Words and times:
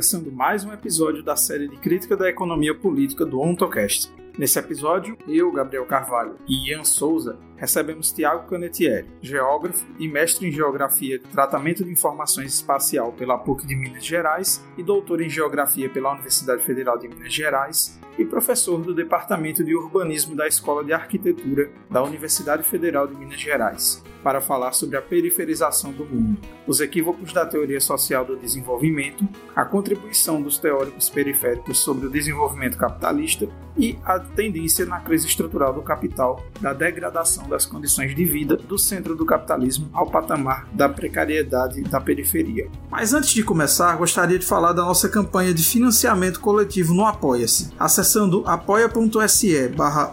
começando 0.00 0.32
mais 0.32 0.64
um 0.64 0.72
episódio 0.72 1.22
da 1.22 1.36
série 1.36 1.68
de 1.68 1.76
crítica 1.76 2.16
da 2.16 2.26
economia 2.26 2.74
política 2.74 3.26
do 3.26 3.38
OntoCast. 3.38 4.10
Nesse 4.38 4.58
episódio, 4.58 5.14
eu, 5.28 5.52
Gabriel 5.52 5.84
Carvalho 5.84 6.38
e 6.48 6.70
Ian 6.70 6.84
Souza 6.84 7.38
recebemos 7.60 8.10
Tiago 8.10 8.48
Canetieri, 8.48 9.06
geógrafo 9.20 9.84
e 9.98 10.08
mestre 10.08 10.48
em 10.48 10.50
Geografia 10.50 11.18
de 11.18 11.26
Tratamento 11.26 11.84
de 11.84 11.92
Informações 11.92 12.54
Espacial 12.54 13.12
pela 13.12 13.36
PUC 13.36 13.66
de 13.66 13.76
Minas 13.76 14.04
Gerais 14.04 14.64
e 14.78 14.82
doutor 14.82 15.20
em 15.20 15.28
Geografia 15.28 15.90
pela 15.90 16.12
Universidade 16.14 16.62
Federal 16.64 16.96
de 16.96 17.06
Minas 17.06 17.32
Gerais 17.32 18.00
e 18.18 18.24
professor 18.24 18.80
do 18.80 18.94
Departamento 18.94 19.62
de 19.62 19.74
Urbanismo 19.74 20.34
da 20.34 20.46
Escola 20.46 20.82
de 20.82 20.92
Arquitetura 20.92 21.70
da 21.90 22.02
Universidade 22.02 22.62
Federal 22.62 23.06
de 23.06 23.14
Minas 23.14 23.40
Gerais, 23.40 24.02
para 24.22 24.40
falar 24.40 24.72
sobre 24.72 24.96
a 24.96 25.02
periferização 25.02 25.92
do 25.92 26.04
mundo, 26.04 26.38
os 26.66 26.80
equívocos 26.80 27.32
da 27.32 27.46
teoria 27.46 27.80
social 27.80 28.24
do 28.24 28.36
desenvolvimento, 28.36 29.26
a 29.54 29.64
contribuição 29.64 30.42
dos 30.42 30.58
teóricos 30.58 31.08
periféricos 31.08 31.78
sobre 31.78 32.06
o 32.06 32.10
desenvolvimento 32.10 32.76
capitalista 32.76 33.48
e 33.76 33.98
a 34.04 34.18
tendência 34.18 34.84
na 34.84 35.00
crise 35.00 35.26
estrutural 35.26 35.72
do 35.72 35.82
capital 35.82 36.44
da 36.60 36.72
degradação 36.72 37.48
das 37.50 37.66
condições 37.66 38.14
de 38.14 38.24
vida 38.24 38.56
do 38.56 38.78
centro 38.78 39.14
do 39.14 39.26
capitalismo 39.26 39.90
ao 39.92 40.06
patamar 40.06 40.68
da 40.72 40.88
precariedade 40.88 41.82
da 41.82 42.00
periferia. 42.00 42.70
Mas 42.90 43.12
antes 43.12 43.30
de 43.30 43.42
começar, 43.42 43.94
gostaria 43.96 44.38
de 44.38 44.46
falar 44.46 44.72
da 44.72 44.82
nossa 44.82 45.08
campanha 45.08 45.52
de 45.52 45.64
financiamento 45.64 46.40
coletivo 46.40 46.94
no 46.94 47.04
Apoia-se. 47.04 47.70
Acessando 47.78 48.44
apoia.se 48.46 49.68
barra 49.68 50.12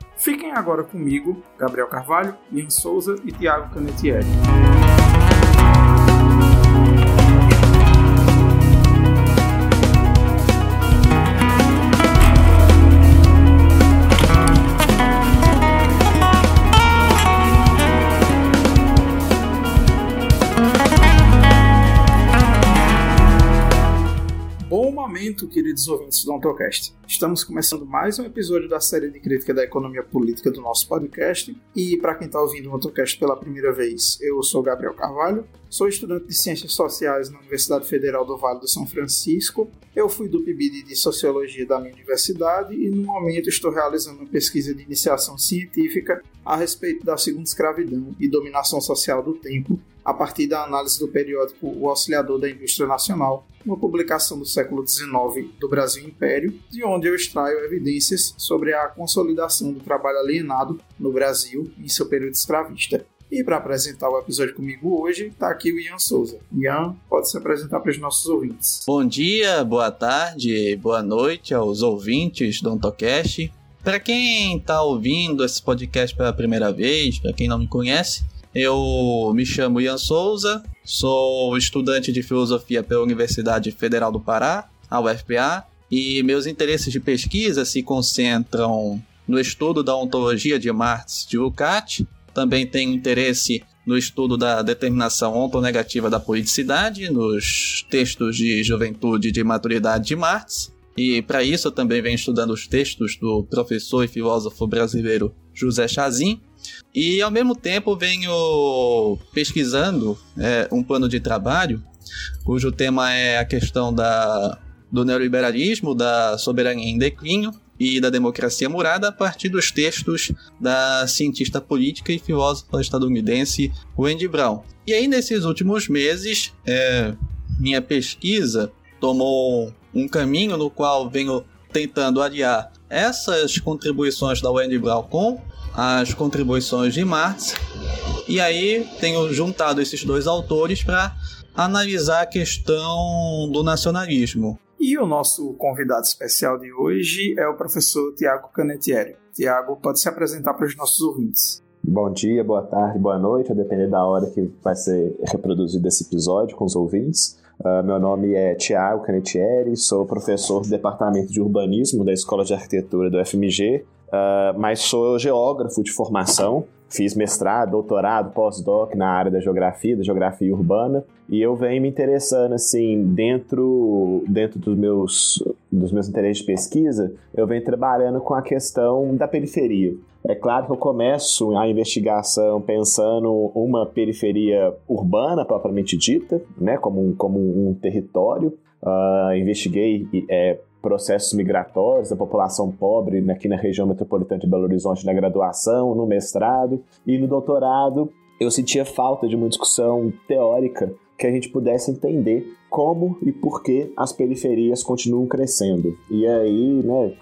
Fiquem 0.21 0.51
agora 0.51 0.83
comigo, 0.83 1.41
Gabriel 1.57 1.87
Carvalho, 1.87 2.35
Ian 2.51 2.69
Souza 2.69 3.15
e 3.25 3.31
Tiago 3.31 3.73
Canetieri. 3.73 4.27
Momento, 25.21 25.47
queridos 25.47 25.87
ouvintes 25.87 26.25
do 26.25 26.31
AutoCast. 26.31 26.95
Estamos 27.07 27.43
começando 27.43 27.85
mais 27.85 28.17
um 28.17 28.25
episódio 28.25 28.67
da 28.67 28.81
série 28.81 29.07
de 29.11 29.19
crítica 29.19 29.53
da 29.53 29.63
economia 29.63 30.01
política 30.01 30.49
do 30.49 30.59
nosso 30.59 30.87
podcast. 30.87 31.55
E 31.75 31.95
para 31.97 32.15
quem 32.15 32.25
está 32.25 32.41
ouvindo 32.41 32.69
o 32.69 32.71
AutoCast 32.71 33.19
pela 33.19 33.37
primeira 33.37 33.71
vez, 33.71 34.17
eu 34.19 34.41
sou 34.41 34.63
Gabriel 34.63 34.95
Carvalho, 34.95 35.45
sou 35.69 35.87
estudante 35.87 36.25
de 36.25 36.33
Ciências 36.33 36.73
Sociais 36.73 37.29
na 37.29 37.37
Universidade 37.37 37.87
Federal 37.87 38.25
do 38.25 38.35
Vale 38.35 38.61
do 38.61 38.67
São 38.67 38.87
Francisco. 38.87 39.69
Eu 39.95 40.09
fui 40.09 40.27
do 40.27 40.41
PIBID 40.41 40.81
de 40.81 40.95
Sociologia 40.95 41.67
da 41.67 41.79
minha 41.79 41.93
universidade 41.93 42.73
e 42.73 42.89
no 42.89 43.03
momento 43.03 43.47
estou 43.47 43.69
realizando 43.69 44.21
uma 44.21 44.27
pesquisa 44.27 44.73
de 44.73 44.81
iniciação 44.81 45.37
científica 45.37 46.23
a 46.43 46.57
respeito 46.57 47.05
da 47.05 47.15
segunda 47.15 47.43
escravidão 47.43 48.15
e 48.19 48.27
dominação 48.27 48.81
social 48.81 49.21
do 49.21 49.33
tempo 49.33 49.79
a 50.03 50.13
partir 50.13 50.47
da 50.47 50.63
análise 50.63 50.99
do 50.99 51.07
periódico 51.07 51.67
O 51.67 51.89
Auxiliador 51.89 52.39
da 52.39 52.49
Indústria 52.49 52.87
Nacional, 52.87 53.45
uma 53.65 53.77
publicação 53.77 54.39
do 54.39 54.45
século 54.45 54.85
XIX 54.87 55.49
do 55.59 55.69
Brasil 55.69 56.03
Império, 56.03 56.59
de 56.69 56.83
onde 56.83 57.07
eu 57.07 57.15
extraio 57.15 57.59
evidências 57.59 58.33
sobre 58.37 58.73
a 58.73 58.87
consolidação 58.87 59.71
do 59.71 59.79
trabalho 59.79 60.19
alienado 60.19 60.79
no 60.99 61.11
Brasil 61.11 61.71
em 61.77 61.87
seu 61.87 62.07
período 62.07 62.33
escravista. 62.33 63.05
E 63.31 63.45
para 63.45 63.57
apresentar 63.57 64.09
o 64.09 64.19
episódio 64.19 64.53
comigo 64.53 65.01
hoje, 65.01 65.27
está 65.27 65.49
aqui 65.49 65.71
o 65.71 65.79
Ian 65.79 65.97
Souza. 65.97 66.37
Ian, 66.51 66.95
pode 67.09 67.29
se 67.29 67.37
apresentar 67.37 67.79
para 67.79 67.91
os 67.91 67.97
nossos 67.97 68.25
ouvintes. 68.25 68.83
Bom 68.85 69.05
dia, 69.05 69.63
boa 69.63 69.89
tarde, 69.89 70.75
boa 70.75 71.01
noite 71.01 71.53
aos 71.53 71.81
ouvintes 71.81 72.61
do 72.61 72.73
Ontocast. 72.73 73.49
Para 73.81 74.01
quem 74.01 74.57
está 74.57 74.83
ouvindo 74.83 75.45
esse 75.45 75.61
podcast 75.63 76.15
pela 76.15 76.33
primeira 76.33 76.73
vez, 76.73 77.19
para 77.19 77.31
quem 77.31 77.47
não 77.47 77.57
me 77.57 77.67
conhece, 77.67 78.25
eu 78.53 79.31
me 79.33 79.45
chamo 79.45 79.79
Ian 79.79 79.97
Souza, 79.97 80.63
sou 80.83 81.57
estudante 81.57 82.11
de 82.11 82.21
filosofia 82.21 82.83
pela 82.83 83.03
Universidade 83.03 83.71
Federal 83.71 84.11
do 84.11 84.19
Pará, 84.19 84.69
a 84.89 84.99
UFPA, 84.99 85.65
e 85.89 86.21
meus 86.23 86.45
interesses 86.45 86.91
de 86.91 86.99
pesquisa 86.99 87.65
se 87.65 87.81
concentram 87.81 89.01
no 89.27 89.39
estudo 89.39 89.83
da 89.83 89.95
ontologia 89.95 90.59
de 90.59 90.71
Marx 90.71 91.25
de 91.29 91.37
Lukács, 91.37 92.05
também 92.33 92.65
tenho 92.65 92.93
interesse 92.93 93.63
no 93.85 93.97
estudo 93.97 94.37
da 94.37 94.61
determinação 94.61 95.35
ontonegativa 95.35 96.09
da 96.09 96.19
politicidade, 96.19 97.09
nos 97.09 97.85
textos 97.89 98.35
de 98.35 98.63
juventude 98.63 99.29
e 99.29 99.31
de 99.31 99.43
maturidade 99.43 100.07
de 100.07 100.15
Marx, 100.15 100.71
e 100.95 101.21
para 101.21 101.43
isso 101.43 101.67
eu 101.67 101.71
também 101.71 102.01
venho 102.01 102.15
estudando 102.15 102.51
os 102.51 102.67
textos 102.67 103.15
do 103.15 103.43
professor 103.43 104.03
e 104.03 104.07
filósofo 104.07 104.67
brasileiro 104.67 105.33
José 105.53 105.87
Chazin, 105.87 106.39
e 106.93 107.21
ao 107.21 107.31
mesmo 107.31 107.55
tempo 107.55 107.95
venho 107.95 109.17
pesquisando 109.33 110.17
é, 110.37 110.67
um 110.71 110.83
plano 110.83 111.07
de 111.07 111.19
trabalho 111.19 111.83
cujo 112.43 112.71
tema 112.71 113.13
é 113.13 113.37
a 113.37 113.45
questão 113.45 113.93
da, 113.93 114.59
do 114.91 115.05
neoliberalismo, 115.05 115.95
da 115.95 116.37
soberania 116.37 116.89
em 116.89 116.97
declínio 116.97 117.51
e 117.79 117.99
da 117.99 118.09
democracia 118.09 118.69
murada 118.69 119.07
a 119.07 119.11
partir 119.11 119.49
dos 119.49 119.71
textos 119.71 120.31
da 120.59 121.07
cientista 121.07 121.59
política 121.59 122.11
e 122.11 122.19
filósofa 122.19 122.79
estadunidense 122.79 123.71
Wendy 123.97 124.27
Brown. 124.27 124.61
E 124.85 124.93
aí, 124.93 125.07
nesses 125.07 125.45
últimos 125.45 125.87
meses, 125.87 126.53
é, 126.65 127.15
minha 127.59 127.81
pesquisa 127.81 128.71
tomou 128.99 129.73
um 129.93 130.07
caminho 130.07 130.57
no 130.57 130.69
qual 130.69 131.09
venho 131.09 131.43
tentando 131.71 132.21
aliar 132.21 132.71
essas 132.89 133.57
contribuições 133.57 134.41
da 134.41 134.51
Wendy 134.51 134.77
Brown 134.77 135.03
com 135.03 135.41
as 135.73 136.13
contribuições 136.13 136.93
de 136.93 137.03
Marx. 137.03 137.55
E 138.27 138.39
aí 138.39 138.87
tenho 138.99 139.31
juntado 139.33 139.81
esses 139.81 140.03
dois 140.03 140.27
autores 140.27 140.83
para 140.83 141.15
analisar 141.55 142.21
a 142.21 142.25
questão 142.25 143.49
do 143.51 143.63
nacionalismo. 143.63 144.57
E 144.79 144.97
o 144.97 145.05
nosso 145.05 145.53
convidado 145.53 146.01
especial 146.01 146.57
de 146.57 146.71
hoje 146.73 147.35
é 147.37 147.47
o 147.47 147.55
professor 147.55 148.13
Tiago 148.15 148.49
Canetieri. 148.53 149.15
Tiago, 149.33 149.75
pode 149.77 149.99
se 149.99 150.09
apresentar 150.09 150.53
para 150.53 150.65
os 150.65 150.75
nossos 150.75 150.99
ouvintes. 151.01 151.63
Bom 151.83 152.11
dia, 152.11 152.43
boa 152.43 152.61
tarde, 152.61 152.99
boa 152.99 153.17
noite, 153.17 153.51
a 153.51 153.55
depender 153.55 153.87
da 153.87 154.05
hora 154.05 154.29
que 154.29 154.51
vai 154.63 154.75
ser 154.75 155.15
reproduzido 155.23 155.87
esse 155.87 156.03
episódio 156.03 156.55
com 156.55 156.65
os 156.65 156.75
ouvintes. 156.75 157.39
Uh, 157.59 157.83
meu 157.83 157.99
nome 157.99 158.33
é 158.33 158.55
Tiago 158.55 159.03
Canetieri, 159.03 159.75
sou 159.77 160.05
professor 160.05 160.61
do 160.61 160.69
Departamento 160.69 161.31
de 161.31 161.39
Urbanismo 161.41 162.03
da 162.03 162.11
Escola 162.11 162.43
de 162.43 162.53
Arquitetura 162.53 163.09
do 163.09 163.23
FMG 163.23 163.85
Uh, 164.11 164.59
mas 164.59 164.79
sou 164.81 165.17
geógrafo 165.17 165.81
de 165.81 165.91
formação, 165.91 166.65
fiz 166.89 167.15
mestrado, 167.15 167.71
doutorado, 167.71 168.33
pós-doc 168.33 168.93
na 168.93 169.09
área 169.09 169.31
da 169.31 169.39
geografia, 169.39 169.95
da 169.95 170.03
geografia 170.03 170.53
urbana, 170.53 171.05
e 171.29 171.41
eu 171.41 171.55
venho 171.55 171.81
me 171.81 171.87
interessando 171.87 172.53
assim 172.53 173.01
dentro 173.13 174.23
dentro 174.27 174.59
dos 174.59 174.77
meus 174.77 175.43
dos 175.71 175.93
meus 175.93 176.09
interesses 176.09 176.39
de 176.39 176.43
pesquisa, 176.43 177.13
eu 177.33 177.47
venho 177.47 177.63
trabalhando 177.63 178.19
com 178.19 178.33
a 178.33 178.41
questão 178.41 179.15
da 179.15 179.27
periferia. 179.27 179.95
É 180.23 180.35
claro 180.35 180.65
que 180.65 180.71
eu 180.71 180.77
começo 180.77 181.57
a 181.57 181.67
investigação 181.67 182.61
pensando 182.61 183.51
uma 183.55 183.85
periferia 183.85 184.73
urbana 184.87 185.45
propriamente 185.45 185.97
dita, 185.97 186.41
né, 186.59 186.77
como 186.77 187.01
um, 187.01 187.15
como 187.15 187.39
um 187.39 187.73
território. 187.73 188.53
Uh, 188.83 189.35
investiguei 189.35 190.07
é, 190.29 190.59
processos 190.81 191.33
migratórios 191.33 192.09
da 192.09 192.15
população 192.15 192.71
pobre 192.71 193.29
aqui 193.31 193.47
na 193.47 193.55
região 193.55 193.87
metropolitana 193.87 194.41
de 194.41 194.47
Belo 194.47 194.63
Horizonte 194.63 195.05
na 195.05 195.13
graduação, 195.13 195.93
no 195.93 196.05
mestrado 196.05 196.83
e 197.05 197.17
no 197.17 197.27
doutorado. 197.27 198.11
Eu 198.39 198.49
sentia 198.49 198.83
falta 198.83 199.27
de 199.27 199.35
uma 199.35 199.47
discussão 199.47 200.11
teórica 200.27 200.91
que 201.21 201.27
a 201.27 201.31
gente 201.31 201.49
pudesse 201.49 201.91
entender 201.91 202.51
como 202.67 203.17
e 203.21 203.31
por 203.31 203.61
que 203.61 203.93
as 203.95 204.11
periferias 204.11 204.81
continuam 204.81 205.27
crescendo. 205.27 205.95
E 206.09 206.25
aí, 206.25 206.81
né, 206.83 207.13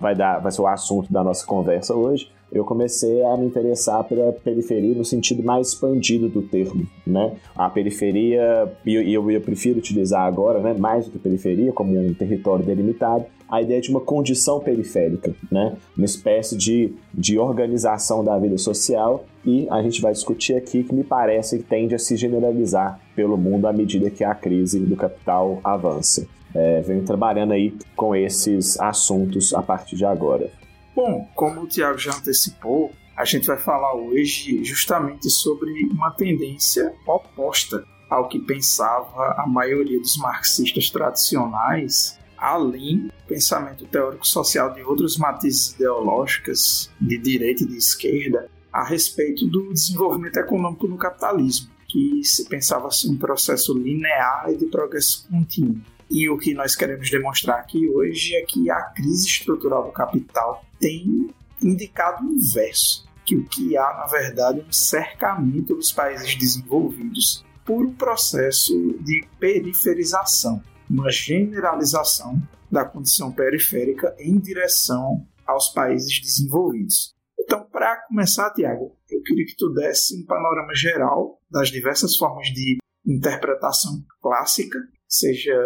vai 0.00 0.14
dar, 0.14 0.38
vai 0.38 0.52
ser 0.52 0.62
o 0.62 0.66
assunto 0.68 1.12
da 1.12 1.24
nossa 1.24 1.44
conversa 1.44 1.94
hoje 1.94 2.30
eu 2.50 2.64
comecei 2.64 3.22
a 3.24 3.36
me 3.36 3.46
interessar 3.46 4.02
pela 4.04 4.32
periferia 4.32 4.94
no 4.94 5.04
sentido 5.04 5.42
mais 5.42 5.68
expandido 5.68 6.30
do 6.30 6.40
termo, 6.40 6.86
né? 7.06 7.36
A 7.54 7.68
periferia, 7.68 8.72
e 8.86 8.94
eu, 8.94 9.02
eu, 9.02 9.30
eu, 9.30 9.40
prefiro 9.40 9.78
utilizar 9.78 10.22
agora, 10.22 10.58
né, 10.60 10.74
mais 10.78 11.04
do 11.04 11.10
que 11.10 11.18
periferia, 11.18 11.72
como 11.72 11.98
um 11.98 12.14
território 12.14 12.64
delimitado, 12.64 13.26
a 13.48 13.62
ideia 13.62 13.80
de 13.80 13.90
uma 13.90 14.00
condição 14.00 14.60
periférica, 14.60 15.34
né? 15.50 15.76
uma 15.96 16.04
espécie 16.04 16.56
de, 16.56 16.92
de 17.14 17.38
organização 17.38 18.22
da 18.22 18.38
vida 18.38 18.58
social 18.58 19.24
e 19.44 19.66
a 19.70 19.82
gente 19.82 20.02
vai 20.02 20.12
discutir 20.12 20.54
aqui 20.54 20.84
que 20.84 20.94
me 20.94 21.02
parece 21.02 21.58
que 21.58 21.64
tende 21.64 21.94
a 21.94 21.98
se 21.98 22.16
generalizar 22.16 23.00
pelo 23.16 23.36
mundo 23.36 23.66
à 23.66 23.72
medida 23.72 24.10
que 24.10 24.22
a 24.22 24.34
crise 24.34 24.78
do 24.78 24.96
capital 24.96 25.60
avança. 25.64 26.26
É, 26.54 26.80
venho 26.80 27.04
trabalhando 27.04 27.52
aí 27.52 27.74
com 27.96 28.14
esses 28.14 28.78
assuntos 28.80 29.54
a 29.54 29.62
partir 29.62 29.96
de 29.96 30.04
agora. 30.04 30.50
Bom, 30.94 31.26
como 31.34 31.62
o 31.62 31.66
Tiago 31.66 31.98
já 31.98 32.12
antecipou, 32.14 32.90
a 33.16 33.24
gente 33.24 33.46
vai 33.46 33.58
falar 33.58 33.94
hoje 33.94 34.62
justamente 34.64 35.28
sobre 35.30 35.70
uma 35.90 36.10
tendência 36.10 36.92
oposta 37.06 37.84
ao 38.08 38.28
que 38.28 38.38
pensava 38.38 39.34
a 39.38 39.46
maioria 39.46 39.98
dos 39.98 40.16
marxistas 40.16 40.90
tradicionais, 40.90 42.18
além 42.36 43.10
pensamento 43.28 43.86
teórico 43.86 44.26
social 44.26 44.72
de 44.72 44.82
outros 44.82 45.16
matizes 45.18 45.74
ideológicas 45.74 46.90
de 47.00 47.18
direita 47.18 47.62
e 47.62 47.66
de 47.66 47.76
esquerda 47.76 48.50
a 48.72 48.82
respeito 48.84 49.46
do 49.46 49.72
desenvolvimento 49.72 50.38
econômico 50.38 50.88
no 50.88 50.96
capitalismo, 50.96 51.70
que 51.86 52.22
se 52.24 52.48
pensava 52.48 52.88
assim 52.88 53.12
um 53.12 53.18
processo 53.18 53.72
linear 53.76 54.46
e 54.48 54.56
de 54.56 54.66
progresso 54.66 55.26
contínuo. 55.28 55.80
E 56.10 56.28
o 56.28 56.38
que 56.38 56.54
nós 56.54 56.74
queremos 56.74 57.10
demonstrar 57.10 57.58
aqui 57.58 57.88
hoje 57.88 58.34
é 58.34 58.42
que 58.42 58.70
a 58.70 58.80
crise 58.82 59.26
estrutural 59.26 59.84
do 59.84 59.92
capital 59.92 60.64
tem 60.80 61.28
indicado 61.62 62.24
o 62.24 62.32
inverso, 62.32 63.06
que 63.24 63.36
o 63.36 63.44
que 63.44 63.76
há, 63.76 63.94
na 63.98 64.06
verdade, 64.06 64.60
é 64.60 64.64
um 64.64 64.72
cercamento 64.72 65.74
dos 65.74 65.92
países 65.92 66.34
desenvolvidos 66.34 67.44
por 67.64 67.84
um 67.84 67.92
processo 67.92 68.74
de 69.00 69.26
periferização, 69.38 70.62
uma 70.88 71.10
generalização 71.10 72.40
da 72.70 72.84
condição 72.84 73.32
periférica 73.32 74.14
em 74.18 74.38
direção 74.38 75.26
aos 75.46 75.68
países 75.68 76.20
desenvolvidos. 76.20 77.14
Então, 77.38 77.64
para 77.70 78.02
começar, 78.06 78.52
Tiago, 78.52 78.96
eu 79.10 79.22
queria 79.22 79.46
que 79.46 79.56
tu 79.56 79.72
desse 79.72 80.20
um 80.20 80.26
panorama 80.26 80.74
geral 80.74 81.40
das 81.50 81.68
diversas 81.68 82.14
formas 82.16 82.48
de 82.48 82.78
interpretação 83.06 84.04
clássica, 84.20 84.78
seja 85.08 85.56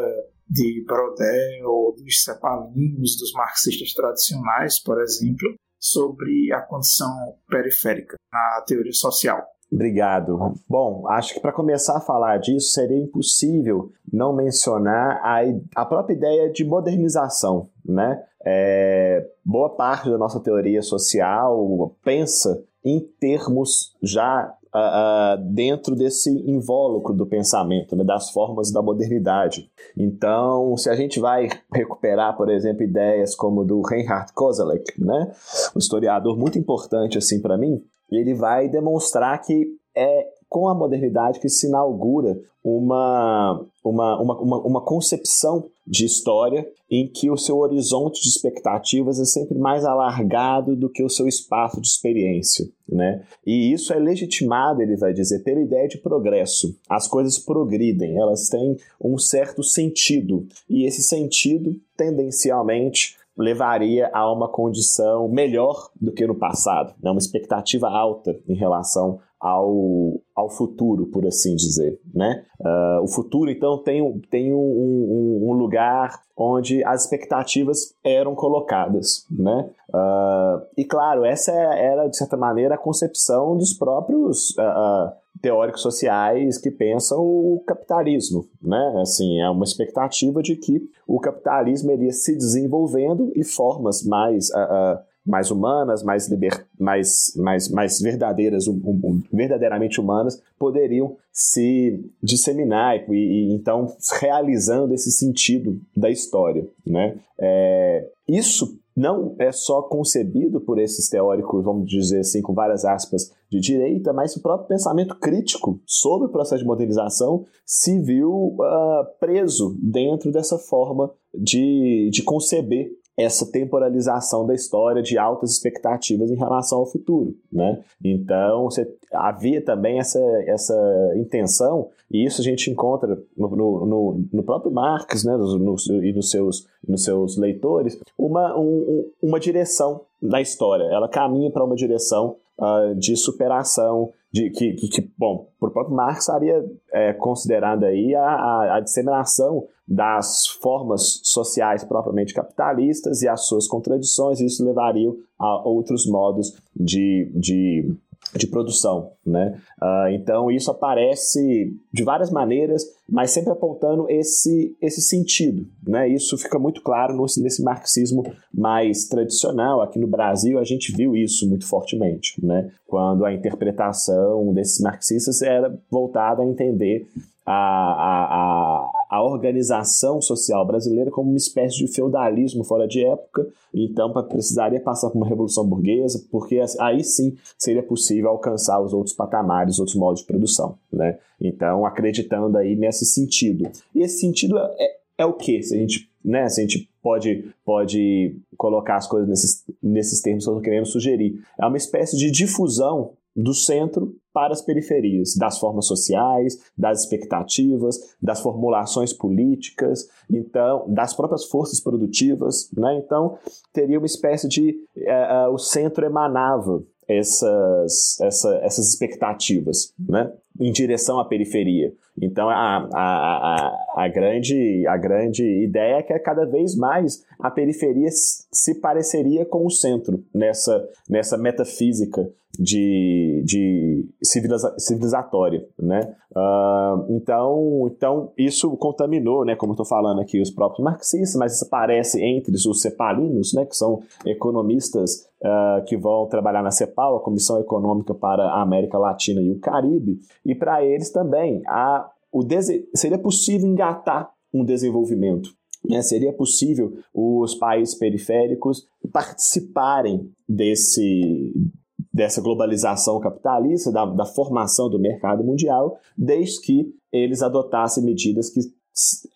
de 0.49 0.85
Brodel 0.87 1.67
ou 1.67 1.95
dos 1.95 2.23
cepalinos, 2.23 3.17
dos 3.17 3.33
marxistas 3.33 3.93
tradicionais, 3.93 4.81
por 4.81 5.01
exemplo, 5.01 5.55
sobre 5.81 6.53
a 6.53 6.61
condição 6.61 7.37
periférica 7.49 8.17
na 8.33 8.63
teoria 8.67 8.93
social. 8.93 9.43
Obrigado. 9.73 10.55
Bom, 10.69 11.09
acho 11.09 11.33
que 11.33 11.41
para 11.41 11.51
começar 11.51 11.97
a 11.97 12.01
falar 12.01 12.37
disso 12.37 12.73
seria 12.73 12.99
impossível 12.99 13.91
não 14.13 14.35
mencionar 14.35 15.19
a, 15.23 15.41
a 15.75 15.87
própria 15.87 16.15
ideia 16.15 16.53
de 16.53 16.63
modernização, 16.63 17.71
né? 17.85 18.23
É, 18.45 19.27
boa 19.45 19.71
parte 19.71 20.11
da 20.11 20.19
nossa 20.19 20.41
teoria 20.41 20.83
social 20.83 21.97
pensa 22.05 22.63
em 22.85 23.01
termos 23.19 23.97
já 24.03 24.53
uh, 24.75 25.39
uh, 25.41 25.55
dentro 25.55 25.95
desse 25.95 26.31
invólucro 26.51 27.15
do 27.15 27.25
pensamento, 27.25 27.95
né, 27.95 28.03
das 28.03 28.31
formas 28.31 28.73
da 28.73 28.83
modernidade. 28.83 29.71
Então, 29.97 30.77
se 30.77 30.91
a 30.91 30.95
gente 30.97 31.21
vai 31.21 31.49
recuperar, 31.73 32.37
por 32.37 32.51
exemplo, 32.51 32.83
ideias 32.83 33.35
como 33.37 33.65
do 33.65 33.81
Reinhard 33.83 34.33
Koselleck, 34.33 35.01
né, 35.01 35.33
um 35.77 35.79
historiador 35.79 36.37
muito 36.37 36.59
importante 36.59 37.17
assim 37.17 37.41
para 37.41 37.57
mim, 37.57 37.81
ele 38.17 38.35
vai 38.35 38.69
demonstrar 38.69 39.41
que 39.41 39.77
é 39.95 40.29
com 40.49 40.69
a 40.69 40.75
modernidade 40.75 41.41
que 41.41 41.49
se 41.49 41.67
inaugura 41.67 42.39
uma, 42.63 43.65
uma, 43.83 44.21
uma, 44.21 44.41
uma, 44.41 44.59
uma 44.61 44.81
concepção 44.83 45.67
de 45.87 46.05
história 46.05 46.69
em 46.91 47.09
que 47.09 47.31
o 47.31 47.39
seu 47.39 47.57
horizonte 47.57 48.21
de 48.21 48.29
expectativas 48.29 49.19
é 49.19 49.25
sempre 49.25 49.59
mais 49.59 49.85
alargado 49.85 50.77
do 50.77 50.91
que 50.91 51.03
o 51.03 51.09
seu 51.09 51.27
espaço 51.27 51.81
de 51.81 51.89
experiência. 51.89 52.69
Né? 52.87 53.25
E 53.47 53.73
isso 53.73 53.95
é 53.95 53.99
legitimado, 53.99 54.83
ele 54.83 54.97
vai 54.97 55.15
dizer, 55.15 55.43
pela 55.43 55.63
ideia 55.63 55.89
de 55.89 55.97
progresso. 55.97 56.77
As 56.89 57.09
coisas 57.09 57.39
progridem, 57.39 58.19
elas 58.19 58.49
têm 58.49 58.77
um 59.03 59.17
certo 59.17 59.63
sentido, 59.63 60.47
e 60.69 60.85
esse 60.85 61.03
sentido, 61.03 61.75
tendencialmente, 61.97 63.17
levaria 63.37 64.11
a 64.13 64.31
uma 64.31 64.49
condição 64.49 65.29
melhor 65.29 65.91
do 66.01 66.13
que 66.13 66.27
no 66.27 66.35
passado, 66.35 66.95
né? 67.03 67.11
uma 67.11 67.19
expectativa 67.19 67.89
alta 67.89 68.39
em 68.49 68.55
relação 68.55 69.21
ao, 69.43 70.21
ao 70.37 70.49
futuro, 70.49 71.07
por 71.07 71.27
assim 71.27 71.57
dizer. 71.57 72.01
Né? 72.15 72.45
Uh, 72.61 73.03
o 73.03 73.09
futuro, 73.09 73.51
então, 73.51 73.83
tem, 73.83 74.21
tem 74.31 74.55
um, 74.55 74.59
um, 74.59 75.51
um, 75.51 75.53
lugar 75.55 76.21
onde 76.37 76.85
as 76.85 77.05
expectativas 77.05 77.93
eram 78.05 78.37
colocadas. 78.37 79.27
Né? 79.29 79.69
Uh, 79.89 80.63
e, 80.77 80.85
claro, 80.85 81.25
essa 81.25 81.51
era, 81.51 82.07
de 82.07 82.17
certa 82.17 82.37
maneira, 82.37 82.77
a 82.77 82.79
concepção 82.79 83.57
dos 83.57 83.73
próprios 83.73 84.51
uh, 84.51 85.13
teóricos 85.43 85.83
sociais 85.83 86.57
que 86.57 86.71
pensam 86.71 87.19
o 87.19 87.63
capitalismo. 87.67 88.49
Né? 88.63 88.95
Assim, 89.03 89.41
é 89.41 89.51
uma 89.51 89.65
expectativa 89.65 90.43
de 90.43 90.57
que 90.57 90.81
o 91.07 91.21
capitalismo 91.21 91.91
iria 91.91 92.13
se 92.13 92.35
desenvolvendo 92.35 93.33
e 93.35 93.45
formas 93.45 94.03
mais 94.05 94.51
mais 95.25 95.51
humanas, 95.51 96.03
mais, 96.03 96.29
liber, 96.29 96.67
mais, 96.79 97.33
mais, 97.37 97.69
mais 97.69 98.01
verdadeiras, 98.01 98.67
um, 98.67 98.75
um, 98.85 99.23
verdadeiramente 99.33 100.01
humanas, 100.01 100.43
poderiam 100.59 101.17
se 101.33 102.05
disseminar 102.21 103.09
e, 103.09 103.15
e, 103.15 103.53
então 103.55 103.95
realizando 104.21 104.93
esse 104.93 105.13
sentido 105.13 105.81
da 105.97 106.11
história, 106.11 106.67
né? 106.85 107.17
É, 107.39 108.09
isso 108.29 108.79
não 108.97 109.35
é 109.39 109.51
só 109.53 109.81
concebido 109.83 110.61
por 110.61 110.79
esses 110.79 111.09
teóricos, 111.09 111.65
vamos 111.65 111.89
dizer 111.89 112.21
assim, 112.21 112.43
com 112.43 112.53
várias 112.53 112.85
aspas, 112.85 113.33
de 113.53 113.61
direita, 113.61 114.13
mas 114.15 114.35
o 114.35 114.43
próprio 114.43 114.69
pensamento 114.69 115.15
crítico 115.17 115.79
sobre 115.85 116.27
o 116.27 116.31
processo 116.31 116.63
de 116.63 116.67
modernização 116.67 117.45
se 117.67 118.01
viu 118.01 118.57
uh, 118.59 119.05
preso 119.21 119.77
dentro 119.79 120.33
dessa 120.33 120.57
forma 120.59 121.11
de, 121.35 122.09
de 122.11 122.23
conceber 122.23 122.91
essa 123.15 123.45
temporalização 123.45 124.47
da 124.47 124.55
história 124.55 125.03
de 125.03 125.19
altas 125.19 125.53
expectativas 125.53 126.31
em 126.31 126.37
relação 126.37 126.79
ao 126.79 126.87
futuro, 126.87 127.37
né? 127.53 127.85
Então, 128.03 128.65
você, 128.65 128.91
havia 129.13 129.63
também 129.63 129.99
essa, 129.99 130.19
essa 130.47 130.75
intenção, 131.17 131.91
e 132.11 132.25
isso 132.25 132.41
a 132.41 132.45
gente 132.45 132.71
encontra 132.71 133.23
no, 133.37 133.87
no, 133.87 134.25
no 134.33 134.43
próprio 134.43 134.73
Marx, 134.73 135.25
né, 135.25 135.37
no, 135.37 135.59
no, 135.59 135.77
e 136.03 136.13
nos 136.15 136.31
seus, 136.31 136.67
nos 136.89 137.05
seus 137.05 137.37
leitores, 137.37 138.01
uma, 138.17 138.59
um, 138.59 139.11
uma 139.23 139.39
direção 139.39 140.01
da 140.21 140.41
história. 140.41 140.85
Ela 140.85 141.09
caminha 141.09 141.51
para 141.51 141.65
uma 141.65 141.77
direção 141.77 142.37
uh, 142.59 142.95
de 142.95 143.17
superação, 143.17 144.11
de 144.33 144.49
que, 144.51 144.73
que, 144.73 144.89
que, 144.89 145.13
bom, 145.19 145.49
por 145.61 145.71
próprio 145.71 145.95
Marx 145.95 146.21
estaria 146.21 146.65
é, 146.93 147.13
considerando 147.13 147.85
aí 147.85 148.15
a, 148.15 148.25
a, 148.25 148.77
a, 148.77 148.81
disseminação 148.81 149.67
das 149.87 150.47
formas 150.47 151.21
sociais 151.23 151.85
propriamente 151.85 152.33
capitalistas 152.33 153.21
e 153.21 153.29
as 153.29 153.47
suas 153.47 153.69
contradições, 153.69 154.41
e 154.41 154.47
isso 154.47 154.65
levaria 154.65 155.11
a 155.39 155.69
outros 155.69 156.07
modos 156.07 156.57
de, 156.75 157.31
de 157.35 157.95
de 158.35 158.47
produção, 158.47 159.13
né? 159.27 159.61
Uh, 159.81 160.09
então 160.13 160.51
isso 160.51 160.71
aparece 160.71 161.75
de 161.93 162.03
várias 162.03 162.31
maneiras, 162.31 162.85
mas 163.09 163.31
sempre 163.31 163.53
apontando 163.53 164.07
esse, 164.09 164.75
esse 164.81 165.03
sentido, 165.03 165.67
né? 165.87 166.09
Isso 166.09 166.37
fica 166.39 166.59
muito 166.59 166.83
claro 166.83 167.15
no, 167.15 167.25
nesse 167.39 167.63
marxismo 167.63 168.23
mais 168.53 169.07
tradicional. 169.07 169.83
Aqui 169.83 169.99
no 169.99 170.07
Brasil 170.07 170.59
a 170.59 170.65
gente 170.65 170.93
viu 170.97 171.15
isso 171.15 171.49
muito 171.49 171.67
fortemente, 171.67 172.35
né? 172.45 172.71
Quando 172.87 173.25
a 173.25 173.33
interpretação 173.33 174.53
desses 174.55 174.81
marxistas 174.81 175.43
era 175.43 175.75
voltada 175.91 176.43
a 176.43 176.47
entender 176.47 177.07
a, 177.45 177.53
a, 177.53 178.25
a, 178.35 178.91
a, 179.13 179.23
organização 179.23 180.21
social 180.21 180.67
brasileira 180.67 181.11
como 181.11 181.31
uma 181.31 181.37
espécie 181.37 181.77
de 181.77 181.87
feudalismo 181.87 182.65
fora 182.65 182.87
de 182.87 183.05
época, 183.05 183.47
então 183.75 184.13
precisaria 184.25 184.81
passar 184.81 185.11
por 185.11 185.19
uma 185.19 185.29
revolução 185.29 185.67
burguesa, 185.67 186.25
porque 186.31 186.61
aí 186.81 187.05
sim 187.05 187.37
seria 187.59 187.83
possível 187.83 188.31
alcançar 188.31 188.81
os 188.81 188.93
outros 188.93 189.15
patamares, 189.15 189.79
outros 189.79 189.97
modos 189.97 190.21
de 190.21 190.27
produção. 190.27 190.79
Né? 190.93 191.19
Então, 191.41 191.85
acreditando 191.85 192.57
aí 192.57 192.75
nesse 192.75 193.05
sentido. 193.05 193.71
E 193.95 194.03
esse 194.03 194.19
sentido 194.19 194.59
é, 194.59 194.77
é, 194.79 194.97
é 195.19 195.27
o 195.27 195.35
que? 195.35 195.63
Se 195.63 195.75
a 195.75 195.79
gente, 195.79 196.11
né, 196.25 196.49
se 196.49 196.61
a 196.61 196.65
gente 196.65 196.89
pode, 197.03 197.53
pode 197.65 198.37
colocar 198.57 198.97
as 198.97 199.07
coisas 199.07 199.29
nesses, 199.29 199.65
nesses 199.83 200.21
termos 200.21 200.45
que 200.45 200.51
eu 200.51 200.55
estou 200.55 200.65
querendo 200.65 200.87
sugerir. 200.87 201.41
É 201.61 201.67
uma 201.67 201.77
espécie 201.77 202.17
de 202.17 202.31
difusão 202.31 203.13
do 203.35 203.53
centro 203.53 204.15
para 204.33 204.53
as 204.53 204.63
periferias, 204.63 205.37
das 205.37 205.59
formas 205.59 205.87
sociais, 205.87 206.59
das 206.77 207.03
expectativas, 207.03 207.99
das 208.21 208.41
formulações 208.41 209.13
políticas, 209.13 210.09
então 210.31 210.85
das 210.89 211.15
próprias 211.15 211.45
forças 211.45 211.81
produtivas, 211.81 212.71
né? 212.77 212.99
Então 213.05 213.39
teria 213.73 213.99
uma 213.99 214.07
espécie 214.07 214.49
de 214.49 214.77
uh, 214.97 215.51
uh, 215.51 215.55
o 215.55 215.59
centro 215.59 216.05
emanava 216.05 216.83
essas, 217.09 218.21
essa, 218.21 218.55
essas 218.63 218.89
expectativas, 218.89 219.93
né? 219.99 220.33
em 220.61 220.71
direção 220.71 221.19
à 221.19 221.25
periferia. 221.25 221.93
Então, 222.21 222.49
a, 222.49 222.89
a, 222.93 222.95
a, 222.95 224.05
a, 224.05 224.09
grande, 224.09 224.87
a 224.87 224.97
grande 224.97 225.45
ideia 225.65 225.97
é 225.97 226.03
que 226.03 226.19
cada 226.19 226.45
vez 226.45 226.77
mais 226.77 227.25
a 227.39 227.51
periferia 227.51 228.09
se 228.11 228.81
pareceria 228.81 229.47
com 229.47 229.65
o 229.65 229.71
centro 229.71 230.23
nessa, 230.33 230.89
nessa 231.09 231.39
metafísica 231.39 232.31
de, 232.59 233.43
de 233.45 234.09
civiliza, 234.23 234.75
civilizatória, 234.79 235.67
né? 235.79 236.15
Uh, 236.35 237.17
então, 237.17 237.91
então, 237.95 238.33
isso 238.37 238.71
contaminou, 238.77 239.45
né, 239.45 239.57
como 239.57 239.73
estou 239.73 239.87
falando 239.87 240.21
aqui, 240.21 240.41
os 240.41 240.51
próprios 240.51 240.85
marxistas, 240.85 241.37
mas 241.37 241.55
isso 241.55 241.65
aparece 241.65 242.23
entre 242.23 242.55
os 242.55 242.81
cepalinos, 242.81 243.53
né, 243.55 243.65
que 243.65 243.77
são 243.77 244.03
economistas 244.25 245.29
uh, 245.43 245.85
que 245.87 245.97
vão 245.97 246.27
trabalhar 246.27 246.63
na 246.63 246.71
CEPAL, 246.71 247.17
a 247.17 247.21
Comissão 247.21 247.61
Econômica 247.61 248.15
para 248.15 248.45
a 248.45 248.63
América 248.63 248.99
Latina 248.99 249.41
e 249.41 249.51
o 249.51 249.59
Caribe, 249.59 250.19
e 250.45 250.55
para 250.55 250.85
eles 250.85 251.11
também 251.11 251.63
a, 251.67 252.09
o 252.31 252.43
seria 252.95 253.19
possível 253.19 253.69
engatar 253.69 254.31
um 254.53 254.65
desenvolvimento. 254.65 255.51
Né? 255.85 256.01
Seria 256.03 256.33
possível 256.33 256.99
os 257.13 257.55
países 257.55 257.95
periféricos 257.95 258.87
participarem 259.13 260.31
desse, 260.49 261.53
dessa 262.13 262.43
globalização 262.43 263.19
capitalista, 263.21 263.91
da, 263.91 264.05
da 264.05 264.27
formação 264.27 264.91
do 264.91 264.99
mercado 264.99 265.43
mundial, 265.43 265.99
desde 266.17 266.61
que 266.61 266.95
eles 267.13 267.43
adotassem 267.43 268.05
medidas 268.05 268.51
que 268.51 268.61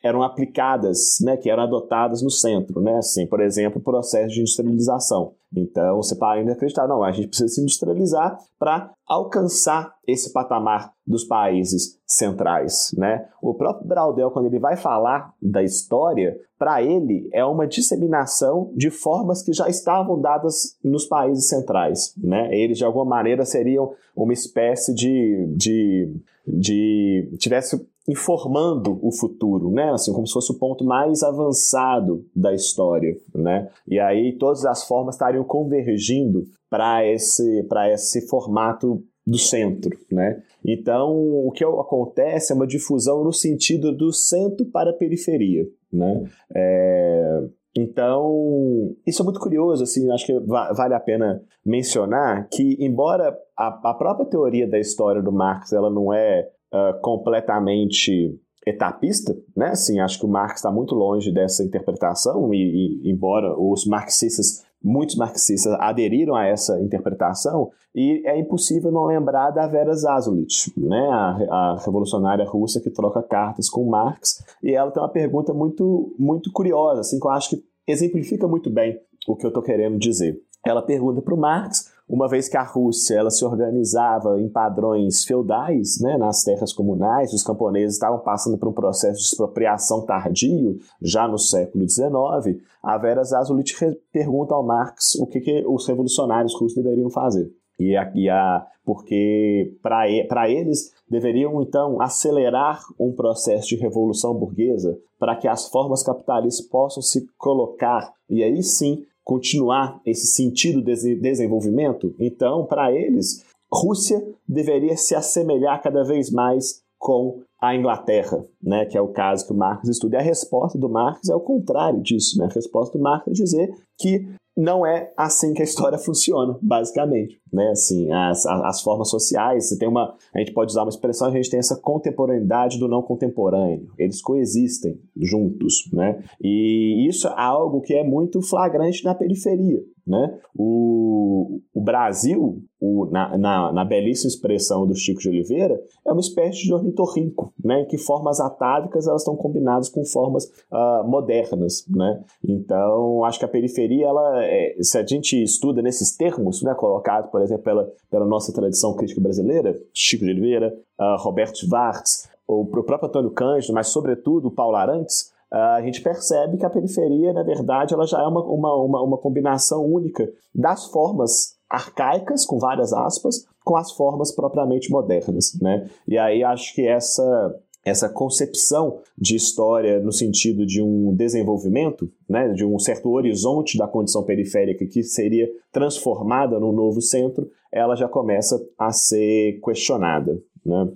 eram 0.02 0.22
aplicadas, 0.22 1.16
né, 1.22 1.36
que 1.36 1.48
eram 1.48 1.62
adotadas 1.62 2.22
no 2.22 2.30
centro, 2.30 2.80
né, 2.80 2.98
assim, 2.98 3.26
por 3.26 3.40
exemplo, 3.40 3.80
o 3.80 3.84
processo 3.84 4.34
de 4.34 4.40
industrialização. 4.40 5.34
Então, 5.56 5.96
você 5.96 6.14
para 6.14 6.38
ainda 6.38 6.52
acreditar, 6.52 6.86
não, 6.86 7.02
a 7.02 7.10
gente 7.10 7.28
precisa 7.28 7.48
se 7.48 7.60
industrializar 7.60 8.38
para 8.58 8.92
alcançar 9.06 9.94
esse 10.06 10.32
patamar 10.32 10.92
dos 11.06 11.24
países 11.24 11.98
centrais, 12.06 12.90
né? 12.96 13.26
O 13.40 13.54
próprio 13.54 13.88
Braudel, 13.88 14.30
quando 14.30 14.46
ele 14.46 14.58
vai 14.58 14.76
falar 14.76 15.32
da 15.40 15.62
história, 15.62 16.36
para 16.58 16.82
ele 16.82 17.28
é 17.32 17.44
uma 17.44 17.66
disseminação 17.66 18.70
de 18.74 18.90
formas 18.90 19.42
que 19.42 19.52
já 19.52 19.68
estavam 19.68 20.20
dadas 20.20 20.76
nos 20.84 21.06
países 21.06 21.48
centrais, 21.48 22.12
né? 22.16 22.54
Eles, 22.54 22.78
de 22.78 22.84
alguma 22.84 23.04
maneira, 23.04 23.44
seriam 23.44 23.92
uma 24.14 24.32
espécie 24.32 24.94
de... 24.94 25.46
de, 25.56 26.14
de 26.46 27.30
tivesse 27.38 27.86
informando 28.08 28.98
o 29.02 29.10
futuro, 29.10 29.70
né? 29.70 29.90
Assim, 29.90 30.12
como 30.12 30.26
se 30.26 30.32
fosse 30.32 30.52
o 30.52 30.58
ponto 30.58 30.84
mais 30.84 31.22
avançado 31.22 32.24
da 32.34 32.54
história, 32.54 33.16
né? 33.34 33.68
E 33.86 33.98
aí 33.98 34.32
todas 34.38 34.64
as 34.64 34.84
formas 34.84 35.14
estariam 35.14 35.44
convergindo 35.44 36.44
para 36.70 37.06
esse 37.06 37.66
esse 37.92 38.28
formato 38.28 39.02
do 39.26 39.38
centro, 39.38 39.90
né? 40.10 40.42
Então, 40.64 41.12
o 41.12 41.50
que 41.50 41.64
acontece 41.64 42.52
é 42.52 42.56
uma 42.56 42.66
difusão 42.66 43.24
no 43.24 43.32
sentido 43.32 43.92
do 43.92 44.12
centro 44.12 44.64
para 44.66 44.90
a 44.90 44.94
periferia, 44.94 45.66
né? 45.92 46.24
É, 46.54 47.42
então, 47.76 48.94
isso 49.06 49.20
é 49.20 49.24
muito 49.24 49.40
curioso, 49.40 49.82
assim, 49.82 50.10
acho 50.10 50.26
que 50.26 50.38
vale 50.40 50.94
a 50.94 51.00
pena 51.00 51.42
mencionar 51.64 52.48
que, 52.48 52.76
embora 52.78 53.36
a, 53.56 53.90
a 53.90 53.94
própria 53.94 54.26
teoria 54.26 54.66
da 54.66 54.78
história 54.78 55.20
do 55.20 55.32
Marx 55.32 55.72
ela 55.72 55.90
não 55.90 56.12
é 56.12 56.48
uh, 56.76 57.00
completamente 57.00 58.38
etapista, 58.66 59.36
né? 59.56 59.68
Assim, 59.68 60.00
acho 60.00 60.18
que 60.18 60.26
o 60.26 60.28
Marx 60.28 60.56
está 60.56 60.72
muito 60.72 60.94
longe 60.94 61.32
dessa 61.32 61.62
interpretação 61.62 62.52
e, 62.52 63.00
e, 63.04 63.10
embora 63.10 63.56
os 63.56 63.86
marxistas, 63.86 64.64
muitos 64.82 65.14
marxistas 65.14 65.72
aderiram 65.74 66.34
a 66.34 66.44
essa 66.44 66.80
interpretação, 66.80 67.70
e 67.94 68.22
é 68.26 68.38
impossível 68.38 68.90
não 68.90 69.06
lembrar 69.06 69.50
da 69.52 69.66
Vera 69.66 69.94
Zazulitch, 69.94 70.68
né? 70.76 71.08
A, 71.10 71.28
a 71.50 71.82
revolucionária 71.84 72.44
russa 72.44 72.80
que 72.80 72.90
troca 72.90 73.22
cartas 73.22 73.70
com 73.70 73.88
Marx, 73.88 74.44
e 74.62 74.74
ela 74.74 74.90
tem 74.90 75.02
uma 75.02 75.08
pergunta 75.08 75.54
muito, 75.54 76.14
muito 76.18 76.50
curiosa, 76.52 77.00
assim, 77.00 77.20
que 77.20 77.26
eu 77.26 77.30
acho 77.30 77.50
que 77.50 77.64
exemplifica 77.86 78.48
muito 78.48 78.68
bem 78.68 78.98
o 79.28 79.36
que 79.36 79.46
eu 79.46 79.48
estou 79.48 79.62
querendo 79.62 79.96
dizer. 79.96 80.40
Ela 80.64 80.82
pergunta 80.82 81.22
para 81.22 81.34
o 81.34 81.38
Marx 81.38 81.85
uma 82.08 82.28
vez 82.28 82.48
que 82.48 82.56
a 82.56 82.62
Rússia 82.62 83.16
ela 83.16 83.30
se 83.30 83.44
organizava 83.44 84.40
em 84.40 84.48
padrões 84.48 85.24
feudais, 85.24 86.00
né, 86.00 86.16
nas 86.16 86.44
terras 86.44 86.72
comunais, 86.72 87.32
os 87.32 87.42
camponeses 87.42 87.94
estavam 87.94 88.20
passando 88.20 88.56
por 88.56 88.68
um 88.68 88.72
processo 88.72 89.18
de 89.18 89.26
expropriação 89.26 90.06
tardio, 90.06 90.78
já 91.02 91.26
no 91.26 91.38
século 91.38 91.88
XIX, 91.88 92.62
a 92.82 92.96
Vera 92.96 93.24
Zazulitch 93.24 93.74
pergunta 94.12 94.54
ao 94.54 94.64
Marx 94.64 95.16
o 95.16 95.26
que, 95.26 95.40
que 95.40 95.64
os 95.66 95.86
revolucionários 95.88 96.54
russos 96.54 96.76
deveriam 96.76 97.10
fazer. 97.10 97.50
E 97.78 97.96
a, 97.96 98.10
e 98.14 98.30
a, 98.30 98.64
porque 98.84 99.76
para 99.82 100.48
eles 100.48 100.92
deveriam 101.10 101.60
então 101.60 102.00
acelerar 102.00 102.80
um 102.98 103.12
processo 103.12 103.68
de 103.68 103.76
revolução 103.76 104.32
burguesa 104.32 104.96
para 105.18 105.36
que 105.36 105.48
as 105.48 105.68
formas 105.68 106.02
capitalistas 106.02 106.66
possam 106.66 107.02
se 107.02 107.26
colocar 107.36 108.12
e 108.30 108.42
aí 108.42 108.62
sim 108.62 109.04
continuar 109.26 110.00
esse 110.06 110.28
sentido 110.28 110.80
de 110.80 111.16
desenvolvimento, 111.16 112.14
então, 112.16 112.64
para 112.64 112.92
eles, 112.92 113.44
Rússia 113.70 114.24
deveria 114.48 114.96
se 114.96 115.16
assemelhar 115.16 115.82
cada 115.82 116.04
vez 116.04 116.30
mais 116.30 116.80
com 116.96 117.42
a 117.60 117.74
Inglaterra, 117.74 118.46
né, 118.62 118.86
que 118.86 118.96
é 118.96 119.00
o 119.00 119.08
caso 119.08 119.44
que 119.44 119.52
o 119.52 119.56
Marx 119.56 119.88
estuda. 119.88 120.16
E 120.16 120.20
a 120.20 120.22
resposta 120.22 120.78
do 120.78 120.88
Marx 120.88 121.28
é 121.28 121.34
o 121.34 121.40
contrário 121.40 122.00
disso. 122.00 122.38
Né? 122.38 122.46
A 122.46 122.54
resposta 122.54 122.96
do 122.96 123.02
Marx 123.02 123.26
é 123.26 123.32
dizer 123.32 123.74
que 123.98 124.28
não 124.56 124.86
é 124.86 125.12
assim 125.16 125.52
que 125.52 125.60
a 125.60 125.64
história 125.64 125.98
funciona, 125.98 126.56
basicamente. 126.62 127.40
Né? 127.52 127.68
Assim, 127.70 128.10
as, 128.12 128.44
as 128.46 128.82
formas 128.82 129.08
sociais, 129.08 129.68
você 129.68 129.78
tem 129.78 129.88
uma. 129.88 130.14
A 130.34 130.38
gente 130.38 130.52
pode 130.52 130.70
usar 130.70 130.82
uma 130.82 130.90
expressão, 130.90 131.28
a 131.28 131.30
gente 131.30 131.50
tem 131.50 131.58
essa 131.58 131.76
contemporaneidade 131.76 132.78
do 132.78 132.88
não 132.88 133.02
contemporâneo. 133.02 133.88
Eles 133.98 134.20
coexistem 134.20 135.00
juntos. 135.16 135.88
Né? 135.92 136.22
E 136.42 137.06
isso 137.08 137.28
é 137.28 137.34
algo 137.36 137.80
que 137.80 137.94
é 137.94 138.04
muito 138.04 138.42
flagrante 138.42 139.04
na 139.04 139.14
periferia. 139.14 139.80
Né? 140.06 140.38
O, 140.56 141.60
o 141.74 141.80
Brasil, 141.80 142.62
o, 142.80 143.06
na, 143.06 143.36
na, 143.36 143.72
na, 143.72 143.84
belíssima 143.84 144.28
expressão 144.28 144.86
do 144.86 144.94
Chico 144.94 145.20
de 145.20 145.28
Oliveira, 145.28 145.82
é 146.06 146.12
uma 146.12 146.20
espécie 146.20 146.62
de 146.62 146.72
ornitorrinco, 146.72 147.52
né? 147.62 147.84
que 147.86 147.98
formas 147.98 148.38
atávicas 148.38 149.08
elas 149.08 149.22
estão 149.22 149.34
combinadas 149.34 149.88
com 149.88 150.04
formas 150.04 150.44
uh, 150.70 151.04
modernas. 151.08 151.84
Né? 151.88 152.22
Então, 152.46 153.24
acho 153.24 153.40
que 153.40 153.44
a 153.44 153.48
periferia, 153.48 154.06
ela, 154.06 154.44
é, 154.44 154.76
se 154.80 154.96
a 154.96 155.04
gente 155.04 155.42
estuda 155.42 155.82
nesses 155.82 156.16
termos, 156.16 156.62
né, 156.62 156.72
colocados, 156.74 157.28
por 157.36 157.42
exemplo, 157.42 157.64
pela, 157.64 157.92
pela 158.10 158.24
nossa 158.24 158.50
tradição 158.50 158.94
crítica 158.94 159.20
brasileira, 159.20 159.78
Chico 159.92 160.24
de 160.24 160.30
Oliveira, 160.30 160.74
uh, 160.98 161.22
Roberto 161.22 161.58
Schwartz, 161.58 162.30
o 162.48 162.64
próprio 162.64 163.08
Antônio 163.08 163.30
Cândido, 163.30 163.74
mas 163.74 163.88
sobretudo 163.88 164.50
Paulo 164.50 164.74
Arantes, 164.74 165.30
a 165.50 165.82
gente 165.82 166.00
percebe 166.00 166.56
que 166.56 166.64
a 166.64 166.70
periferia, 166.70 167.32
na 167.32 167.42
verdade, 167.42 167.92
ela 167.92 168.06
já 168.06 168.22
é 168.22 168.26
uma, 168.26 168.42
uma, 168.42 168.74
uma, 168.74 169.02
uma 169.02 169.18
combinação 169.18 169.84
única 169.84 170.28
das 170.54 170.86
formas 170.86 171.56
arcaicas, 171.68 172.46
com 172.46 172.58
várias 172.58 172.92
aspas, 172.92 173.46
com 173.64 173.76
as 173.76 173.92
formas 173.92 174.32
propriamente 174.34 174.90
modernas. 174.90 175.58
Né? 175.60 175.90
E 176.08 176.16
aí 176.16 176.42
acho 176.42 176.74
que 176.74 176.86
essa, 176.86 177.54
essa 177.86 178.08
concepção 178.08 179.00
de 179.16 179.36
história 179.36 179.98
no 180.00 180.12
sentido 180.12 180.66
de 180.66 180.82
um 180.82 181.14
desenvolvimento, 181.14 182.12
né, 182.28 182.48
de 182.52 182.64
um 182.64 182.78
certo 182.78 183.10
horizonte 183.10 183.78
da 183.78 183.86
condição 183.86 184.24
periférica 184.24 184.84
que 184.84 185.02
seria 185.02 185.48
transformada 185.72 186.58
num 186.60 186.72
novo 186.72 187.00
centro, 187.00 187.50
ela 187.72 187.96
já 187.96 188.08
começa 188.08 188.60
a 188.78 188.92
ser 188.92 189.60
questionada. 189.64 190.38
Né? 190.64 190.88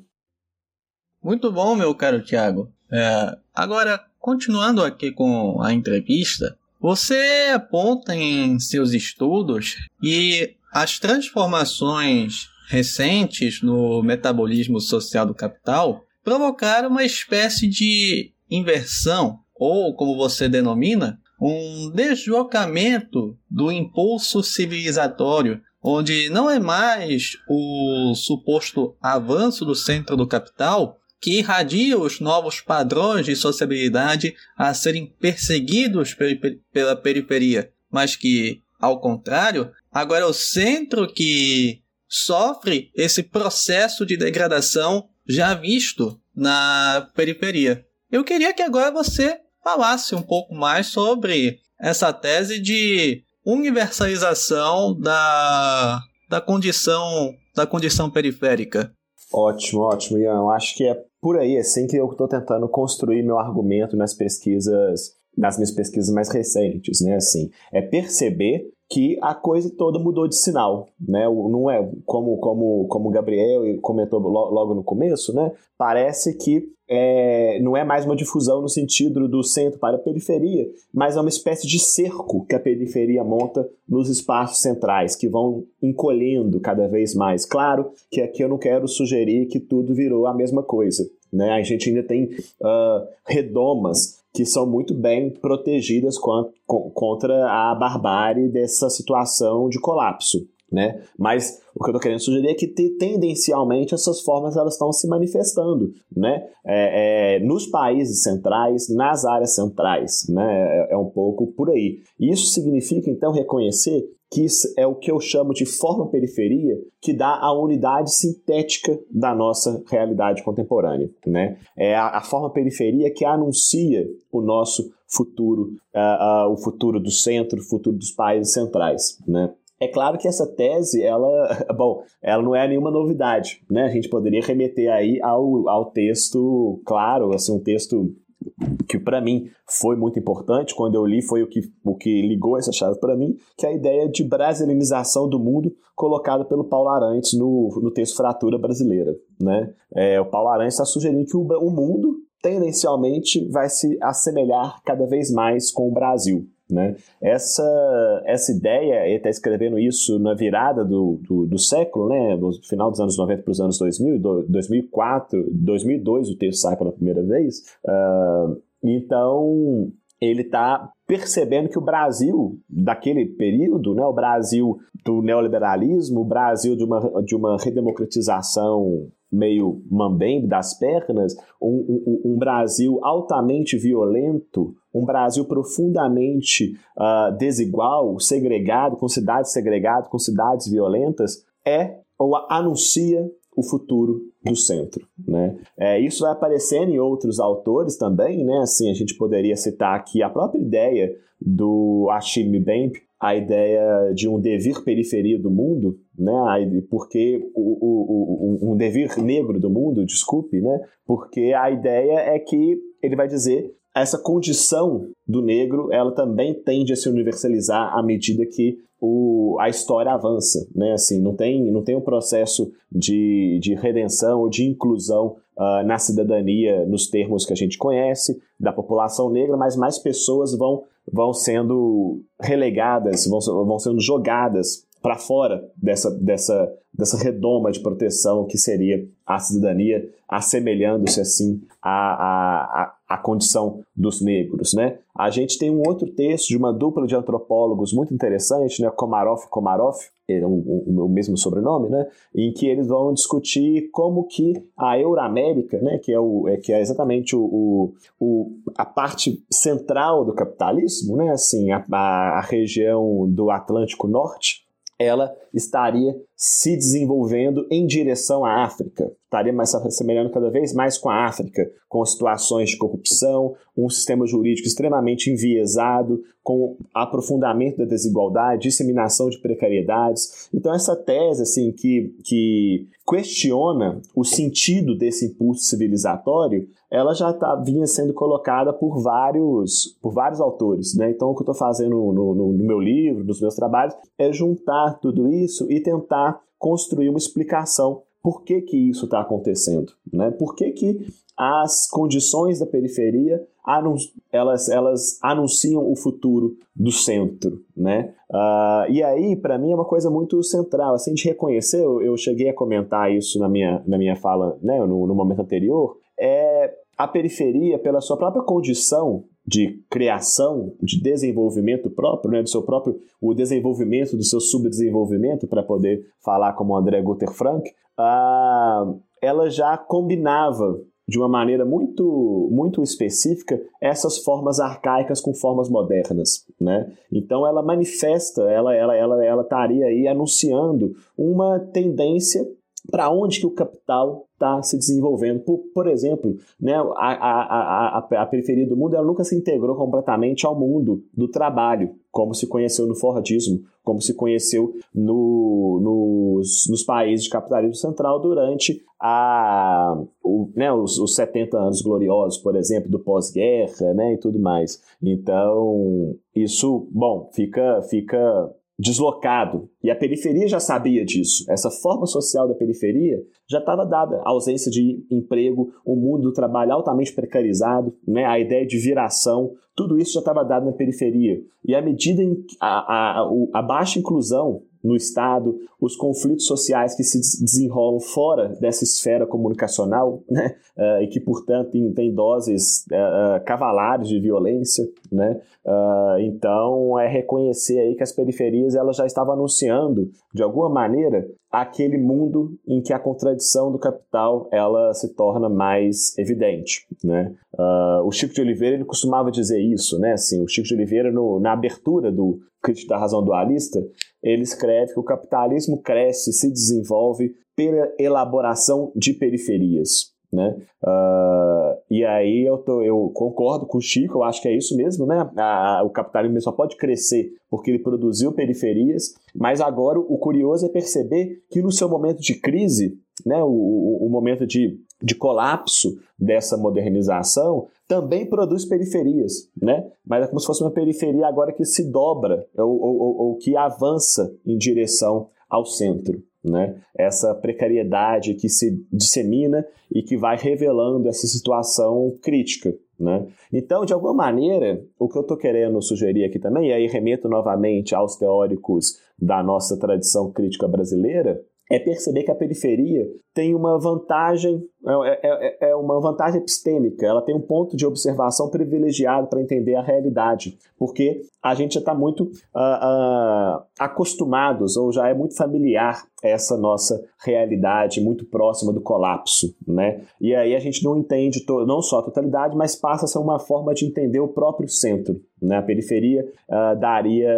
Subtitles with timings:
[1.23, 2.69] Muito bom, meu caro Tiago.
[2.93, 12.51] É, agora, Continuando aqui com a entrevista, você aponta em seus estudos que as transformações
[12.69, 21.21] recentes no metabolismo social do capital provocaram uma espécie de inversão, ou como você denomina,
[21.41, 30.27] um deslocamento do impulso civilizatório, onde não é mais o suposto avanço do centro do
[30.27, 36.17] capital que irradia os novos padrões de sociabilidade a serem perseguidos
[36.73, 44.17] pela periferia, mas que, ao contrário, agora é o centro que sofre esse processo de
[44.17, 47.85] degradação já visto na periferia.
[48.11, 56.01] Eu queria que agora você falasse um pouco mais sobre essa tese de universalização da,
[56.29, 58.93] da condição da condição periférica.
[59.33, 60.35] Ótimo, ótimo, Ian.
[60.35, 64.15] Eu acho que é por aí, assim, que eu estou tentando construir meu argumento nas
[64.15, 67.17] pesquisas, nas minhas pesquisas mais recentes, né?
[67.17, 71.25] Assim, é perceber que a coisa toda mudou de sinal, né?
[71.25, 75.53] Não é como como como o Gabriel comentou logo no começo, né?
[75.79, 80.69] Parece que é, não é mais uma difusão no sentido do centro para a periferia,
[80.93, 85.63] mas é uma espécie de cerco que a periferia monta nos espaços centrais, que vão
[85.81, 87.47] encolhendo cada vez mais.
[87.47, 91.09] Claro que aqui eu não quero sugerir que tudo virou a mesma coisa.
[91.33, 91.51] Né?
[91.51, 96.17] A gente ainda tem uh, redomas que são muito bem protegidas
[96.67, 100.39] contra a barbárie dessa situação de colapso.
[100.73, 101.03] Né?
[101.19, 105.09] Mas o que eu estou querendo sugerir é que tendencialmente essas formas elas estão se
[105.09, 106.47] manifestando, né?
[106.65, 110.47] É, é, nos países centrais, nas áreas centrais, né?
[110.47, 111.99] É, é, um pouco por aí.
[112.21, 114.47] Isso significa então reconhecer que
[114.77, 120.43] é o que eu chamo de forma-periferia, que dá a unidade sintética da nossa realidade
[120.45, 121.11] contemporânea.
[121.27, 121.59] Né?
[121.77, 127.59] É a, a forma-periferia que anuncia o nosso futuro, uh, uh, o futuro do centro,
[127.59, 129.19] o futuro dos países centrais.
[129.27, 129.53] Né?
[129.81, 133.85] É claro que essa tese, ela, bom, ela não é nenhuma novidade, né?
[133.85, 138.15] A gente poderia remeter aí ao, ao texto, claro, assim, um texto
[138.89, 142.59] que para mim foi muito importante quando eu li foi o que, o que ligou
[142.59, 146.89] essa chave para mim, que é a ideia de brasilinização do mundo colocada pelo Paulo
[146.89, 149.15] Arantes no, no texto Fratura Brasileira.
[149.41, 149.73] Né?
[149.95, 155.07] É, o Paulo Arantes está sugerindo que o, o mundo tendencialmente vai se assemelhar cada
[155.07, 156.49] vez mais com o Brasil.
[156.71, 156.97] Né?
[157.21, 162.37] Essa, essa ideia, ele está escrevendo isso na virada do, do, do, século, né?
[162.37, 166.90] no final dos anos 90 para os anos 2000, 2004, 2002 o texto sai pela
[167.11, 167.61] primeira vez.
[167.85, 176.21] Uh, então, ele está percebendo que o Brasil daquele período, né, o Brasil do neoliberalismo,
[176.21, 181.69] o Brasil de uma, de uma redemocratização meio mambembe das pernas, um,
[182.25, 190.19] um, um Brasil altamente violento, um Brasil profundamente uh, desigual, segregado, com cidades segregadas, com
[190.19, 193.25] cidades violentas, é ou anuncia
[193.57, 195.07] o futuro do centro.
[195.27, 195.59] Né?
[195.79, 198.59] É, isso vai aparecendo em outros autores também, né?
[198.59, 204.29] Assim, a gente poderia citar aqui a própria ideia do Achille Mbembe, a ideia de
[204.29, 206.33] um devir periferia do mundo, né?
[206.91, 210.81] Porque o, o, o, um devir negro do mundo, desculpe, né?
[211.07, 216.93] Porque a ideia é que ele vai dizer essa condição do negro, ela também tende
[216.93, 220.93] a se universalizar à medida que o, a história avança, né?
[220.93, 225.99] Assim, não tem, não tem um processo de, de redenção ou de inclusão uh, na
[225.99, 231.33] cidadania nos termos que a gente conhece da população negra, mas mais pessoas vão, vão
[231.33, 238.59] sendo relegadas, vão, vão sendo jogadas para fora dessa, dessa, dessa redoma de proteção que
[238.59, 244.73] seria a cidadania, assemelhando-se assim à, à, à condição dos negros.
[244.73, 244.99] Né?
[245.19, 248.89] A gente tem um outro texto de uma dupla de antropólogos muito interessante, né?
[248.89, 249.97] Komarov e Komarov,
[250.29, 252.07] é um, o mesmo sobrenome, né?
[252.33, 255.99] em que eles vão discutir como que a Euroamérica, né?
[255.99, 261.17] que, é o, é, que é exatamente o, o, o, a parte central do capitalismo,
[261.17, 261.33] né?
[261.33, 264.65] assim, a, a região do Atlântico Norte,
[264.97, 269.13] ela estaria se desenvolvendo em direção à África.
[269.25, 273.91] Estaria mais se assemelhando cada vez mais com a África, com situações de corrupção, um
[273.91, 280.49] sistema jurídico extremamente enviesado, com aprofundamento da desigualdade, disseminação de precariedades.
[280.53, 287.55] Então essa tese assim que, que questiona o sentido desse impulso civilizatório, ela já tá,
[287.55, 290.97] vinha sendo colocada por vários, por vários autores.
[290.97, 291.11] Né?
[291.11, 294.33] Então o que eu estou fazendo no, no, no meu livro, nos meus trabalhos, é
[294.33, 296.30] juntar tudo isso e tentar
[296.61, 300.31] construir uma explicação por que, que isso está acontecendo, né?
[300.31, 303.43] Por que, que as condições da periferia
[304.33, 308.13] elas, elas anunciam o futuro do centro, né?
[308.31, 312.17] Uh, e aí, para mim, é uma coisa muito central, assim, de reconhecer, eu, eu,
[312.17, 316.75] cheguei a comentar isso na minha, na minha fala, né, no, no momento anterior, é
[316.97, 322.99] a periferia, pela sua própria condição de criação, de desenvolvimento próprio, né, do seu próprio,
[323.21, 329.77] o desenvolvimento do seu subdesenvolvimento, para poder falar como André Guter Frank, uh, ela já
[329.77, 336.93] combinava de uma maneira muito, muito específica essas formas arcaicas com formas modernas, né?
[337.11, 342.47] Então ela manifesta, ela ela ela ela estaria aí anunciando uma tendência
[342.91, 345.41] para onde que o capital está se desenvolvendo.
[345.41, 349.77] Por, por exemplo, né, a, a, a, a, periferia do mundo ela nunca se integrou
[349.77, 356.67] completamente ao mundo do trabalho, como se conheceu no Fordismo, como se conheceu no, nos,
[356.71, 362.57] nos países de capitalismo central durante a, o, né, os, os 70 anos gloriosos, por
[362.57, 364.83] exemplo, do pós-guerra né, e tudo mais.
[365.03, 369.69] Então, isso, bom, fica, fica deslocado.
[369.85, 371.45] E a periferia já sabia disso.
[371.51, 374.17] Essa forma social da periferia já estava dada.
[374.25, 378.25] A ausência de emprego, o mundo do trabalho altamente precarizado, né?
[378.25, 381.43] a ideia de viração, tudo isso já estava dado na periferia.
[381.65, 387.03] E à medida em a, a, a baixa inclusão no Estado, os conflitos sociais que
[387.03, 393.45] se desenrolam fora dessa esfera comunicacional, né, uh, e que, portanto, tem, tem doses uh,
[393.45, 399.35] cavalares de violência, né, uh, então é reconhecer aí que as periferias elas já estavam
[399.35, 405.49] anunciando, de alguma maneira, aquele mundo em que a contradição do capital ela se torna
[405.49, 407.35] mais evidente, né.
[408.05, 411.41] o Chico de Oliveira ele costumava dizer isso, né, assim, o Chico de Oliveira no,
[411.41, 413.81] na abertura do Crítico da Razão Dualista,
[414.23, 420.11] ele escreve que o capitalismo cresce, se desenvolve pela elaboração de periferias.
[420.33, 420.57] Né?
[420.85, 424.77] Uh, e aí eu, tô, eu concordo com o Chico, eu acho que é isso
[424.77, 425.29] mesmo, né?
[425.37, 430.67] A, a, o capitalismo só pode crescer porque ele produziu periferias, mas agora o curioso
[430.67, 432.97] é perceber que no seu momento de crise,
[433.27, 439.85] né, o, o, o momento de, de colapso dessa modernização, também produz periferias, né?
[440.07, 443.57] Mas é como se fosse uma periferia agora que se dobra ou, ou, ou que
[443.57, 446.23] avança em direção ao centro.
[446.43, 446.81] Né?
[446.97, 452.73] Essa precariedade que se dissemina e que vai revelando essa situação crítica.
[452.99, 453.27] Né?
[453.53, 457.29] Então, de alguma maneira, o que eu estou querendo sugerir aqui também, e aí remeto
[457.29, 463.79] novamente aos teóricos da nossa tradição crítica brasileira, é perceber que a periferia tem uma
[463.79, 469.29] vantagem, é, é, é, é uma vantagem epistêmica, ela tem um ponto de observação privilegiado
[469.29, 475.09] para entender a realidade, porque a gente já está muito uh, uh, acostumados, ou já
[475.09, 480.03] é muito familiar essa nossa realidade muito próxima do colapso, né?
[480.21, 483.39] E aí a gente não entende não só a totalidade, mas passa a ser uma
[483.39, 485.59] forma de entender o próprio centro, né?
[485.59, 487.33] A periferia uh, daria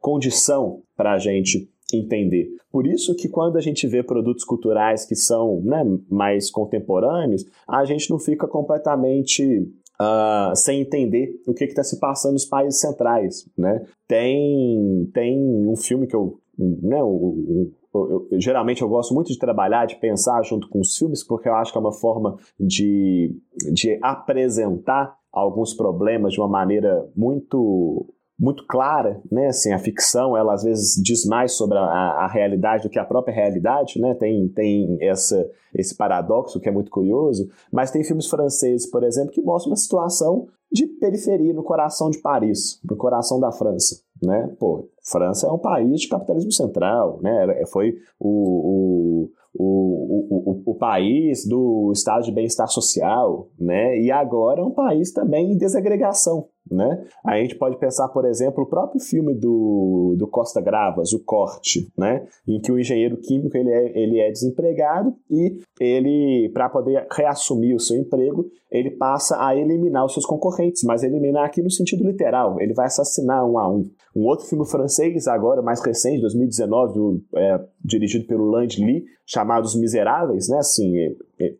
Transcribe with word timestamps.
condição 0.00 0.82
para 0.96 1.12
a 1.12 1.18
gente 1.18 1.68
entender. 1.92 2.48
Por 2.70 2.86
isso 2.86 3.14
que 3.14 3.28
quando 3.28 3.56
a 3.56 3.60
gente 3.60 3.86
vê 3.86 4.02
produtos 4.02 4.44
culturais 4.44 5.06
que 5.06 5.14
são 5.14 5.60
né, 5.62 5.82
mais 6.10 6.50
contemporâneos, 6.50 7.44
a 7.66 7.84
gente 7.84 8.10
não 8.10 8.18
fica 8.18 8.46
completamente 8.46 9.68
uh, 10.00 10.54
sem 10.54 10.80
entender 10.80 11.40
o 11.46 11.54
que 11.54 11.64
está 11.64 11.82
se 11.82 11.98
passando 11.98 12.34
nos 12.34 12.44
países 12.44 12.80
centrais. 12.80 13.48
Né? 13.56 13.84
Tem, 14.06 15.10
tem 15.12 15.38
um 15.38 15.76
filme 15.76 16.06
que 16.06 16.14
eu. 16.14 16.38
Né, 16.58 17.00
eu, 17.00 17.72
eu, 17.94 18.28
geralmente 18.32 18.82
eu 18.82 18.88
gosto 18.88 19.14
muito 19.14 19.28
de 19.28 19.38
trabalhar, 19.38 19.86
de 19.86 19.96
pensar 19.96 20.42
junto 20.42 20.68
com 20.68 20.80
os 20.80 20.96
filmes, 20.96 21.24
porque 21.24 21.48
eu 21.48 21.54
acho 21.54 21.72
que 21.72 21.78
é 21.78 21.80
uma 21.80 21.92
forma 21.92 22.36
de, 22.58 23.34
de 23.72 23.98
apresentar 24.02 25.16
alguns 25.32 25.72
problemas 25.74 26.32
de 26.32 26.40
uma 26.40 26.48
maneira 26.48 27.08
muito 27.16 28.12
muito 28.38 28.64
clara, 28.66 29.20
né? 29.30 29.48
Assim, 29.48 29.72
a 29.72 29.78
ficção, 29.78 30.36
ela 30.36 30.54
às 30.54 30.62
vezes 30.62 31.02
diz 31.02 31.24
mais 31.24 31.52
sobre 31.52 31.76
a, 31.76 31.82
a 31.82 32.28
realidade 32.28 32.84
do 32.84 32.90
que 32.90 32.98
a 32.98 33.04
própria 33.04 33.34
realidade, 33.34 34.00
né? 34.00 34.14
Tem, 34.14 34.48
tem 34.48 34.96
essa, 35.00 35.50
esse 35.74 35.96
paradoxo 35.96 36.60
que 36.60 36.68
é 36.68 36.72
muito 36.72 36.90
curioso, 36.90 37.48
mas 37.72 37.90
tem 37.90 38.04
filmes 38.04 38.28
franceses, 38.28 38.88
por 38.88 39.02
exemplo, 39.02 39.32
que 39.32 39.42
mostram 39.42 39.72
uma 39.72 39.76
situação 39.76 40.46
de 40.70 40.86
periferia 40.86 41.52
no 41.52 41.64
coração 41.64 42.10
de 42.10 42.18
Paris, 42.18 42.78
no 42.88 42.96
coração 42.96 43.40
da 43.40 43.50
França, 43.50 44.02
né? 44.22 44.54
Pô, 44.58 44.88
França 45.02 45.48
é 45.48 45.50
um 45.50 45.58
país 45.58 46.02
de 46.02 46.08
capitalismo 46.08 46.52
central, 46.52 47.18
né? 47.20 47.64
Foi 47.66 47.94
o, 48.20 49.24
o 49.24 49.30
o, 49.54 50.62
o, 50.64 50.72
o, 50.72 50.74
país 50.74 51.46
do 51.46 51.90
estado 51.92 52.22
de 52.22 52.32
bem-estar 52.32 52.68
social, 52.68 53.48
né? 53.58 53.98
E 53.98 54.10
agora 54.10 54.60
é 54.60 54.64
um 54.64 54.70
país 54.70 55.10
também 55.12 55.52
em 55.52 55.56
desagregação, 55.56 56.46
né? 56.70 57.04
A 57.24 57.36
gente 57.38 57.56
pode 57.56 57.78
pensar, 57.78 58.08
por 58.08 58.24
exemplo, 58.24 58.64
o 58.64 58.66
próprio 58.66 59.00
filme 59.00 59.34
do, 59.34 60.14
do 60.18 60.26
Costa 60.26 60.60
Gravas, 60.60 61.12
O 61.12 61.24
Corte, 61.24 61.88
né? 61.96 62.26
em 62.46 62.60
que 62.60 62.72
o 62.72 62.78
engenheiro 62.78 63.16
químico 63.16 63.56
ele 63.56 63.70
é, 63.70 63.98
ele 63.98 64.20
é 64.20 64.30
desempregado 64.30 65.14
e 65.30 65.58
ele, 65.80 66.50
para 66.52 66.68
poder 66.68 67.06
reassumir 67.12 67.74
o 67.74 67.80
seu 67.80 67.96
emprego, 67.96 68.46
ele 68.70 68.90
passa 68.90 69.36
a 69.44 69.56
eliminar 69.56 70.04
os 70.04 70.12
seus 70.12 70.26
concorrentes, 70.26 70.82
mas 70.84 71.02
eliminar 71.02 71.44
aqui 71.44 71.62
no 71.62 71.70
sentido 71.70 72.04
literal, 72.04 72.60
ele 72.60 72.74
vai 72.74 72.86
assassinar 72.86 73.46
um 73.46 73.58
a 73.58 73.68
um. 73.68 73.90
Um 74.14 74.26
outro 74.26 74.46
filme 74.46 74.66
francês, 74.66 75.28
agora 75.28 75.62
mais 75.62 75.80
recente, 75.80 76.20
2019, 76.22 76.94
do, 76.94 77.22
é, 77.36 77.60
dirigido 77.82 78.26
pelo 78.26 78.50
Land 78.50 78.84
Lee, 78.84 79.04
chamado 79.24 79.64
Os 79.64 79.78
Miseráveis, 79.78 80.48
né? 80.48 80.58
assim, 80.58 80.96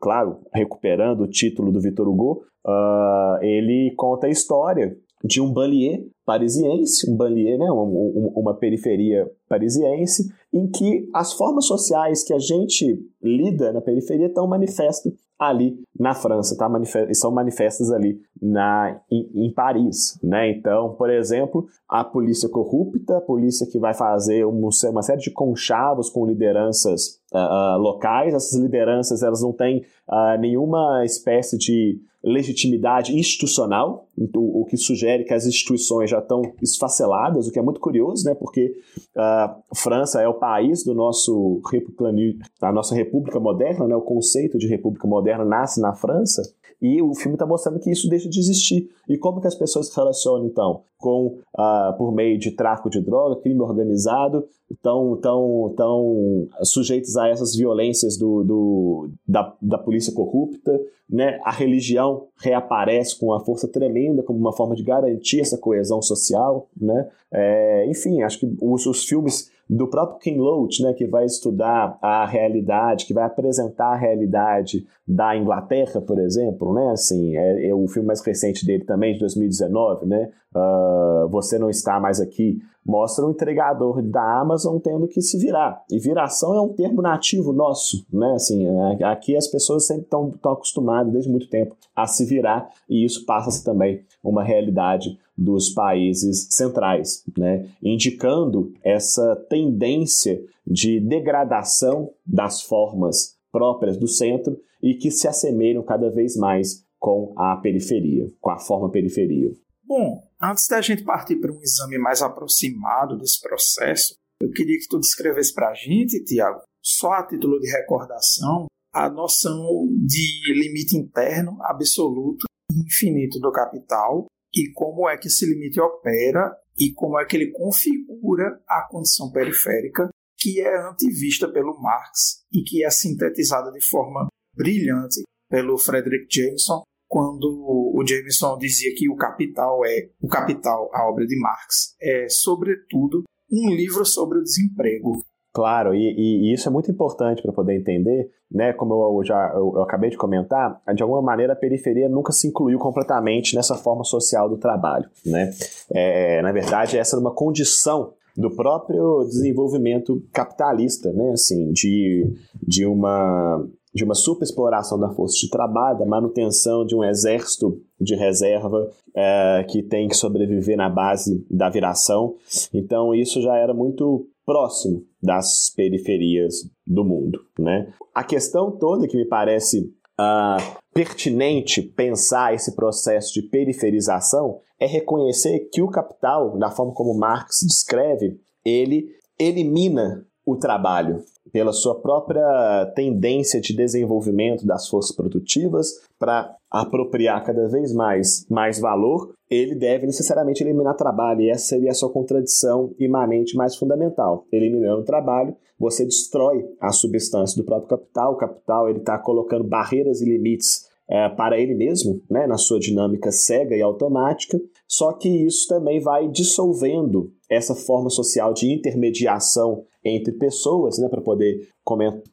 claro, 0.01 0.39
recuperando 0.53 1.23
o 1.23 1.29
título 1.29 1.73
do 1.73 1.81
Victor 1.81 2.09
Hugo, 2.09 2.45
Uh, 2.69 3.43
ele 3.43 3.95
conta 3.97 4.27
a 4.27 4.31
história 4.31 4.95
de 5.25 5.41
um 5.41 5.51
banlieue 5.51 6.11
parisiense, 6.27 7.11
um 7.11 7.17
banlieue, 7.17 7.57
né, 7.57 7.71
uma, 7.71 7.83
uma 8.37 8.55
periferia 8.55 9.27
parisiense, 9.49 10.31
em 10.53 10.69
que 10.71 11.09
as 11.15 11.33
formas 11.33 11.67
sociais 11.67 12.23
que 12.23 12.35
a 12.35 12.39
gente 12.39 13.03
lida 13.23 13.73
na 13.73 13.81
periferia 13.81 14.27
estão 14.27 14.47
manifestas 14.47 15.15
ali 15.39 15.81
na 15.99 16.15
França, 16.15 16.57
tá? 16.57 16.69
São 17.15 17.31
manifestas 17.31 17.91
ali 17.91 18.21
na, 18.41 19.01
em, 19.11 19.47
em, 19.47 19.53
Paris. 19.53 20.19
Né? 20.23 20.51
Então, 20.51 20.95
por 20.95 21.11
exemplo, 21.11 21.67
a 21.89 22.05
polícia 22.05 22.49
corrupta, 22.49 23.17
a 23.17 23.21
polícia 23.21 23.67
que 23.67 23.79
vai 23.79 23.95
fazer 23.95 24.45
uma 24.45 25.03
série 25.03 25.21
de 25.21 25.31
conchavos 25.31 26.11
com 26.11 26.27
lideranças 26.27 27.18
uh, 27.33 27.79
locais, 27.79 28.35
essas 28.35 28.59
lideranças 28.59 29.23
elas 29.23 29.43
não 29.43 29.53
têm 29.53 29.85
uh, 30.09 30.39
nenhuma 30.41 31.05
espécie 31.05 31.59
de 31.59 32.01
legitimidade 32.23 33.17
institucional, 33.17 34.09
o, 34.35 34.63
o, 34.63 34.65
que 34.65 34.77
sugere 34.77 35.25
que 35.25 35.33
as 35.33 35.47
instituições 35.47 36.11
já 36.11 36.19
estão 36.19 36.43
esfaceladas, 36.61 37.47
o 37.47 37.53
que 37.53 37.59
é 37.59 37.63
muito 37.63 37.81
curioso, 37.81 38.25
né? 38.25 38.35
porque 38.35 38.75
a 39.17 39.57
França 39.75 40.21
é 40.21 40.29
o 40.29 40.35
país 40.35 40.85
do 40.85 40.95
nosso 40.95 41.61
da 42.61 42.73
nossa 42.73 42.95
república 42.95 43.39
moderna, 43.39 43.87
né? 43.87 43.95
o 43.95 44.03
conceito 44.03 44.59
de 44.59 44.67
república 44.67 45.07
moderna 45.07 45.45
nasce 45.45 45.81
na 45.81 45.95
França, 45.95 46.43
e 46.81 47.03
o 47.03 47.15
filme 47.15 47.35
está 47.35 47.45
mostrando 47.45 47.81
que 47.81 47.91
isso 47.91 48.09
deixa 48.09 48.29
de 48.29 48.39
existir. 48.39 48.89
E 49.09 49.19
como 49.19 49.41
que 49.41 49.47
as 49.47 49.55
pessoas 49.55 49.89
se 49.89 49.97
relacionam, 49.97 50.47
então? 50.47 50.83
Com, 50.97 51.39
uh, 51.57 51.97
por 51.97 52.13
meio 52.13 52.39
de 52.39 52.53
tráfico 52.53 52.89
de 52.89 53.01
droga, 53.01 53.41
crime 53.41 53.61
organizado, 53.61 54.45
estão 54.71 55.17
tão, 55.17 55.75
tão 55.77 56.49
sujeitos 56.63 57.17
a 57.17 57.29
essas 57.29 57.57
violências 57.57 58.17
do, 58.17 58.45
do, 58.45 59.11
da, 59.27 59.55
da 59.61 59.79
polícia 59.79 60.13
corrupta, 60.13 60.81
né? 61.09 61.41
a 61.43 61.51
religião 61.51 62.27
reaparece 62.37 63.19
com 63.19 63.27
uma 63.27 63.41
força 63.41 63.67
tremenda 63.67 64.23
como 64.23 64.39
uma 64.39 64.53
forma 64.53 64.77
de 64.77 64.83
garantir 64.83 65.41
essa 65.41 65.57
coesão 65.57 66.03
social. 66.03 66.69
Né? 66.79 67.09
É, 67.33 67.87
enfim, 67.89 68.23
acho 68.23 68.41
que 68.41 68.57
os, 68.61 68.87
os 68.87 69.05
filmes 69.05 69.51
do 69.69 69.87
próprio 69.89 70.19
Ken 70.19 70.39
Loach, 70.39 70.83
né, 70.83 70.93
que 70.95 71.07
vai 71.07 71.25
estudar 71.25 71.99
a 72.01 72.25
realidade, 72.27 73.05
que 73.05 73.13
vai 73.13 73.25
apresentar 73.25 73.93
a 73.93 73.97
realidade 73.97 74.87
da 75.07 75.37
Inglaterra, 75.37 76.01
por 76.01 76.19
exemplo, 76.19 76.73
né, 76.73 76.91
assim, 76.91 77.37
é, 77.37 77.69
é 77.69 77.75
o 77.75 77.87
filme 77.87 78.07
mais 78.07 78.21
recente 78.21 78.65
dele 78.65 78.85
também, 78.85 79.15
de 79.15 79.21
2019, 79.21 80.07
né, 80.07 80.31
uh, 80.55 81.29
Você 81.29 81.59
Não 81.59 81.69
Está 81.69 82.01
Mais 82.01 82.21
Aqui, 82.21 82.59
mostra 82.89 83.27
o 83.27 83.31
entregador 83.31 84.01
da 84.01 84.41
Amazon 84.41 84.79
tendo 84.79 85.07
que 85.07 85.21
se 85.21 85.37
virar. 85.37 85.85
E 85.91 85.99
viração 85.99 86.55
é 86.55 86.61
um 86.63 86.73
termo 86.73 87.03
nativo 87.03 87.53
nosso, 87.53 88.07
né? 88.11 88.33
Assim, 88.35 88.67
aqui 89.05 89.37
as 89.37 89.47
pessoas 89.47 89.87
sempre 89.87 90.05
estão 90.05 90.33
acostumadas 90.47 91.13
desde 91.13 91.31
muito 91.31 91.51
tempo 91.51 91.77
a 91.95 92.07
se 92.07 92.25
virar 92.25 92.71
e 92.89 93.05
isso 93.05 93.27
passa-se 93.27 93.63
também 93.63 94.01
uma 94.25 94.43
realidade 94.43 95.19
dos 95.39 95.71
países 95.71 96.49
centrais, 96.51 97.23
né? 97.39 97.71
Indicando 97.81 98.75
essa 98.83 99.37
tendência 99.49 100.45
de 100.67 100.99
degradação 100.99 102.13
das 102.27 102.61
formas 102.63 103.37
próprias 103.53 103.97
do 103.97 104.09
centro 104.09 104.59
e 104.83 104.95
que 104.95 105.13
se 105.13 105.29
assemelham 105.29 105.85
cada 105.85 106.11
vez 106.11 106.37
mais 106.37 106.85
com 106.99 107.33
a 107.37 107.57
periferia, 107.57 108.27
com 108.41 108.51
a 108.51 108.59
forma 108.59 108.91
periferia. 108.91 109.53
Bom, 109.85 110.21
antes 110.43 110.67
da 110.67 110.81
gente 110.81 111.05
partir 111.05 111.37
para 111.37 111.53
um 111.53 111.63
exame 111.63 111.97
mais 111.99 112.21
aproximado 112.21 113.17
desse 113.17 113.41
processo, 113.41 114.17
eu 114.43 114.51
queria 114.51 114.79
que 114.79 114.89
tu 114.89 114.99
descrevesse 114.99 115.55
para 115.55 115.71
a 115.71 115.75
gente, 115.75 116.23
Tiago, 116.25 116.61
só 116.83 117.13
a 117.13 117.27
título 117.27 117.61
de 117.61 117.71
recordação, 117.71 118.67
a 118.93 119.09
noção 119.09 119.87
de 120.05 120.53
limite 120.53 120.97
interno 120.97 121.57
absoluto 121.63 122.45
e 122.73 122.81
infinito 122.81 123.39
do 123.39 123.53
capital 123.53 124.27
e 124.59 124.73
como 124.73 125.09
é 125.09 125.17
que 125.17 125.29
esse 125.29 125.47
limite 125.47 125.81
opera 125.81 126.53
e 126.77 126.93
como 126.93 127.19
é 127.21 127.25
que 127.25 127.37
ele 127.37 127.53
configura 127.53 128.61
a 128.69 128.89
condição 128.91 129.31
periférica 129.31 130.09
que 130.37 130.61
é 130.61 130.89
antivista 130.89 131.49
pelo 131.49 131.81
Marx 131.81 132.45
e 132.53 132.63
que 132.63 132.85
é 132.85 132.91
sintetizada 132.91 133.71
de 133.71 133.81
forma 133.85 134.29
brilhante 134.55 135.23
pelo 135.49 135.79
Frederick 135.79 136.27
Jameson 136.29 136.83
quando 137.07 137.47
o 137.47 138.05
Jameson 138.07 138.59
dizia 138.59 138.93
que 138.95 139.09
o 139.09 139.17
Capital 139.17 139.85
é 139.87 140.11
o 140.21 140.29
Capital, 140.29 140.91
a 140.93 141.09
obra 141.09 141.27
de 141.27 141.39
Marx, 141.41 141.95
é 142.03 142.29
sobretudo 142.29 143.25
um 143.51 143.71
livro 143.71 144.05
sobre 144.05 144.39
o 144.39 144.43
desemprego. 144.43 145.25
Claro, 145.59 145.93
e, 145.93 146.15
e, 146.17 146.53
isso 146.53 146.69
é 146.69 146.71
muito 146.71 146.89
importante 146.89 147.43
para 147.43 147.53
poder 147.53 147.75
entender, 147.75 148.31
né? 148.49 148.73
Como 148.73 148.95
eu 148.95 149.25
já 149.25 149.51
eu, 149.57 149.73
eu, 149.75 149.83
acabei 149.83 150.09
de 150.09 150.17
comentar, 150.17 150.81
de 150.95 151.03
alguma 151.03 151.21
maneira 151.21 151.53
a 151.53 151.57
periferia 151.57 152.09
nunca 152.09 152.31
se 152.31 152.47
incluiu 152.47 152.79
completamente 152.79 153.57
nessa 153.57 153.75
forma 153.75 154.05
social 154.05 154.49
do 154.49 154.57
trabalho, 154.57 155.11
né? 155.27 155.51
É, 155.91 156.41
na 156.43 156.53
verdade, 156.53 156.97
essa 156.97 157.17
era 157.17 157.21
uma 157.21 157.35
condição 157.35 158.13
do 158.37 158.55
próprio 158.55 159.25
desenvolvimento 159.25 160.23
capitalista, 160.33 161.13
né? 161.13 161.33
Assim, 161.33 161.73
de, 161.73 162.33
de 162.63 162.87
uma 162.87 163.67
de 163.93 164.05
uma 164.05 164.15
superexploração 164.15 164.97
da 164.97 165.09
força 165.09 165.35
de 165.41 165.51
trabalho, 165.51 165.99
da 165.99 166.07
manutenção 166.07 166.87
de 166.87 166.95
um 166.95 167.03
exército 167.03 167.81
de 168.01 168.15
reserva 168.15 168.89
é, 169.13 169.67
que 169.69 169.83
tem 169.83 170.07
que 170.07 170.17
sobreviver 170.17 170.77
na 170.77 170.89
base 170.89 171.45
da 171.51 171.69
viração. 171.69 172.37
Então, 172.73 173.13
isso 173.13 173.43
já 173.43 173.57
era 173.57 173.75
muito 173.75 174.29
próximo 174.49 175.05
das 175.23 175.69
periferias 175.77 176.55
do 176.87 177.05
mundo. 177.05 177.39
Né? 177.59 177.93
A 178.15 178.25
questão 178.25 178.71
toda 178.79 179.07
que 179.07 179.15
me 179.15 179.27
parece 179.27 179.93
uh, 180.19 180.79
pertinente 180.95 181.83
pensar 181.83 182.55
esse 182.55 182.75
processo 182.75 183.35
de 183.35 183.43
periferização 183.43 184.61
é 184.81 184.87
reconhecer 184.87 185.69
que 185.71 185.83
o 185.83 185.91
capital, 185.91 186.57
da 186.57 186.71
forma 186.71 186.95
como 186.95 187.19
Marx 187.19 187.59
descreve, 187.61 188.41
ele 188.65 189.11
elimina 189.39 190.27
o 190.47 190.57
trabalho 190.57 191.23
pela 191.53 191.75
sua 191.75 192.01
própria 192.01 192.91
tendência 192.97 193.61
de 193.61 193.77
desenvolvimento 193.77 194.65
das 194.65 194.89
forças 194.89 195.15
produtivas 195.15 195.89
para 196.19 196.57
apropriar 196.71 197.43
cada 197.45 197.67
vez 197.69 197.93
mais, 197.93 198.47
mais 198.51 198.79
valor, 198.79 199.33
ele 199.51 199.75
deve 199.75 200.07
necessariamente 200.07 200.63
eliminar 200.63 200.95
trabalho, 200.95 201.41
e 201.41 201.51
essa 201.51 201.67
seria 201.67 201.91
a 201.91 201.95
sua 201.95 202.13
contradição 202.13 202.95
imanente 202.99 203.57
mais 203.57 203.77
fundamental. 203.77 204.47
Eliminando 204.53 205.01
o 205.01 205.05
trabalho, 205.05 205.57
você 205.79 206.05
destrói 206.05 206.65
a 206.81 206.93
substância 206.93 207.61
do 207.61 207.65
próprio 207.65 207.89
capital, 207.89 208.35
o 208.35 208.37
capital 208.37 208.89
ele 208.89 208.99
está 208.99 209.19
colocando 209.19 209.65
barreiras 209.65 210.21
e 210.21 210.25
limites 210.25 210.89
é, 211.09 211.29
para 211.31 211.59
ele 211.59 211.75
mesmo, 211.75 212.21
né, 212.31 212.47
na 212.47 212.59
sua 212.59 212.79
dinâmica 212.79 213.33
cega 213.33 213.75
e 213.75 213.81
automática, 213.81 214.61
só 214.87 215.13
que 215.13 215.29
isso 215.29 215.67
também 215.67 216.01
vai 216.01 216.29
dissolvendo 216.29 217.33
essa 217.49 217.75
forma 217.75 218.11
social 218.11 218.53
de 218.53 218.71
intermediação 218.71 219.85
entre 220.05 220.33
pessoas, 220.33 220.99
né, 220.99 221.09
para 221.09 221.23
poder 221.23 221.67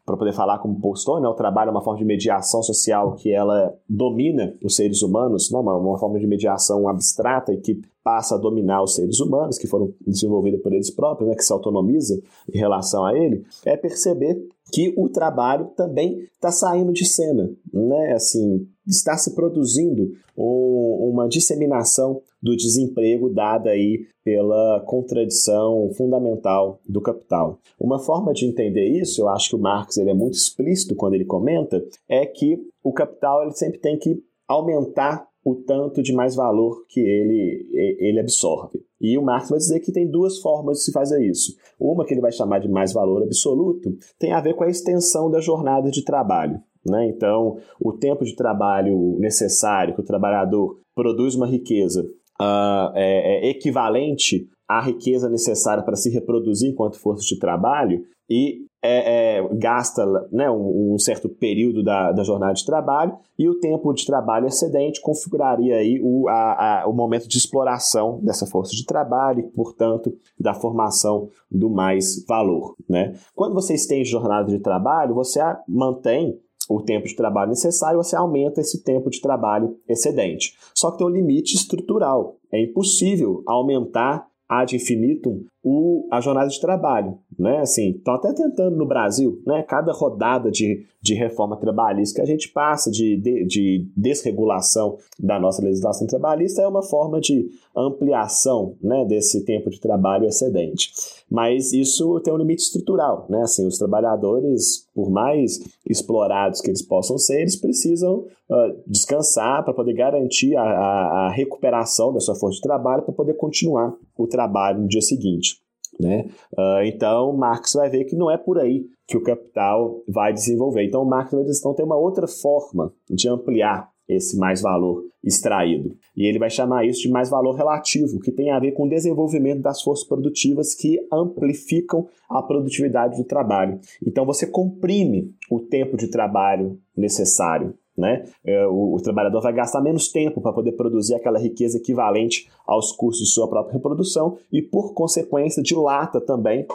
para 0.05 0.17
poder 0.17 0.33
falar 0.33 0.59
como 0.59 0.79
postou, 0.79 1.19
né, 1.21 1.27
o 1.27 1.33
trabalho 1.33 1.69
é 1.69 1.71
uma 1.71 1.81
forma 1.81 1.99
de 1.99 2.05
mediação 2.05 2.61
social 2.61 3.13
que 3.15 3.31
ela 3.31 3.73
domina 3.87 4.53
os 4.63 4.75
seres 4.75 5.01
humanos, 5.01 5.49
não, 5.51 5.61
uma, 5.61 5.75
uma 5.75 5.97
forma 5.97 6.19
de 6.19 6.27
mediação 6.27 6.87
abstrata 6.87 7.53
e 7.53 7.57
que 7.57 7.81
passa 8.03 8.35
a 8.35 8.37
dominar 8.37 8.83
os 8.83 8.95
seres 8.95 9.19
humanos, 9.19 9.57
que 9.57 9.67
foram 9.67 9.93
desenvolvidos 10.05 10.61
por 10.61 10.73
eles 10.73 10.91
próprios, 10.91 11.29
né, 11.29 11.35
que 11.35 11.43
se 11.43 11.51
autonomiza 11.53 12.21
em 12.53 12.57
relação 12.57 13.05
a 13.05 13.17
ele, 13.17 13.45
é 13.65 13.75
perceber 13.75 14.47
que 14.71 14.93
o 14.97 15.10
trabalho 15.10 15.67
também 15.75 16.19
está 16.34 16.51
saindo 16.51 16.91
de 16.91 17.06
cena, 17.06 17.49
né? 17.73 18.13
Assim, 18.13 18.67
está 18.88 19.15
se 19.17 19.34
produzindo 19.34 20.12
um, 20.38 21.10
uma 21.12 21.28
disseminação 21.28 22.21
do 22.41 22.56
desemprego 22.56 23.30
dada 23.30 23.71
aí 23.71 24.06
pela 24.23 24.82
contradição 24.86 25.91
fundamental 25.95 26.80
do 26.88 27.01
capital. 27.01 27.60
Uma 27.80 27.99
forma 27.99 28.34
de 28.34 28.45
entender 28.45 28.88
isso, 28.88 29.21
eu 29.21 29.30
acho 29.30 29.49
que 29.49 29.56
o 29.56 29.60
Marx 29.60 29.97
ele 29.97 30.10
é 30.10 30.13
muito 30.13 30.36
explícito 30.36 30.95
quando 30.95 31.13
ele 31.13 31.25
comenta, 31.25 31.84
é 32.10 32.25
que 32.25 32.60
o 32.84 32.91
capital 32.91 33.43
ele 33.43 33.54
sempre 33.54 33.80
tem 33.80 33.97
que 33.97 34.21
aumentar 34.47 35.28
o 35.45 35.53
tanto 35.53 36.01
de 36.01 36.12
mais 36.12 36.36
valor 36.36 36.86
que 36.89 36.99
ele, 36.99 37.69
ele 37.99 38.19
absorve. 38.19 38.84
E 38.99 39.15
o 39.15 39.21
Marx 39.21 39.49
vai 39.49 39.60
dizer 39.60 39.79
que 39.79 39.91
tem 39.91 40.10
duas 40.10 40.39
formas 40.39 40.79
de 40.79 40.86
se 40.86 40.91
fazer 40.91 41.23
isso. 41.23 41.55
Uma 41.79 42.03
que 42.03 42.15
ele 42.15 42.21
vai 42.21 42.31
chamar 42.31 42.58
de 42.58 42.67
mais 42.67 42.91
valor 42.91 43.21
absoluto 43.21 43.95
tem 44.17 44.34
a 44.34 44.41
ver 44.41 44.55
com 44.55 44.63
a 44.63 44.69
extensão 44.69 45.29
da 45.29 45.39
jornada 45.39 45.91
de 45.91 46.03
trabalho. 46.03 46.60
Né? 46.84 47.08
Então, 47.10 47.58
o 47.79 47.93
tempo 47.93 48.25
de 48.25 48.36
trabalho 48.36 49.17
necessário 49.19 49.93
que 49.93 50.01
o 50.01 50.05
trabalhador 50.05 50.79
produz 50.95 51.36
uma 51.36 51.47
riqueza 51.47 52.01
uh, 52.41 52.91
é, 52.95 53.47
é 53.47 53.49
equivalente 53.49 54.49
à 54.67 54.81
riqueza 54.81 55.29
necessária 55.29 55.84
para 55.84 55.95
se 55.95 56.10
reproduzir 56.10 56.71
enquanto 56.71 56.99
força 56.99 57.23
de 57.23 57.38
trabalho 57.38 58.03
e 58.27 58.65
é, 58.86 59.38
é, 59.38 59.48
gasta 59.54 60.06
né, 60.32 60.50
um, 60.50 60.93
um, 60.93 61.00
certo 61.00 61.28
período 61.28 61.84
da, 61.84 62.12
da, 62.12 62.24
jornada 62.24 62.54
de 62.54 62.65
trabalho 62.65 63.17
e 63.38 63.50
o 63.50 63.60
tempo 63.60 63.93
de 63.93 64.06
trabalho 64.06 64.48
excedente 64.48 65.02
configuraria 65.02 65.78
aí 65.78 66.00
o, 66.02 66.28
a, 66.28 66.84
a, 66.84 66.88
o 66.88 66.93
momento 66.93 67.28
de 67.28 67.38
exploração 67.38 68.19
dessa 68.24 68.45
força 68.45 68.76
de 68.76 68.86
trabalho 68.86 69.39
e, 69.39 69.43
portanto, 69.43 70.13
da 70.39 70.54
formação 70.54 71.30
do 71.50 71.69
mais 71.69 72.24
valor. 72.28 72.76
Né? 72.89 73.13
Quando 73.34 73.54
você 73.54 73.74
estende 73.74 74.10
jornada 74.10 74.50
de 74.50 74.60
trabalho, 74.60 75.15
você 75.15 75.39
mantém 75.67 76.39
o 76.69 76.82
tempo 76.82 77.08
de 77.08 77.15
trabalho 77.15 77.50
necessário, 77.50 78.02
você 78.02 78.15
aumenta 78.15 78.62
esse 78.62 78.84
tempo 78.84 79.10
de 79.10 79.21
trabalho 79.21 79.78
excedente. 79.88 80.54
Só 80.74 80.91
que 80.91 80.98
tem 80.98 81.08
um 81.08 81.12
limite 81.12 81.56
estrutural. 81.56 82.38
É 82.52 82.62
impossível 82.62 83.43
aumentar 83.45 84.28
ad 84.48 84.76
infinitum 84.76 85.43
o, 85.67 86.08
a 86.12 86.21
jornada 86.21 86.47
de 86.47 86.62
trabalho, 86.62 87.17
né? 87.39 87.58
Assim, 87.58 87.89
estão 87.89 88.13
até 88.13 88.32
tentando 88.34 88.78
no 88.78 88.86
Brasil, 88.86 89.41
né? 89.47 89.63
Cada 89.63 89.91
rodada 89.91 90.51
de, 90.51 90.86
de 91.01 91.15
reforma 91.15 91.58
trabalhista 91.58 92.17
que 92.17 92.21
a 92.21 92.32
gente 92.32 92.49
passa 92.49 92.91
de, 92.91 93.17
de, 93.17 93.45
de 93.47 93.91
desregulação 93.97 94.99
da 95.19 95.39
nossa 95.39 95.63
legislação 95.63 96.06
trabalhista 96.06 96.62
é 96.62 96.67
uma 96.67 96.84
forma 96.84 97.19
de 97.19 97.49
ampliação, 97.75 98.75
né? 98.80 99.06
Desse 99.06 99.43
tempo 99.43 99.71
de 99.71 99.80
trabalho 99.80 100.28
excedente. 100.28 100.91
Mas 101.32 101.73
isso 101.73 102.19
tem 102.19 102.32
um 102.32 102.38
limite 102.38 102.62
estrutural, 102.62 103.25
né? 103.28 103.41
Assim, 103.41 103.65
os 103.65 103.80
trabalhadores, 103.80 104.88
por 104.93 105.10
mais 105.10 105.60
explorados 105.89 106.62
que 106.62 106.69
eles 106.69 106.84
possam 106.84 107.17
ser, 107.17 107.41
eles 107.41 107.56
precisam 107.56 108.19
uh, 108.19 108.84
descansar 108.86 109.63
para 109.65 109.73
poder 109.73 109.93
garantir 109.93 110.56
a, 110.56 110.62
a, 110.62 111.25
a 111.25 111.32
recuperação 111.32 112.13
da 112.13 112.19
sua 112.19 112.36
força 112.36 112.58
de 112.58 112.62
trabalho 112.62 113.01
para 113.01 113.15
poder 113.15 113.34
continuar 113.34 113.95
o 114.15 114.28
trabalho 114.28 114.82
no 114.82 114.88
dia 114.88 115.01
seguinte. 115.01 115.54
Né? 115.99 116.27
Uh, 116.53 116.84
então, 116.86 117.34
Marx 117.34 117.73
vai 117.73 117.89
ver 117.89 118.05
que 118.05 118.15
não 118.15 118.29
é 118.29 118.38
por 118.38 118.60
aí 118.60 118.86
que 119.08 119.17
o 119.17 119.23
capital 119.23 120.01
vai 120.08 120.34
desenvolver. 120.34 120.84
Então, 120.84 121.05
Marx 121.05 121.31
vai 121.31 121.43
dizer, 121.43 121.60
então, 121.60 121.73
tem 121.73 121.86
uma 121.86 121.97
outra 121.97 122.27
forma 122.27 122.93
de 123.10 123.29
ampliar 123.29 123.89
esse 124.08 124.38
mais 124.38 124.62
valor 124.62 125.03
extraído. 125.23 125.95
E 126.15 126.27
ele 126.27 126.38
vai 126.38 126.49
chamar 126.49 126.86
isso 126.86 127.01
de 127.01 127.10
mais 127.10 127.29
valor 127.29 127.55
relativo, 127.55 128.19
que 128.19 128.31
tem 128.31 128.51
a 128.51 128.60
ver 128.60 128.73
com 128.73 128.86
o 128.86 128.89
desenvolvimento 128.89 129.62
das 129.62 129.81
forças 129.81 130.08
produtivas 130.08 130.75
que 130.75 130.99
amplificam 131.12 132.08
a 132.29 132.41
produtividade 132.43 133.17
do 133.17 133.23
trabalho. 133.23 133.79
Então, 134.05 134.25
você 134.25 134.45
comprime 134.45 135.34
o 135.49 135.60
tempo 135.60 135.97
de 135.97 136.08
trabalho 136.08 136.79
necessário 136.95 137.73
né? 137.97 138.25
É, 138.43 138.65
o, 138.67 138.95
o, 138.95 139.01
trabalhador 139.01 139.41
vai 139.41 139.53
gastar 139.53 139.81
menos 139.81 140.10
tempo 140.10 140.41
para 140.41 140.53
poder 140.53 140.73
produzir 140.73 141.15
aquela 141.15 141.39
riqueza 141.39 141.77
equivalente 141.77 142.49
aos 142.65 142.91
custos 142.91 143.27
de 143.27 143.34
sua 143.34 143.47
própria 143.47 143.73
reprodução 143.73 144.38
e, 144.51 144.62
por 144.62 144.93
consequência, 144.93 145.63
dilata 145.63 146.19
também 146.19 146.67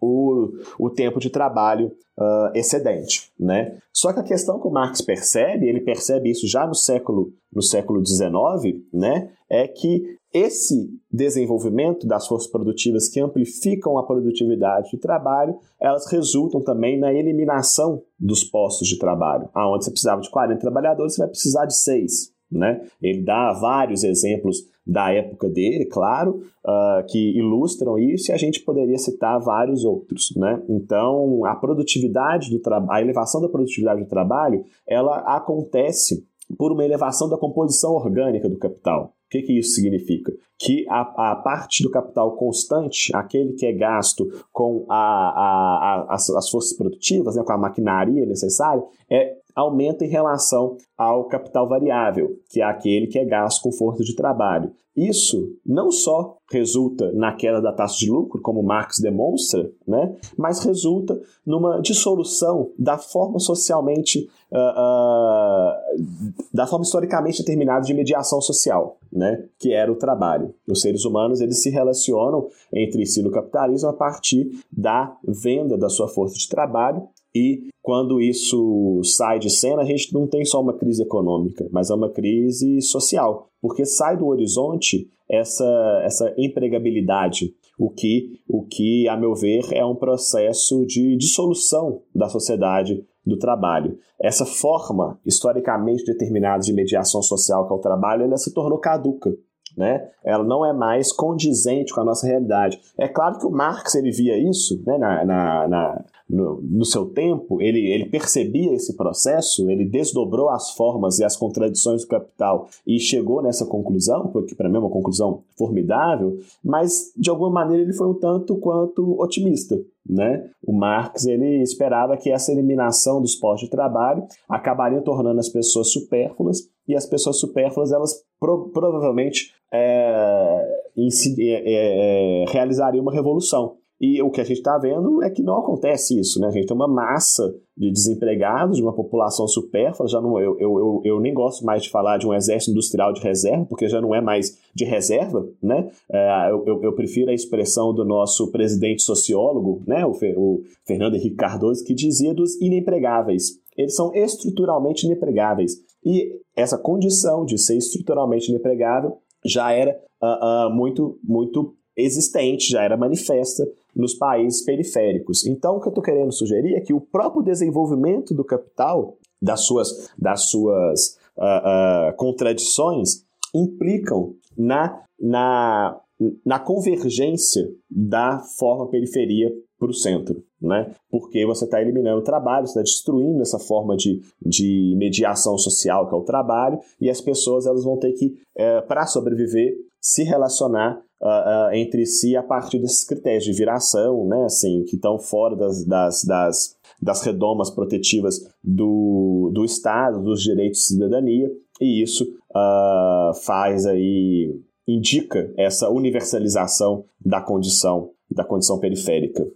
o, 0.00 0.50
o 0.78 0.90
tempo 0.90 1.18
de 1.18 1.30
trabalho 1.30 1.92
uh, 2.18 2.50
excedente, 2.54 3.30
né? 3.38 3.78
Só 3.92 4.12
que 4.12 4.20
a 4.20 4.24
questão 4.24 4.60
que 4.60 4.68
o 4.68 4.70
Marx 4.70 5.00
percebe, 5.00 5.68
ele 5.68 5.80
percebe 5.80 6.30
isso 6.30 6.46
já 6.46 6.66
no 6.66 6.74
século 6.74 7.32
no 7.52 7.62
século 7.62 8.04
XIX, 8.04 8.82
né? 8.92 9.30
É 9.48 9.68
que 9.68 10.18
esse 10.34 10.90
desenvolvimento 11.08 12.08
das 12.08 12.26
forças 12.26 12.50
produtivas 12.50 13.08
que 13.08 13.20
amplificam 13.20 13.96
a 13.96 14.02
produtividade 14.02 14.90
do 14.90 14.98
trabalho, 14.98 15.56
elas 15.80 16.10
resultam 16.10 16.60
também 16.60 16.98
na 16.98 17.14
eliminação 17.14 18.02
dos 18.18 18.42
postos 18.42 18.88
de 18.88 18.98
trabalho. 18.98 19.48
Aonde 19.54 19.84
você 19.84 19.92
precisava 19.92 20.20
de 20.20 20.28
40 20.28 20.60
trabalhadores, 20.60 21.14
você 21.14 21.20
vai 21.20 21.28
precisar 21.28 21.66
de 21.66 21.76
6. 21.76 22.34
Né? 22.50 22.84
Ele 23.00 23.22
dá 23.22 23.52
vários 23.52 24.02
exemplos 24.02 24.58
da 24.84 25.12
época 25.12 25.48
dele, 25.48 25.86
claro, 25.86 26.42
uh, 26.64 27.06
que 27.06 27.38
ilustram 27.38 27.96
isso, 27.96 28.30
e 28.30 28.34
a 28.34 28.36
gente 28.36 28.60
poderia 28.60 28.98
citar 28.98 29.40
vários 29.40 29.84
outros. 29.84 30.34
Né? 30.36 30.60
Então, 30.68 31.44
a 31.44 31.54
produtividade 31.54 32.50
do 32.50 32.60
a 32.90 33.00
elevação 33.00 33.40
da 33.40 33.48
produtividade 33.48 34.02
do 34.02 34.08
trabalho, 34.08 34.64
ela 34.84 35.18
acontece 35.36 36.26
por 36.58 36.72
uma 36.72 36.84
elevação 36.84 37.28
da 37.28 37.38
composição 37.38 37.92
orgânica 37.92 38.48
do 38.48 38.58
capital. 38.58 39.13
Que, 39.34 39.42
que 39.42 39.58
isso 39.58 39.74
significa? 39.74 40.32
Que 40.56 40.86
a, 40.88 41.32
a, 41.32 41.36
parte 41.36 41.82
do 41.82 41.90
capital 41.90 42.36
constante, 42.36 43.10
aquele 43.16 43.54
que 43.54 43.66
é 43.66 43.72
gasto 43.72 44.24
com 44.52 44.86
a, 44.88 44.94
a, 44.94 46.14
as, 46.14 46.30
as, 46.30 46.48
forças 46.48 46.72
produtivas, 46.76 47.34
né, 47.34 47.42
com 47.42 47.52
a 47.52 47.58
maquinaria 47.58 48.24
necessária, 48.26 48.84
é 49.10 49.34
aumenta 49.54 50.04
em 50.04 50.08
relação 50.08 50.76
ao 50.96 51.24
capital 51.24 51.68
variável, 51.68 52.38
que 52.48 52.60
é 52.60 52.64
aquele 52.64 53.06
que 53.06 53.18
é 53.18 53.24
gasto 53.24 53.62
com 53.62 53.72
força 53.72 54.02
de 54.02 54.14
trabalho. 54.14 54.72
Isso 54.96 55.56
não 55.66 55.90
só 55.90 56.36
resulta 56.52 57.10
na 57.12 57.34
queda 57.34 57.60
da 57.60 57.72
taxa 57.72 57.98
de 57.98 58.08
lucro, 58.08 58.40
como 58.40 58.62
Marx 58.62 59.00
demonstra, 59.00 59.68
né, 59.86 60.14
mas 60.36 60.64
resulta 60.64 61.20
numa 61.44 61.80
dissolução 61.80 62.70
da 62.78 62.96
forma 62.96 63.40
socialmente, 63.40 64.28
uh, 64.52 64.56
uh, 64.56 66.32
da 66.52 66.64
forma 66.66 66.84
historicamente 66.84 67.38
determinada 67.38 67.84
de 67.84 67.92
mediação 67.92 68.40
social, 68.40 68.98
né, 69.12 69.44
que 69.58 69.72
era 69.72 69.90
o 69.90 69.96
trabalho. 69.96 70.54
Os 70.68 70.80
seres 70.80 71.04
humanos 71.04 71.40
eles 71.40 71.60
se 71.60 71.70
relacionam 71.70 72.46
entre 72.72 73.04
si 73.04 73.20
no 73.20 73.32
capitalismo 73.32 73.88
a 73.88 73.94
partir 73.94 74.48
da 74.70 75.16
venda 75.26 75.76
da 75.76 75.88
sua 75.88 76.06
força 76.06 76.36
de 76.36 76.48
trabalho 76.48 77.02
e 77.34 77.68
quando 77.82 78.20
isso 78.20 79.00
sai 79.02 79.38
de 79.38 79.50
cena, 79.50 79.82
a 79.82 79.84
gente 79.84 80.14
não 80.14 80.26
tem 80.26 80.44
só 80.44 80.60
uma 80.60 80.72
crise 80.72 81.02
econômica, 81.02 81.68
mas 81.72 81.90
é 81.90 81.94
uma 81.94 82.10
crise 82.10 82.80
social, 82.80 83.48
porque 83.60 83.84
sai 83.84 84.16
do 84.16 84.26
horizonte 84.26 85.10
essa, 85.28 86.02
essa 86.04 86.32
empregabilidade, 86.38 87.52
o 87.78 87.90
que, 87.90 88.40
o 88.48 88.64
que, 88.64 89.08
a 89.08 89.16
meu 89.16 89.34
ver, 89.34 89.64
é 89.72 89.84
um 89.84 89.96
processo 89.96 90.86
de 90.86 91.16
dissolução 91.16 92.02
da 92.14 92.28
sociedade 92.28 93.04
do 93.26 93.36
trabalho. 93.36 93.98
Essa 94.20 94.46
forma 94.46 95.18
historicamente 95.26 96.04
determinada 96.04 96.62
de 96.62 96.72
mediação 96.72 97.20
social 97.20 97.66
que 97.66 97.72
é 97.72 97.76
o 97.76 97.80
trabalho, 97.80 98.22
ela 98.22 98.36
se 98.36 98.54
tornou 98.54 98.78
caduca 98.78 99.34
né? 99.76 100.08
Ela 100.24 100.44
não 100.44 100.64
é 100.64 100.72
mais 100.72 101.12
condizente 101.12 101.92
com 101.92 102.00
a 102.00 102.04
nossa 102.04 102.26
realidade. 102.26 102.80
É 102.98 103.08
claro 103.08 103.38
que 103.38 103.46
o 103.46 103.50
Marx 103.50 103.94
ele 103.94 104.10
via 104.10 104.36
isso, 104.38 104.82
né? 104.86 104.96
Na, 104.98 105.24
na, 105.24 105.68
na 105.68 106.04
no, 106.28 106.60
no, 106.62 106.84
seu 106.84 107.06
tempo, 107.06 107.60
ele, 107.60 107.86
ele 107.90 108.06
percebia 108.06 108.72
esse 108.72 108.96
processo, 108.96 109.70
ele 109.70 109.84
desdobrou 109.84 110.48
as 110.48 110.70
formas 110.70 111.18
e 111.18 111.24
as 111.24 111.36
contradições 111.36 112.02
do 112.02 112.08
capital 112.08 112.68
e 112.86 112.98
chegou 112.98 113.42
nessa 113.42 113.66
conclusão, 113.66 114.32
que 114.46 114.54
para 114.54 114.68
mim 114.68 114.76
é 114.76 114.80
uma 114.80 114.90
conclusão 114.90 115.42
formidável, 115.56 116.38
mas 116.64 117.12
de 117.16 117.28
alguma 117.28 117.50
maneira 117.50 117.82
ele 117.82 117.92
foi 117.92 118.08
um 118.08 118.14
tanto 118.14 118.56
quanto 118.56 119.20
otimista. 119.20 119.78
Né? 120.08 120.50
O 120.62 120.72
Marx 120.72 121.24
ele 121.24 121.62
esperava 121.62 122.16
que 122.16 122.30
essa 122.30 122.52
eliminação 122.52 123.22
dos 123.22 123.34
postos 123.34 123.68
de 123.68 123.70
trabalho 123.70 124.26
acabaria 124.48 125.00
tornando 125.00 125.40
as 125.40 125.48
pessoas 125.48 125.92
supérfluas 125.92 126.68
e 126.86 126.94
as 126.94 127.06
pessoas 127.06 127.38
supérfluas 127.38 127.90
elas 127.90 128.22
pro, 128.38 128.68
provavelmente 128.68 129.52
é, 129.72 130.84
é, 130.96 132.42
é, 132.42 132.44
realizariam 132.48 133.02
uma 133.02 133.12
revolução. 133.12 133.76
E 134.06 134.20
o 134.20 134.30
que 134.30 134.38
a 134.38 134.44
gente 134.44 134.58
está 134.58 134.76
vendo 134.76 135.22
é 135.22 135.30
que 135.30 135.42
não 135.42 135.60
acontece 135.60 136.20
isso, 136.20 136.38
né? 136.38 136.48
A 136.48 136.50
gente 136.50 136.66
tem 136.66 136.76
uma 136.76 136.86
massa 136.86 137.56
de 137.74 137.90
desempregados, 137.90 138.76
de 138.76 138.82
uma 138.82 138.92
população 138.92 139.48
supérflua. 139.48 140.06
Já 140.06 140.20
não, 140.20 140.38
eu, 140.38 140.60
eu, 140.60 141.00
eu, 141.02 141.20
nem 141.20 141.32
gosto 141.32 141.64
mais 141.64 141.84
de 141.84 141.88
falar 141.88 142.18
de 142.18 142.26
um 142.26 142.34
exército 142.34 142.72
industrial 142.72 143.14
de 143.14 143.22
reserva, 143.22 143.64
porque 143.64 143.88
já 143.88 144.02
não 144.02 144.14
é 144.14 144.20
mais 144.20 144.58
de 144.74 144.84
reserva, 144.84 145.48
né? 145.62 145.88
É, 146.12 146.50
eu, 146.50 146.62
eu, 146.66 146.82
eu, 146.82 146.92
prefiro 146.92 147.30
a 147.30 147.34
expressão 147.34 147.94
do 147.94 148.04
nosso 148.04 148.52
presidente 148.52 149.02
sociólogo, 149.02 149.82
né? 149.86 150.04
O, 150.04 150.10
o 150.36 150.62
Fernando 150.86 151.14
Henrique 151.14 151.36
Cardoso, 151.36 151.82
que 151.82 151.94
dizia 151.94 152.34
dos 152.34 152.60
inempregáveis. 152.60 153.58
Eles 153.74 153.96
são 153.96 154.14
estruturalmente 154.14 155.06
inempregáveis. 155.06 155.80
E 156.04 156.30
essa 156.54 156.76
condição 156.76 157.46
de 157.46 157.56
ser 157.56 157.78
estruturalmente 157.78 158.50
inempregável 158.50 159.16
já 159.42 159.72
era 159.72 159.98
uh, 160.22 160.68
uh, 160.68 160.74
muito, 160.74 161.18
muito 161.24 161.74
existente, 161.96 162.70
já 162.70 162.82
era 162.82 162.98
manifesta 162.98 163.66
nos 163.94 164.14
países 164.14 164.62
periféricos. 164.62 165.46
Então, 165.46 165.76
o 165.76 165.80
que 165.80 165.86
eu 165.86 165.90
estou 165.90 166.02
querendo 166.02 166.32
sugerir 166.32 166.74
é 166.74 166.80
que 166.80 166.92
o 166.92 167.00
próprio 167.00 167.42
desenvolvimento 167.42 168.34
do 168.34 168.44
capital, 168.44 169.16
das 169.40 169.60
suas, 169.60 170.10
das 170.18 170.48
suas 170.48 171.18
uh, 171.36 172.10
uh, 172.10 172.16
contradições, 172.16 173.24
implicam 173.54 174.34
na, 174.56 175.02
na, 175.20 176.00
na 176.44 176.58
convergência 176.58 177.70
da 177.88 178.40
forma 178.58 178.88
periferia 178.88 179.52
para 179.78 179.90
o 179.90 179.94
centro, 179.94 180.42
né? 180.60 180.92
Porque 181.10 181.44
você 181.44 181.64
está 181.64 181.80
eliminando 181.80 182.20
o 182.20 182.24
trabalho, 182.24 182.66
você 182.66 182.72
está 182.72 182.82
destruindo 182.82 183.42
essa 183.42 183.58
forma 183.58 183.96
de, 183.96 184.22
de 184.40 184.94
mediação 184.96 185.58
social 185.58 186.08
que 186.08 186.14
é 186.14 186.18
o 186.18 186.22
trabalho, 186.22 186.78
e 187.00 187.10
as 187.10 187.20
pessoas 187.20 187.66
elas 187.66 187.84
vão 187.84 187.98
ter 187.98 188.12
que, 188.12 188.38
é, 188.56 188.80
para 188.80 189.06
sobreviver, 189.06 189.76
se 190.00 190.22
relacionar 190.22 191.02
uh, 191.20 191.26
uh, 191.26 191.74
entre 191.74 192.06
si 192.06 192.36
a 192.36 192.42
partir 192.42 192.78
desses 192.78 193.04
critérios 193.04 193.44
de 193.44 193.52
viração, 193.52 194.26
né, 194.26 194.44
assim, 194.44 194.84
que 194.84 194.96
estão 194.96 195.18
fora 195.18 195.56
das, 195.56 195.84
das, 195.84 196.24
das, 196.24 196.76
das 197.00 197.22
redomas 197.22 197.70
protetivas 197.70 198.40
do, 198.62 199.50
do 199.52 199.64
Estado, 199.64 200.22
dos 200.22 200.42
direitos 200.42 200.80
de 200.80 200.86
cidadania, 200.86 201.50
e 201.80 202.02
isso 202.02 202.24
uh, 202.50 203.34
faz 203.44 203.86
aí, 203.86 204.60
indica 204.86 205.52
essa 205.56 205.88
universalização 205.88 207.04
da 207.24 207.40
condição, 207.40 208.10
da 208.30 208.44
condição 208.44 208.78
periférica. 208.78 209.46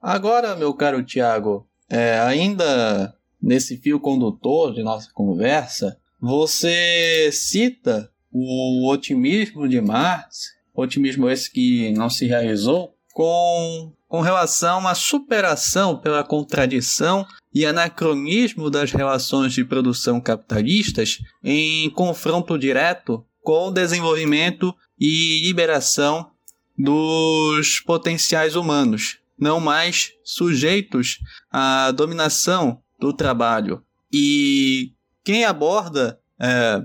Agora, 0.00 0.56
meu 0.56 0.72
caro 0.72 1.04
Tiago, 1.04 1.66
é, 1.88 2.18
ainda 2.20 3.14
nesse 3.42 3.76
fio 3.76 3.98
condutor 3.98 4.72
de 4.72 4.82
nossa 4.82 5.10
conversa, 5.12 5.98
você 6.20 7.30
cita 7.32 8.10
o 8.32 8.90
otimismo 8.90 9.68
de 9.68 9.80
Marx, 9.80 10.54
otimismo 10.74 11.28
esse 11.28 11.50
que 11.50 11.92
não 11.92 12.08
se 12.08 12.26
realizou, 12.26 12.94
com, 13.12 13.92
com 14.08 14.20
relação 14.20 14.86
à 14.86 14.94
superação 14.94 15.96
pela 15.96 16.22
contradição 16.22 17.26
e 17.52 17.66
anacronismo 17.66 18.70
das 18.70 18.92
relações 18.92 19.52
de 19.52 19.64
produção 19.64 20.20
capitalistas 20.20 21.18
em 21.42 21.90
confronto 21.90 22.58
direto 22.58 23.24
com 23.42 23.68
o 23.68 23.72
desenvolvimento 23.72 24.74
e 24.98 25.42
liberação 25.44 26.30
dos 26.78 27.80
potenciais 27.80 28.54
humanos, 28.54 29.18
não 29.38 29.60
mais 29.60 30.12
sujeitos 30.22 31.18
à 31.50 31.90
dominação 31.90 32.80
do 32.98 33.12
trabalho. 33.12 33.82
E 34.12 34.92
quem 35.24 35.44
aborda 35.44 36.20
é, 36.40 36.82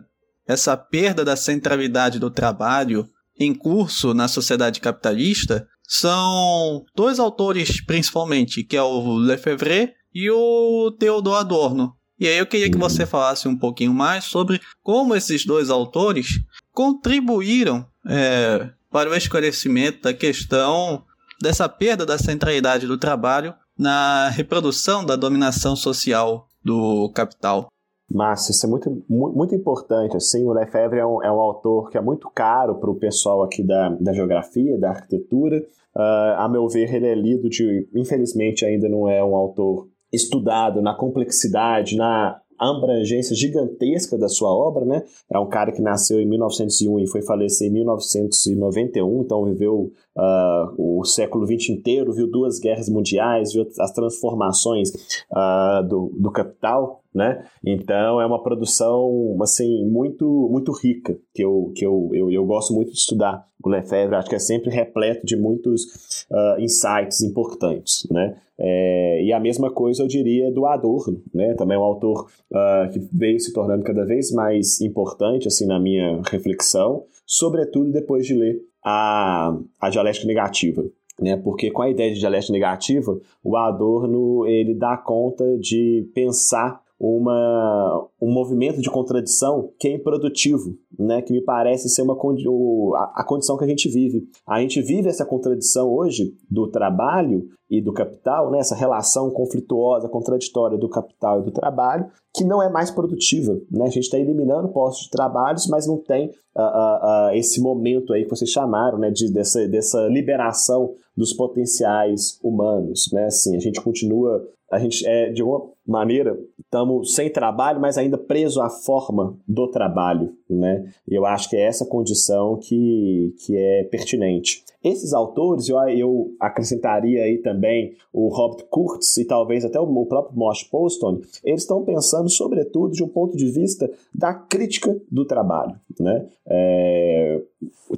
essa 0.48 0.78
perda 0.78 1.26
da 1.26 1.36
centralidade 1.36 2.20
do 2.20 2.30
trabalho 2.30 3.10
em 3.38 3.54
curso 3.54 4.14
na 4.14 4.28
sociedade 4.28 4.80
capitalista 4.80 5.68
são 5.88 6.84
dois 6.96 7.20
autores 7.20 7.82
principalmente, 7.82 8.64
que 8.64 8.78
é 8.78 8.82
o 8.82 9.16
Lefebvre 9.16 9.94
e 10.14 10.30
o 10.30 10.92
Theodor 10.98 11.38
Adorno. 11.38 11.96
E 12.18 12.28
aí 12.28 12.38
eu 12.38 12.46
queria 12.46 12.72
que 12.72 12.78
você 12.78 13.06
falasse 13.06 13.48
um 13.48 13.58
pouquinho 13.58 13.94
mais 13.94 14.24
sobre 14.24 14.62
como 14.82 15.16
esses 15.16 15.46
dois 15.46 15.70
autores 15.70 16.40
contribuíram 16.72 17.86
é, 18.08 18.70
para 18.90 19.10
o 19.10 19.16
esclarecimento 19.16 20.04
da 20.04 20.14
questão 20.14 21.04
dessa 21.42 21.68
perda 21.68 22.06
da 22.06 22.18
centralidade 22.18 22.88
do 22.88 22.98
trabalho 22.98 23.54
na 23.78 24.30
reprodução 24.30 25.06
da 25.06 25.18
dominação 25.18 25.76
social 25.76 26.48
do 26.64 27.12
capital. 27.14 27.68
Massa, 28.10 28.51
isso 28.51 28.66
é 28.66 28.70
muito, 28.70 29.03
muito 29.10 29.56
importante. 29.56 30.16
Assim, 30.16 30.45
o 30.45 30.53
Lefebvre 30.53 30.99
é 30.99 31.06
um, 31.06 31.24
é 31.24 31.32
um 31.32 31.39
autor 31.39 31.89
que 31.89 31.97
é 31.97 32.01
muito 32.01 32.30
caro 32.34 32.76
para 32.76 32.89
o 32.89 32.95
pessoal 32.95 33.43
aqui 33.43 33.64
da, 33.64 33.89
da 33.89 34.14
geografia, 34.14 34.78
da 34.78 34.91
arquitetura. 34.91 35.58
Uh, 35.95 36.36
a 36.38 36.49
meu 36.49 36.68
ver, 36.68 36.93
ele 36.93 37.08
é 37.08 37.16
lido 37.16 37.49
de. 37.49 37.88
Infelizmente, 37.95 38.66
ainda 38.66 38.88
não 38.88 39.10
é 39.10 39.24
um 39.24 39.36
autor 39.36 39.88
estudado 40.14 40.82
na 40.82 40.93
complexidade, 40.93 41.97
na 41.97 42.39
abrangência 42.58 43.36
gigantesca 43.36 44.18
da 44.18 44.30
sua 44.30 44.49
obra, 44.49 44.86
né? 44.86 45.03
É 45.32 45.38
um 45.38 45.47
cara 45.47 45.72
que 45.72 45.82
nasceu 45.82 46.20
em 46.20 46.28
1901 46.28 46.99
e 46.99 47.08
foi 47.08 47.22
falecer 47.22 47.68
em 47.68 47.74
1991, 47.74 49.22
então 49.22 49.43
viveu 49.43 49.91
uh, 50.18 50.99
o 50.99 51.03
século 51.03 51.45
XX 51.45 51.70
inteiro, 51.72 52.14
viu 52.14 52.30
duas 52.30 52.60
guerras 52.60 52.89
mundiais, 52.89 53.53
viu 53.53 53.68
as 53.80 53.91
transformações 53.91 54.89
uh, 55.32 55.86
do, 55.88 56.14
do 56.18 56.32
capital, 56.32 57.01
né? 57.16 57.45
Então 57.66 58.20
é 58.20 58.26
uma 58.26 58.43
produção 58.43 59.38
assim 59.41 59.86
muito 59.86 60.49
muito 60.51 60.74
rica 60.74 61.18
que 61.34 61.43
eu, 61.43 61.72
que 61.74 61.86
eu, 61.86 62.09
eu, 62.13 62.30
eu 62.30 62.45
gosto 62.45 62.74
muito 62.74 62.91
de 62.91 62.99
estudar 62.99 63.47
o 63.63 63.70
Lefebvre, 63.70 64.16
acho 64.16 64.30
que 64.30 64.36
é 64.36 64.39
sempre 64.39 64.70
repleto 64.70 65.26
de 65.26 65.36
muitos 65.36 66.26
uh, 66.30 66.59
insights 66.59 67.22
importantes, 67.22 68.05
né? 68.11 68.36
É, 68.57 69.24
e 69.24 69.34
a 69.34 69.39
mesma 69.39 69.72
coisa 69.72 70.03
eu 70.03 70.07
diria 70.07 70.51
do 70.51 70.66
Adorno, 70.66 71.22
né? 71.34 71.55
Também 71.55 71.76
é 71.76 71.80
um 71.80 71.84
autor 71.84 72.28
uh, 72.51 72.91
que 72.91 72.99
veio 73.11 73.39
se 73.39 73.51
tornando 73.51 73.84
cada 73.84 74.05
vez 74.05 74.32
mais 74.32 74.80
importante 74.82 75.47
assim 75.47 75.66
na 75.66 75.80
minha 75.80 76.22
reflexão, 76.30 77.05
sobretudo 77.26 77.91
depois 77.91 78.26
de 78.26 78.36
ler 78.36 78.61
a, 78.84 79.57
a 79.80 79.89
dialética 79.89 80.28
negativa. 80.28 80.84
Né, 81.18 81.38
porque 81.38 81.72
com 81.72 81.82
a 81.82 81.89
ideia 81.89 82.13
de 82.13 82.20
dialética 82.20 82.51
negativa, 82.51 83.18
o 83.41 83.55
Adorno 83.55 84.45
ele 84.45 84.74
dá 84.74 84.97
conta 84.97 85.57
de 85.57 86.09
pensar 86.13 86.82
uma, 87.00 88.08
um 88.22 88.32
movimento 88.32 88.82
de 88.82 88.89
contradição 88.89 89.72
que 89.78 89.88
é 89.88 89.91
improdutivo, 89.91 90.78
né? 90.98 91.22
que 91.22 91.34
me 91.34 91.41
parece 91.41 91.89
ser 91.89 92.02
uma, 92.02 92.14
a, 92.14 93.22
a 93.22 93.24
condição 93.26 93.58
que 93.58 93.66
a 93.66 93.68
gente 93.68 93.89
vive. 93.89 94.24
A 94.48 94.62
gente 94.62 94.82
vive 94.82 95.10
essa 95.10 95.26
contradição 95.26 95.93
hoje 95.93 96.34
do 96.50 96.68
trabalho 96.68 97.48
e 97.70 97.82
do 97.82 97.91
capital, 97.91 98.50
né? 98.50 98.60
essa 98.60 98.76
relação 98.76 99.30
conflituosa, 99.30 100.08
contraditória 100.08 100.78
do 100.78 100.88
capital 100.88 101.41
e 101.41 101.43
do 101.43 101.52
trabalho, 101.52 102.08
que 102.34 102.46
não 102.46 102.62
é 102.62 102.70
mais 102.70 102.91
produtiva. 102.91 103.60
Né? 103.70 103.86
A 103.86 103.89
gente 103.89 104.04
está 104.04 104.18
eliminando 104.18 104.70
postos 104.70 105.06
de 105.06 105.12
trabalhos, 105.12 105.68
mas 105.68 105.86
não 105.86 105.98
tem 105.98 106.28
uh, 106.28 106.62
uh, 106.62 107.30
uh, 107.30 107.36
esse 107.36 107.60
momento 107.62 108.14
aí 108.14 108.24
que 108.24 108.30
vocês 108.30 108.50
chamaram 108.50 108.98
né? 108.98 109.12
de, 109.12 109.32
dessa, 109.34 109.68
dessa 109.68 110.08
liberação 110.08 110.93
dos 111.16 111.34
potenciais 111.34 112.39
humanos. 112.41 113.10
Né? 113.12 113.26
Assim, 113.26 113.56
a 113.56 113.60
gente 113.60 113.82
continua 113.82 114.48
a 114.76 114.80
gente 114.80 115.05
é 115.07 115.32
de 115.32 115.41
uma 115.41 115.69
maneira 115.88 116.38
estamos 116.59 117.15
sem 117.15 117.30
trabalho, 117.30 117.80
mas 117.80 117.97
ainda 117.97 118.17
preso 118.17 118.61
à 118.61 118.69
forma 118.69 119.38
do 119.47 119.69
trabalho, 119.69 120.34
né? 120.49 120.91
E 121.07 121.15
eu 121.15 121.26
acho 121.26 121.49
que 121.49 121.55
é 121.55 121.61
essa 121.61 121.86
condição 121.86 122.57
que, 122.57 123.34
que 123.45 123.55
é 123.55 123.84
pertinente. 123.86 124.64
Esses 124.86 125.14
autores, 125.14 125.68
eu, 125.68 125.80
eu 125.90 126.36
acrescentaria 126.40 127.24
aí 127.24 127.40
também 127.40 127.96
o 128.14 128.28
Robert 128.28 128.68
Kurtz 128.70 129.18
e 129.18 129.26
talvez 129.26 129.66
até 129.66 129.80
o, 129.80 130.06
próprio 130.06 130.38
Mosh 130.38 130.64
Poston, 130.64 131.22
eles 131.44 131.64
estão 131.64 131.84
pensando 131.84 132.30
sobretudo 132.30 132.94
de 132.94 133.04
um 133.04 133.08
ponto 133.08 133.36
de 133.36 133.50
vista 133.50 133.90
da 134.14 134.32
crítica 134.32 134.96
do 135.12 135.26
trabalho, 135.26 135.76
né? 136.00 136.28
É, 136.46 137.42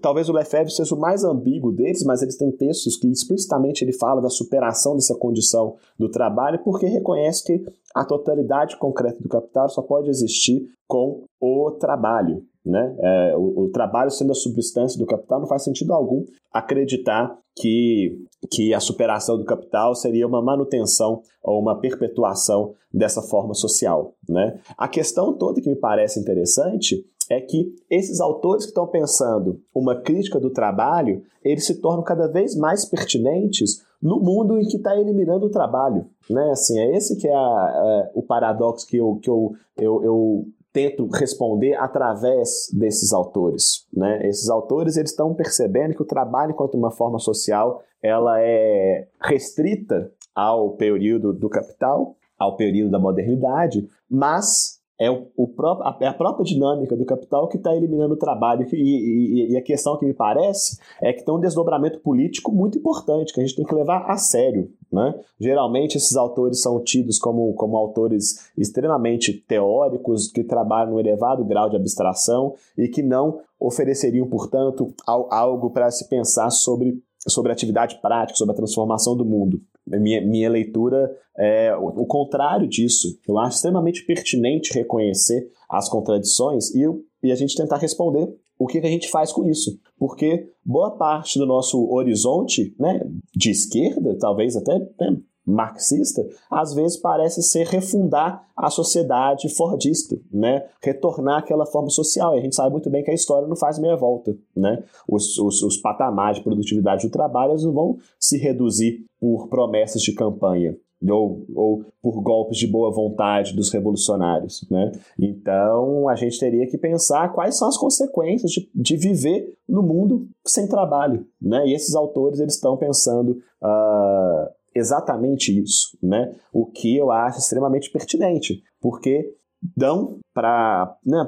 talvez 0.02 0.30
o 0.30 0.32
Lefebvre 0.32 0.72
seja 0.72 0.96
o 0.96 0.98
mais 0.98 1.26
ambíguo 1.26 1.74
deles, 1.74 2.06
mas 2.06 2.22
eles 2.22 2.38
têm 2.38 2.52
textos 2.52 2.96
que 2.96 3.12
explicitamente 3.12 3.84
ele 3.84 3.92
fala 3.92 4.22
da 4.22 4.30
superação 4.30 4.96
dessa 4.96 5.14
condição 5.14 5.76
do 6.00 6.08
trabalho, 6.08 6.60
porque 6.64 6.86
reconhece 6.86 7.44
que 7.44 7.66
a 7.94 8.06
totalidade 8.06 8.78
concreta 8.78 9.22
do 9.22 9.28
capital 9.28 9.68
só 9.68 9.82
pode 9.82 10.10
existir 10.10 10.70
com 10.88 11.24
o 11.42 11.72
trabalho. 11.72 12.46
Né? 12.68 12.95
É, 12.99 13.38
o, 13.38 13.61
o, 13.61 13.70
trabalho 13.70 14.11
sendo 14.11 14.32
a 14.32 14.36
substância 14.36 14.99
do 14.99 15.05
capital 15.05 15.39
não 15.39 15.47
faz 15.47 15.63
sentido 15.63 15.93
algum 15.93 16.26
acreditar 16.51 17.38
que, 17.55 18.20
que 18.51 18.74
a 18.74 18.80
superação 18.82 19.38
do 19.38 19.45
capital 19.45 19.95
seria 19.95 20.28
uma 20.28 20.41
manutenção 20.41 21.22
ou 21.41 21.61
uma 21.61 21.80
perpetuação 21.80 22.74
dessa 22.93 23.22
forma 23.22 23.53
social. 23.53 24.15
Né? 24.28 24.59
A 24.78 24.86
questão 24.89 25.32
toda 25.38 25.61
que 25.61 25.70
me 25.70 25.78
parece 25.78 26.20
interessante 26.20 27.05
é 27.30 27.39
que 27.39 27.74
esses 27.89 28.20
autores 28.20 28.65
que 28.65 28.72
estão 28.72 28.86
pensando 28.88 29.61
uma 29.74 29.95
crítica 29.95 30.38
do 30.38 30.49
trabalho, 30.49 31.24
eles 31.43 31.65
se 31.65 31.80
tornam 31.80 32.03
cada 32.03 32.28
vez 32.28 32.53
mais 32.53 32.84
pertinentes 32.84 33.82
no 34.01 34.20
mundo 34.20 34.57
em 34.59 34.68
que 34.68 34.76
está 34.76 34.97
eliminando 34.99 35.45
o 35.45 35.49
trabalho. 35.49 36.05
Né? 36.30 36.51
Assim, 36.51 36.78
é 36.78 36.97
esse 36.97 37.15
que 37.18 37.28
é, 37.28 37.34
a, 37.34 38.07
é 38.07 38.11
o 38.13 38.22
paradoxo 38.22 38.86
que 38.86 38.97
eu, 38.97 39.20
que 39.22 39.30
eu, 39.30 39.53
eu, 39.78 40.03
eu 40.03 40.45
tento 40.78 41.07
responder 41.07 41.73
através 41.73 42.69
desses 42.71 43.11
autores. 43.11 43.88
Né? 43.91 44.28
Esses 44.28 44.47
autores 44.47 44.95
eles 44.95 45.09
estão 45.09 45.34
percebendo 45.34 45.95
que 45.95 46.03
o 46.03 46.05
trabalho, 46.05 46.51
enquanto 46.51 46.75
uma 46.75 46.91
forma 46.91 47.17
social, 47.17 47.82
ela 47.99 48.39
é 48.39 49.07
restrita 49.19 50.11
ao 50.36 50.75
período 50.75 51.34
do 51.34 51.49
capital, 51.49 52.15
ao 52.38 52.55
período 52.55 52.91
da 52.91 52.99
modernidade, 52.99 53.89
mas 54.07 54.76
é, 55.00 55.10
o, 55.12 55.48
próprio, 55.48 55.88
a, 55.88 56.10
a 56.10 56.14
própria 56.14 56.43
dinâmica 56.43 56.95
do 56.95 57.06
capital 57.06 57.48
que 57.48 57.58
está 57.58 57.76
eliminando 57.76 58.16
o 58.16 58.18
trabalho. 58.18 58.66
E, 58.74 58.76
e, 58.76 59.52
e, 59.52 59.58
a 59.58 59.62
questão 59.62 59.98
que 59.98 60.06
me 60.06 60.14
parece 60.14 60.80
é 61.02 61.14
que 61.14 61.24
tem 61.24 61.34
um 61.34 61.39
desdobramento 61.39 62.00
político 62.00 62.52
muito 62.52 62.80
importante, 62.80 63.34
que 63.34 63.39
a 63.39 63.43
gente 63.45 63.56
tem 63.56 63.66
que 63.66 63.76
levar 63.76 64.10
a 64.10 64.18
sério. 64.18 64.72
Né? 64.91 65.14
Geralmente, 65.39 65.98
esses 65.98 66.16
autores 66.16 66.62
são 66.62 66.82
tidos 66.84 67.20
como, 67.20 67.54
como 67.54 67.78
autores 67.78 68.50
extremamente 68.58 69.34
teóricos, 69.34 70.32
que 70.32 70.43
trabalham 70.43 70.93
num 70.93 71.00
elevado 71.00 71.45
grau 71.45 71.70
de 71.70 71.76
abstração 71.76 72.56
e 72.78 72.88
que 72.88 73.04
não 73.04 73.39
ofereceriam, 73.60 74.28
portanto, 74.28 74.93
algo 75.06 75.72
para 75.72 75.89
se 75.91 76.08
pensar 76.08 76.50
sobre 76.50 77.02
sobre 77.28 77.51
a 77.51 77.53
atividade 77.53 77.99
prática, 78.01 78.38
sobre 78.38 78.53
a 78.53 78.57
transformação 78.57 79.15
do 79.15 79.25
mundo. 79.25 79.61
Minha, 79.86 80.21
minha 80.21 80.49
leitura 80.49 81.09
é 81.38 81.75
o, 81.75 82.05
contrário 82.05 82.67
disso. 82.67 83.19
Eu 83.28 83.38
acho 83.38 83.57
extremamente 83.57 84.05
pertinente 84.05 84.73
reconhecer 84.73 85.49
as 85.69 85.88
contradições 85.88 86.73
e, 86.73 86.84
e 87.23 87.32
a 87.32 87.36
gente 87.36 87.55
tentar 87.55 87.78
responder 87.78 88.34
o 88.59 88.65
que, 88.65 88.82
que, 88.82 88.88
a 88.88 88.89
gente 88.89 89.09
faz 89.09 89.32
com 89.32 89.47
isso. 89.47 89.80
Porque 89.97 90.49
boa 90.65 90.91
parte 90.97 91.38
do 91.38 91.45
nosso 91.45 91.89
horizonte 91.91 92.75
né, 92.80 92.99
de 93.36 93.51
esquerda, 93.51 94.17
talvez 94.19 94.55
até 94.55 94.78
né, 94.78 95.17
marxista, 95.48 96.28
às 96.52 96.74
vezes 96.74 96.98
parece 96.98 97.41
ser 97.41 97.66
refundar 97.68 98.45
a 98.56 98.70
sociedade 98.70 99.48
fordista, 99.56 100.20
né? 100.30 100.66
retornar 100.82 101.39
aquela 101.39 101.66
forma 101.66 101.89
social. 101.89 102.36
E 102.36 102.39
a 102.39 102.41
gente 102.41 102.56
sabe 102.56 102.72
muito 102.72 102.89
bem 102.89 103.02
que 103.02 103.12
a 103.12 103.14
história 103.14 103.48
não 103.48 103.56
faz 103.56 103.80
meia 103.80 103.95
volta. 103.95 104.36
Né? 104.54 104.84
Os, 105.08 105.38
os, 105.38 105.64
os 105.64 105.78
patamares 105.78 106.39
de 106.39 106.43
produtividade 106.43 107.08
do 107.08 107.12
trabalho 107.12 107.56
não 107.62 107.72
vão 107.72 107.98
se 108.20 108.38
reduzir 108.38 109.06
por 109.22 109.48
promessas 109.48 110.02
de 110.02 110.14
campanha. 110.14 110.76
Ou, 111.08 111.45
ou 111.54 111.86
por 112.02 112.20
golpes 112.24 112.58
de 112.58 112.66
boa 112.66 112.91
vontade 112.91 113.56
dos 113.56 113.72
revolucionários. 113.72 114.68
Né? 114.68 114.91
Então 115.20 116.10
a 116.10 116.16
gente 116.16 116.39
teria 116.39 116.66
que 116.66 116.76
pensar 116.76 117.32
quais 117.34 117.56
são 117.56 117.68
as 117.68 117.78
consequências 117.78 118.52
de, 118.52 118.68
de 118.74 118.98
viver 118.98 119.56
no 119.70 119.84
mundo 119.84 120.28
sem 120.43 120.68
trabalho. 120.68 121.24
Né? 121.39 121.68
E 121.68 121.76
esses 121.76 121.93
autores 121.93 122.39
eles 122.39 122.56
estão 122.56 122.76
pensando 122.78 123.39
uh, 123.62 124.57
exatamente 124.78 125.57
isso, 125.57 125.97
né? 126.01 126.36
O 126.53 126.65
que 126.65 126.95
eu 126.95 127.11
acho 127.11 127.39
extremamente 127.39 127.91
pertinente, 127.91 128.63
porque 128.80 129.36
dão 129.75 130.19
pra, 130.34 130.97
né, 131.05 131.28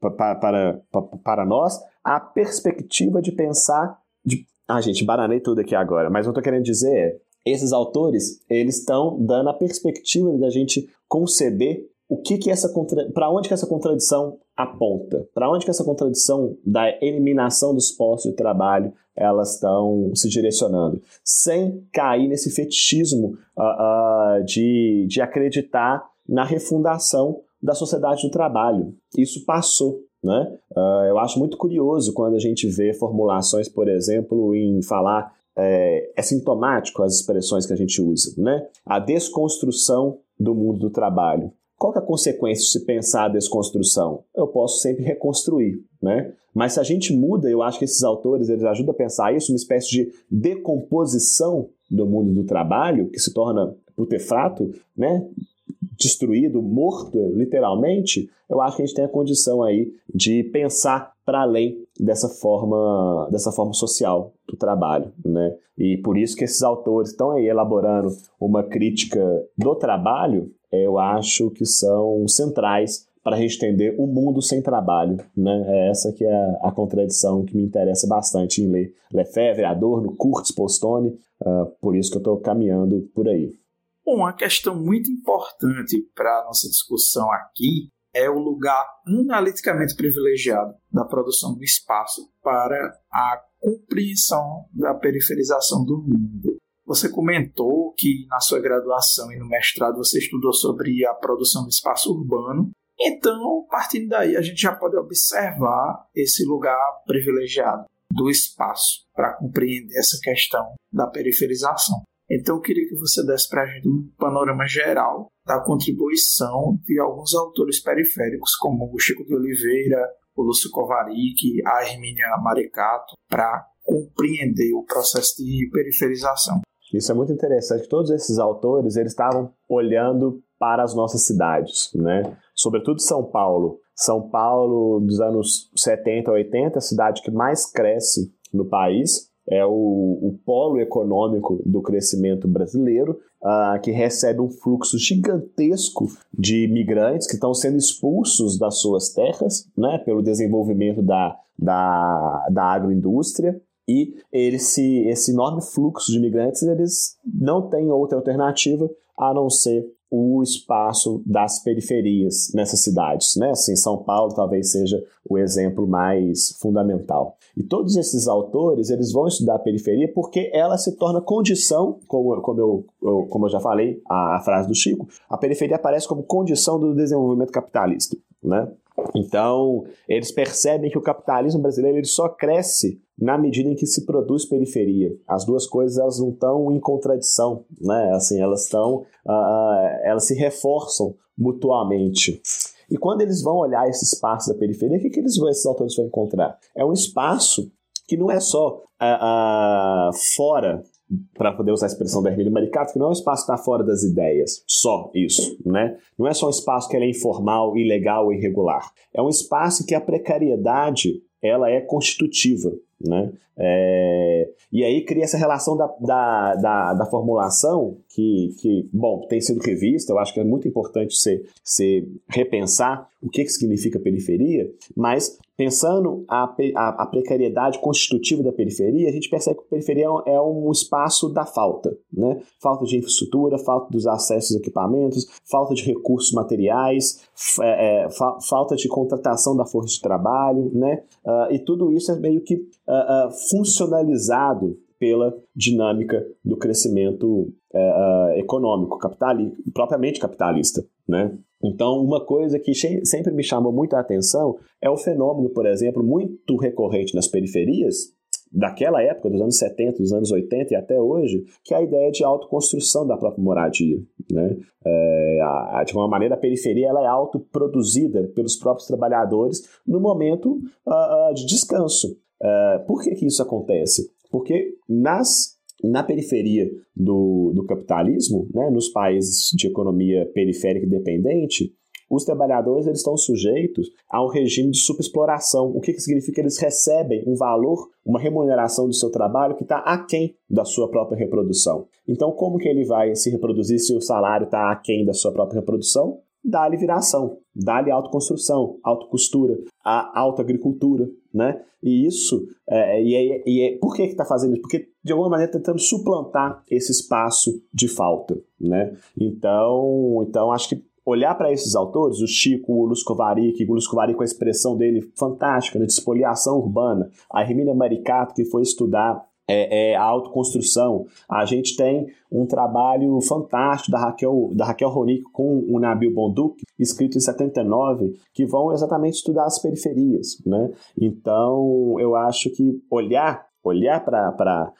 para, 0.00 1.04
para 1.22 1.46
nós 1.46 1.80
a 2.04 2.18
perspectiva 2.18 3.22
de 3.22 3.32
pensar. 3.32 3.98
De... 4.24 4.46
Ah, 4.68 4.80
gente, 4.80 5.04
bananei 5.04 5.40
tudo 5.40 5.60
aqui 5.60 5.74
agora, 5.74 6.10
mas 6.10 6.26
o 6.26 6.32
que 6.32 6.38
eu 6.38 6.42
tô 6.42 6.44
querendo 6.44 6.64
dizer 6.64 6.94
é: 6.94 7.16
esses 7.44 7.72
autores 7.72 8.44
eles 8.48 8.78
estão 8.78 9.18
dando 9.24 9.50
a 9.50 9.54
perspectiva 9.54 10.36
da 10.38 10.50
gente 10.50 10.88
conceber 11.08 11.88
o 12.08 12.20
que 12.20 12.38
que 12.38 12.50
essa 12.50 12.68
contra... 12.72 13.08
para 13.12 13.30
onde 13.30 13.48
que 13.48 13.54
essa 13.54 13.66
contradição 13.66 14.38
aponta, 14.56 15.26
para 15.32 15.50
onde 15.50 15.64
que 15.64 15.70
essa 15.70 15.84
contradição 15.84 16.56
da 16.66 16.88
eliminação 17.00 17.72
dos 17.72 17.92
postos 17.92 18.32
de 18.32 18.36
trabalho 18.36 18.92
elas 19.20 19.54
estão 19.54 20.10
se 20.14 20.28
direcionando, 20.28 21.00
sem 21.22 21.86
cair 21.92 22.26
nesse 22.26 22.50
fetichismo 22.50 23.34
uh, 23.56 24.40
uh, 24.40 24.44
de, 24.44 25.06
de 25.08 25.20
acreditar 25.20 26.02
na 26.26 26.44
refundação 26.44 27.42
da 27.62 27.74
sociedade 27.74 28.22
do 28.22 28.30
trabalho. 28.30 28.94
Isso 29.16 29.44
passou. 29.44 30.00
Né? 30.22 30.58
Uh, 30.76 31.04
eu 31.08 31.18
acho 31.18 31.38
muito 31.38 31.56
curioso 31.56 32.12
quando 32.14 32.34
a 32.34 32.38
gente 32.38 32.66
vê 32.68 32.94
formulações, 32.94 33.68
por 33.68 33.88
exemplo, 33.88 34.54
em 34.54 34.82
falar 34.82 35.34
é, 35.56 36.12
é 36.16 36.22
sintomático 36.22 37.02
as 37.02 37.14
expressões 37.16 37.66
que 37.66 37.72
a 37.72 37.76
gente 37.76 38.00
usa, 38.00 38.34
né? 38.40 38.66
A 38.86 38.98
desconstrução 38.98 40.18
do 40.38 40.54
mundo 40.54 40.78
do 40.78 40.90
trabalho. 40.90 41.52
Qual 41.80 41.94
é 41.94 41.98
a 41.98 42.02
consequência 42.02 42.62
de 42.62 42.72
se 42.72 42.84
pensar 42.84 43.24
a 43.24 43.28
desconstrução? 43.30 44.22
Eu 44.36 44.46
posso 44.46 44.80
sempre 44.80 45.02
reconstruir, 45.02 45.82
né? 46.02 46.34
Mas 46.54 46.74
se 46.74 46.80
a 46.80 46.82
gente 46.82 47.10
muda, 47.10 47.48
eu 47.48 47.62
acho 47.62 47.78
que 47.78 47.86
esses 47.86 48.02
autores 48.02 48.50
eles 48.50 48.64
ajudam 48.64 48.92
a 48.92 48.96
pensar 48.98 49.34
isso, 49.34 49.50
uma 49.50 49.56
espécie 49.56 49.88
de 49.88 50.12
decomposição 50.30 51.70
do 51.90 52.04
mundo 52.04 52.34
do 52.34 52.44
trabalho, 52.44 53.08
que 53.08 53.18
se 53.18 53.32
torna 53.32 53.74
putefrato, 53.96 54.70
né? 54.94 55.26
destruído, 55.98 56.60
morto, 56.60 57.32
literalmente, 57.34 58.28
eu 58.48 58.60
acho 58.60 58.76
que 58.76 58.82
a 58.82 58.86
gente 58.86 58.94
tem 58.94 59.04
a 59.06 59.08
condição 59.08 59.62
aí 59.62 59.90
de 60.14 60.42
pensar 60.44 61.12
para 61.24 61.42
além 61.42 61.78
dessa 61.98 62.28
forma, 62.28 63.26
dessa 63.30 63.52
forma 63.52 63.72
social 63.72 64.34
do 64.46 64.56
trabalho, 64.56 65.12
né? 65.24 65.56
E 65.78 65.96
por 65.96 66.18
isso 66.18 66.36
que 66.36 66.44
esses 66.44 66.62
autores 66.62 67.10
estão 67.10 67.30
aí 67.30 67.46
elaborando 67.46 68.10
uma 68.38 68.62
crítica 68.62 69.20
do 69.56 69.74
trabalho 69.74 70.50
eu 70.72 70.98
acho 70.98 71.50
que 71.50 71.64
são 71.64 72.26
centrais 72.28 73.08
para 73.22 73.36
a 73.36 73.38
gente 73.38 73.56
entender 73.56 73.94
o 73.98 74.06
mundo 74.06 74.40
sem 74.40 74.62
trabalho. 74.62 75.18
Né? 75.36 75.64
É 75.66 75.90
essa 75.90 76.12
que 76.12 76.24
é 76.24 76.32
a, 76.32 76.68
a 76.68 76.72
contradição 76.72 77.44
que 77.44 77.56
me 77.56 77.62
interessa 77.62 78.06
bastante 78.06 78.62
em 78.62 78.70
ler 78.70 78.94
Lefebvre, 79.12 79.64
Adorno, 79.64 80.14
Kurtz, 80.16 80.52
Postone, 80.52 81.18
uh, 81.42 81.66
por 81.80 81.96
isso 81.96 82.10
que 82.10 82.16
eu 82.16 82.20
estou 82.20 82.40
caminhando 82.40 83.10
por 83.14 83.28
aí. 83.28 83.52
Uma 84.06 84.32
questão 84.32 84.74
muito 84.74 85.10
importante 85.10 86.00
para 86.14 86.40
a 86.40 86.44
nossa 86.44 86.66
discussão 86.68 87.30
aqui 87.30 87.90
é 88.12 88.28
o 88.28 88.38
lugar 88.38 88.84
analiticamente 89.06 89.94
privilegiado 89.94 90.74
da 90.92 91.04
produção 91.04 91.54
do 91.54 91.62
espaço 91.62 92.28
para 92.42 92.92
a 93.12 93.40
compreensão 93.60 94.64
da 94.72 94.94
periferização 94.94 95.84
do 95.84 95.98
mundo. 95.98 96.49
Você 96.90 97.08
comentou 97.08 97.94
que 97.96 98.26
na 98.28 98.40
sua 98.40 98.58
graduação 98.58 99.30
e 99.30 99.38
no 99.38 99.46
mestrado 99.46 99.98
você 99.98 100.18
estudou 100.18 100.52
sobre 100.52 101.06
a 101.06 101.14
produção 101.14 101.62
do 101.62 101.68
espaço 101.68 102.12
urbano. 102.12 102.72
Então, 103.00 103.64
partindo 103.70 104.08
daí, 104.08 104.36
a 104.36 104.42
gente 104.42 104.60
já 104.60 104.74
pode 104.74 104.96
observar 104.96 106.08
esse 106.12 106.44
lugar 106.44 106.76
privilegiado 107.06 107.84
do 108.10 108.28
espaço 108.28 109.06
para 109.14 109.36
compreender 109.36 109.96
essa 109.96 110.18
questão 110.20 110.74
da 110.92 111.06
periferização. 111.06 112.02
Então, 112.28 112.56
eu 112.56 112.60
queria 112.60 112.88
que 112.88 112.98
você 112.98 113.24
desse 113.24 113.48
para 113.48 113.62
a 113.62 113.66
gente 113.66 113.88
um 113.88 114.10
panorama 114.18 114.66
geral 114.66 115.28
da 115.46 115.62
contribuição 115.62 116.76
de 116.84 116.98
alguns 116.98 117.36
autores 117.36 117.80
periféricos, 117.80 118.56
como 118.56 118.92
o 118.92 118.98
Chico 118.98 119.24
de 119.24 119.32
Oliveira, 119.32 120.04
o 120.34 120.42
Lúcio 120.42 120.68
Kovarik, 120.72 121.62
a 121.64 121.84
Hermínia 121.84 122.36
Maricato, 122.42 123.14
para 123.28 123.64
compreender 123.80 124.72
o 124.74 124.84
processo 124.84 125.36
de 125.36 125.70
periferização. 125.72 126.60
Isso 126.92 127.10
é 127.12 127.14
muito 127.14 127.32
interessante. 127.32 127.88
Todos 127.88 128.10
esses 128.10 128.38
autores 128.38 128.96
eles 128.96 129.12
estavam 129.12 129.52
olhando 129.68 130.42
para 130.58 130.82
as 130.82 130.94
nossas 130.94 131.22
cidades, 131.22 131.90
né? 131.94 132.36
Sobretudo 132.54 133.00
São 133.00 133.24
Paulo. 133.24 133.78
São 133.96 134.28
Paulo 134.28 135.00
dos 135.00 135.20
anos 135.20 135.70
70, 135.76 136.30
80, 136.30 136.78
a 136.78 136.82
cidade 136.82 137.22
que 137.22 137.30
mais 137.30 137.70
cresce 137.70 138.32
no 138.52 138.64
país, 138.64 139.30
é 139.48 139.64
o, 139.64 139.70
o 139.70 140.38
polo 140.44 140.80
econômico 140.80 141.60
do 141.66 141.82
crescimento 141.82 142.46
brasileiro, 142.46 143.18
uh, 143.42 143.80
que 143.82 143.90
recebe 143.90 144.40
um 144.40 144.48
fluxo 144.48 144.98
gigantesco 144.98 146.06
de 146.32 146.64
imigrantes 146.64 147.26
que 147.26 147.34
estão 147.34 147.52
sendo 147.52 147.76
expulsos 147.76 148.58
das 148.58 148.80
suas 148.80 149.12
terras, 149.12 149.68
né, 149.76 149.98
pelo 150.04 150.22
desenvolvimento 150.22 151.02
da, 151.02 151.36
da, 151.58 152.48
da 152.50 152.64
agroindústria. 152.64 153.60
E 153.90 154.14
esse, 154.32 155.00
esse 155.08 155.32
enorme 155.32 155.60
fluxo 155.60 156.12
de 156.12 156.18
imigrantes, 156.18 156.62
eles 156.62 157.18
não 157.24 157.68
têm 157.68 157.90
outra 157.90 158.16
alternativa 158.16 158.88
a 159.18 159.34
não 159.34 159.50
ser 159.50 159.84
o 160.08 160.42
espaço 160.42 161.22
das 161.26 161.62
periferias 161.62 162.52
nessas 162.54 162.80
cidades. 162.80 163.34
Né? 163.36 163.50
Assim, 163.50 163.74
São 163.74 163.98
Paulo 163.98 164.32
talvez 164.32 164.70
seja 164.70 165.04
o 165.28 165.36
exemplo 165.38 165.88
mais 165.88 166.56
fundamental. 166.60 167.36
E 167.56 167.64
todos 167.64 167.96
esses 167.96 168.28
autores 168.28 168.90
eles 168.90 169.12
vão 169.12 169.26
estudar 169.26 169.56
a 169.56 169.60
periferia 169.60 170.10
porque 170.12 170.50
ela 170.52 170.78
se 170.78 170.96
torna 170.96 171.20
condição, 171.20 171.98
como, 172.06 172.40
como, 172.40 172.60
eu, 172.60 172.86
eu 173.02 173.26
como 173.28 173.46
eu 173.46 173.50
já 173.50 173.60
falei, 173.60 174.00
a, 174.08 174.36
a 174.36 174.40
frase 174.40 174.68
do 174.68 174.74
Chico, 174.74 175.08
a 175.28 175.36
periferia 175.36 175.76
aparece 175.76 176.06
como 176.06 176.22
condição 176.22 176.78
do 176.78 176.94
desenvolvimento 176.94 177.52
capitalista. 177.52 178.16
Né? 178.42 178.68
Então, 179.14 179.84
eles 180.08 180.30
percebem 180.30 180.90
que 180.90 180.98
o 180.98 181.02
capitalismo 181.02 181.60
brasileiro 181.60 181.98
ele 181.98 182.06
só 182.06 182.28
cresce 182.28 183.00
na 183.18 183.36
medida 183.36 183.68
em 183.68 183.74
que 183.74 183.86
se 183.86 184.06
produz 184.06 184.46
periferia. 184.46 185.14
As 185.28 185.44
duas 185.44 185.66
coisas 185.66 185.98
elas 185.98 186.18
não 186.18 186.30
estão 186.30 186.72
em 186.72 186.80
contradição, 186.80 187.64
né? 187.80 188.12
Assim, 188.14 188.40
elas 188.40 188.64
estão, 188.64 189.04
uh, 189.26 190.00
elas 190.04 190.26
se 190.26 190.34
reforçam 190.34 191.14
mutuamente. 191.36 192.40
E 192.90 192.96
quando 192.96 193.20
eles 193.20 193.42
vão 193.42 193.56
olhar 193.56 193.88
esse 193.88 194.04
espaço 194.04 194.52
da 194.52 194.58
periferia, 194.58 194.98
o 194.98 195.00
que, 195.00 195.10
que 195.10 195.20
eles 195.20 195.36
esses 195.36 195.66
autores 195.66 195.94
vão 195.94 196.06
encontrar? 196.06 196.58
É 196.74 196.84
um 196.84 196.92
espaço 196.92 197.70
que 198.08 198.16
não 198.16 198.30
é 198.30 198.40
só 198.40 198.82
uh, 199.00 200.10
uh, 200.10 200.12
fora 200.34 200.82
para 201.34 201.52
poder 201.52 201.72
usar 201.72 201.86
a 201.86 201.88
expressão 201.88 202.22
da 202.22 202.30
Hermínia 202.30 202.52
Maricato, 202.52 202.92
que 202.92 202.98
não 202.98 203.06
é 203.06 203.08
um 203.10 203.12
espaço 203.12 203.44
que 203.44 203.52
está 203.52 203.62
fora 203.62 203.82
das 203.82 204.02
ideias, 204.02 204.62
só 204.66 205.10
isso, 205.14 205.58
né? 205.64 205.96
Não 206.18 206.26
é 206.26 206.34
só 206.34 206.46
um 206.46 206.50
espaço 206.50 206.88
que 206.88 206.96
é 206.96 207.08
informal, 207.08 207.76
ilegal, 207.76 208.32
irregular. 208.32 208.90
É 209.12 209.20
um 209.20 209.28
espaço 209.28 209.84
que 209.84 209.94
a 209.94 210.00
precariedade 210.00 211.22
ela 211.42 211.70
é 211.70 211.80
constitutiva, 211.80 212.70
né? 213.00 213.32
É, 213.62 214.48
e 214.72 214.84
aí 214.84 215.04
cria 215.04 215.24
essa 215.24 215.36
relação 215.36 215.76
da, 215.76 215.86
da, 216.00 216.54
da, 216.54 216.94
da, 216.94 217.06
formulação 217.06 217.98
que, 218.10 218.54
que, 218.58 218.88
bom, 218.92 219.26
tem 219.28 219.40
sido 219.40 219.60
revista, 219.60 220.12
eu 220.12 220.18
acho 220.18 220.34
que 220.34 220.40
é 220.40 220.44
muito 220.44 220.66
importante 220.66 221.16
você, 221.16 221.42
você 221.62 222.08
repensar 222.28 223.08
o 223.22 223.28
que, 223.28 223.44
que 223.44 223.50
significa 223.50 224.00
periferia, 224.00 224.68
mas 224.96 225.38
pensando 225.56 226.24
a, 226.26 226.44
a, 226.74 227.02
a, 227.02 227.06
precariedade 227.06 227.78
constitutiva 227.80 228.42
da 228.42 228.50
periferia, 228.50 229.08
a 229.08 229.12
gente 229.12 229.28
percebe 229.28 229.58
que 229.58 229.64
a 229.66 229.68
periferia 229.68 230.06
é 230.26 230.40
um 230.40 230.72
espaço 230.72 231.28
da 231.28 231.44
falta, 231.44 231.96
né? 232.10 232.40
Falta 232.60 232.86
de 232.86 232.96
infraestrutura, 232.96 233.58
falta 233.58 233.90
dos 233.90 234.06
acessos 234.06 234.56
a 234.56 234.58
equipamentos, 234.58 235.28
falta 235.44 235.74
de 235.74 235.84
recursos 235.84 236.32
materiais, 236.32 237.20
é, 237.60 238.04
é, 238.04 238.10
fa 238.10 238.38
falta 238.40 238.74
de 238.74 238.88
contratação 238.88 239.54
da 239.54 239.66
força 239.66 239.94
de 239.94 240.00
trabalho, 240.00 240.70
né? 240.72 241.02
Uh, 241.24 241.52
e 241.52 241.58
tudo 241.58 241.92
isso 241.92 242.10
é 242.10 242.18
meio 242.18 242.40
que 242.40 242.54
uh, 242.54 243.28
uh, 243.28 243.30
funcionalizado 243.50 244.78
pela 245.00 245.34
dinâmica 245.56 246.24
do 246.44 246.56
crescimento 246.56 247.52
econômico, 248.36 248.98
capitali 248.98 249.52
propriamente 249.72 250.20
capitalista, 250.20 250.84
né? 251.08 251.36
Então, 251.62 252.02
uma 252.02 252.24
coisa 252.24 252.58
que 252.58 252.72
sempre 253.04 253.32
me 253.32 253.42
chamou 253.42 253.72
muito 253.72 253.94
a 253.94 254.00
atenção 254.00 254.56
é 254.80 254.88
o 254.88 254.96
fenômeno, 254.96 255.50
por 255.50 255.66
exemplo, 255.66 256.02
muito 256.02 256.56
recorrente 256.56 257.14
nas 257.14 257.28
periferias, 257.28 258.14
daquela 258.52 259.02
época, 259.02 259.30
dos 259.30 259.40
anos 259.40 259.58
70, 259.58 259.98
dos 259.98 260.12
anos 260.12 260.30
80 260.30 260.74
e 260.74 260.76
até 260.76 261.00
hoje, 261.00 261.44
que 261.62 261.72
é 261.72 261.76
a 261.76 261.82
ideia 261.82 262.10
de 262.10 262.24
autoconstrução 262.24 263.06
da 263.06 263.16
própria 263.16 263.42
moradia. 263.42 263.98
Né? 264.30 264.56
É, 264.84 265.40
a, 265.42 265.84
de 265.84 265.94
uma 265.94 266.08
maneira, 266.08 266.34
a 266.34 266.38
periferia 266.38 266.88
ela 266.88 267.02
é 267.02 267.06
autoproduzida 267.06 268.30
pelos 268.34 268.56
próprios 268.56 268.86
trabalhadores 268.88 269.62
no 269.86 270.00
momento 270.00 270.60
uh, 270.86 271.34
de 271.34 271.46
descanso. 271.46 272.16
Uh, 272.42 272.86
por 272.86 273.02
que, 273.02 273.14
que 273.14 273.26
isso 273.26 273.42
acontece? 273.42 274.10
Porque 274.30 274.74
nas 274.88 275.58
na 275.82 276.02
periferia 276.02 276.70
do, 276.94 277.52
do 277.54 277.64
capitalismo, 277.64 278.46
né, 278.52 278.68
nos 278.70 278.90
países 278.90 279.48
de 279.54 279.66
economia 279.66 280.30
periférica 280.34 280.84
e 280.84 280.90
dependente, 280.90 281.72
os 282.10 282.24
trabalhadores 282.24 282.86
eles 282.86 282.98
estão 282.98 283.16
sujeitos 283.16 283.88
a 284.10 284.22
um 284.22 284.28
regime 284.28 284.72
de 284.72 284.78
superexploração. 284.78 285.68
O 285.68 285.80
que, 285.80 285.92
que 285.92 286.00
significa 286.00 286.34
que 286.34 286.40
eles 286.40 286.58
recebem 286.58 287.22
um 287.24 287.36
valor, 287.36 287.88
uma 288.04 288.18
remuneração 288.18 288.88
do 288.88 288.92
seu 288.92 289.10
trabalho 289.10 289.54
que 289.54 289.62
está 289.62 289.78
aquém 289.78 290.34
da 290.48 290.64
sua 290.64 290.90
própria 290.90 291.16
reprodução. 291.16 291.86
Então, 292.08 292.32
como 292.32 292.58
que 292.58 292.68
ele 292.68 292.84
vai 292.84 293.14
se 293.14 293.30
reproduzir 293.30 293.78
se 293.78 293.94
o 293.94 294.00
salário 294.00 294.46
está 294.46 294.72
aquém 294.72 295.04
da 295.04 295.12
sua 295.12 295.32
própria 295.32 295.60
reprodução? 295.60 296.18
Dá-lhe 296.42 296.76
viração, 296.76 297.38
dá-lhe 297.54 297.92
autoconstrução, 297.92 298.78
autocostura, 298.82 299.56
a 299.84 300.18
autoagricultura, 300.18 301.08
né? 301.32 301.60
E 301.82 302.06
isso, 302.06 302.46
é, 302.68 303.02
e, 303.02 303.14
é, 303.14 303.42
e 303.46 303.62
é, 303.62 303.78
por 303.78 303.94
que 303.94 304.02
está 304.02 304.24
fazendo 304.24 304.52
isso? 304.52 304.62
Porque, 304.62 304.88
de 305.02 305.12
alguma 305.12 305.30
maneira, 305.30 305.52
tentando 305.52 305.78
suplantar 305.78 306.62
esse 306.70 306.92
espaço 306.92 307.62
de 307.72 307.88
falta, 307.88 308.38
né? 308.60 308.94
Então, 309.18 310.24
então 310.26 310.52
acho 310.52 310.68
que 310.68 310.84
olhar 311.04 311.34
para 311.34 311.52
esses 311.52 311.74
autores, 311.74 312.20
o 312.20 312.26
Chico, 312.26 312.72
o 312.72 312.86
Lúcio 312.86 313.04
Kovarik, 313.04 313.64
o 313.64 313.74
Lúcio 313.74 313.90
Kovarik 313.90 314.16
com 314.16 314.22
a 314.22 314.26
expressão 314.26 314.76
dele 314.76 315.10
fantástica, 315.16 315.78
né, 315.78 315.86
de 315.86 315.92
espoliação 315.92 316.58
urbana, 316.58 317.10
a 317.32 317.42
Hermínia 317.42 317.74
Maricato, 317.74 318.34
que 318.34 318.44
foi 318.44 318.62
estudar 318.62 319.24
é, 319.50 319.92
é, 319.92 319.96
a 319.96 320.02
autoconstrução. 320.02 321.06
A 321.28 321.44
gente 321.44 321.76
tem 321.76 322.08
um 322.30 322.46
trabalho 322.46 323.20
fantástico 323.20 323.90
da 323.90 323.98
Raquel, 323.98 324.50
da 324.54 324.66
Raquel 324.66 324.88
Ronick 324.88 325.22
com 325.32 325.64
o 325.68 325.78
Nabil 325.80 326.14
Bonduc, 326.14 326.62
escrito 326.78 327.18
em 327.18 327.20
79, 327.20 328.14
que 328.32 328.46
vão 328.46 328.72
exatamente 328.72 329.14
estudar 329.14 329.44
as 329.44 329.60
periferias. 329.60 330.40
Né? 330.46 330.70
Então, 331.00 331.96
eu 331.98 332.14
acho 332.14 332.50
que 332.50 332.80
olhar 332.90 333.50
olhar 333.62 334.02
para 334.02 334.72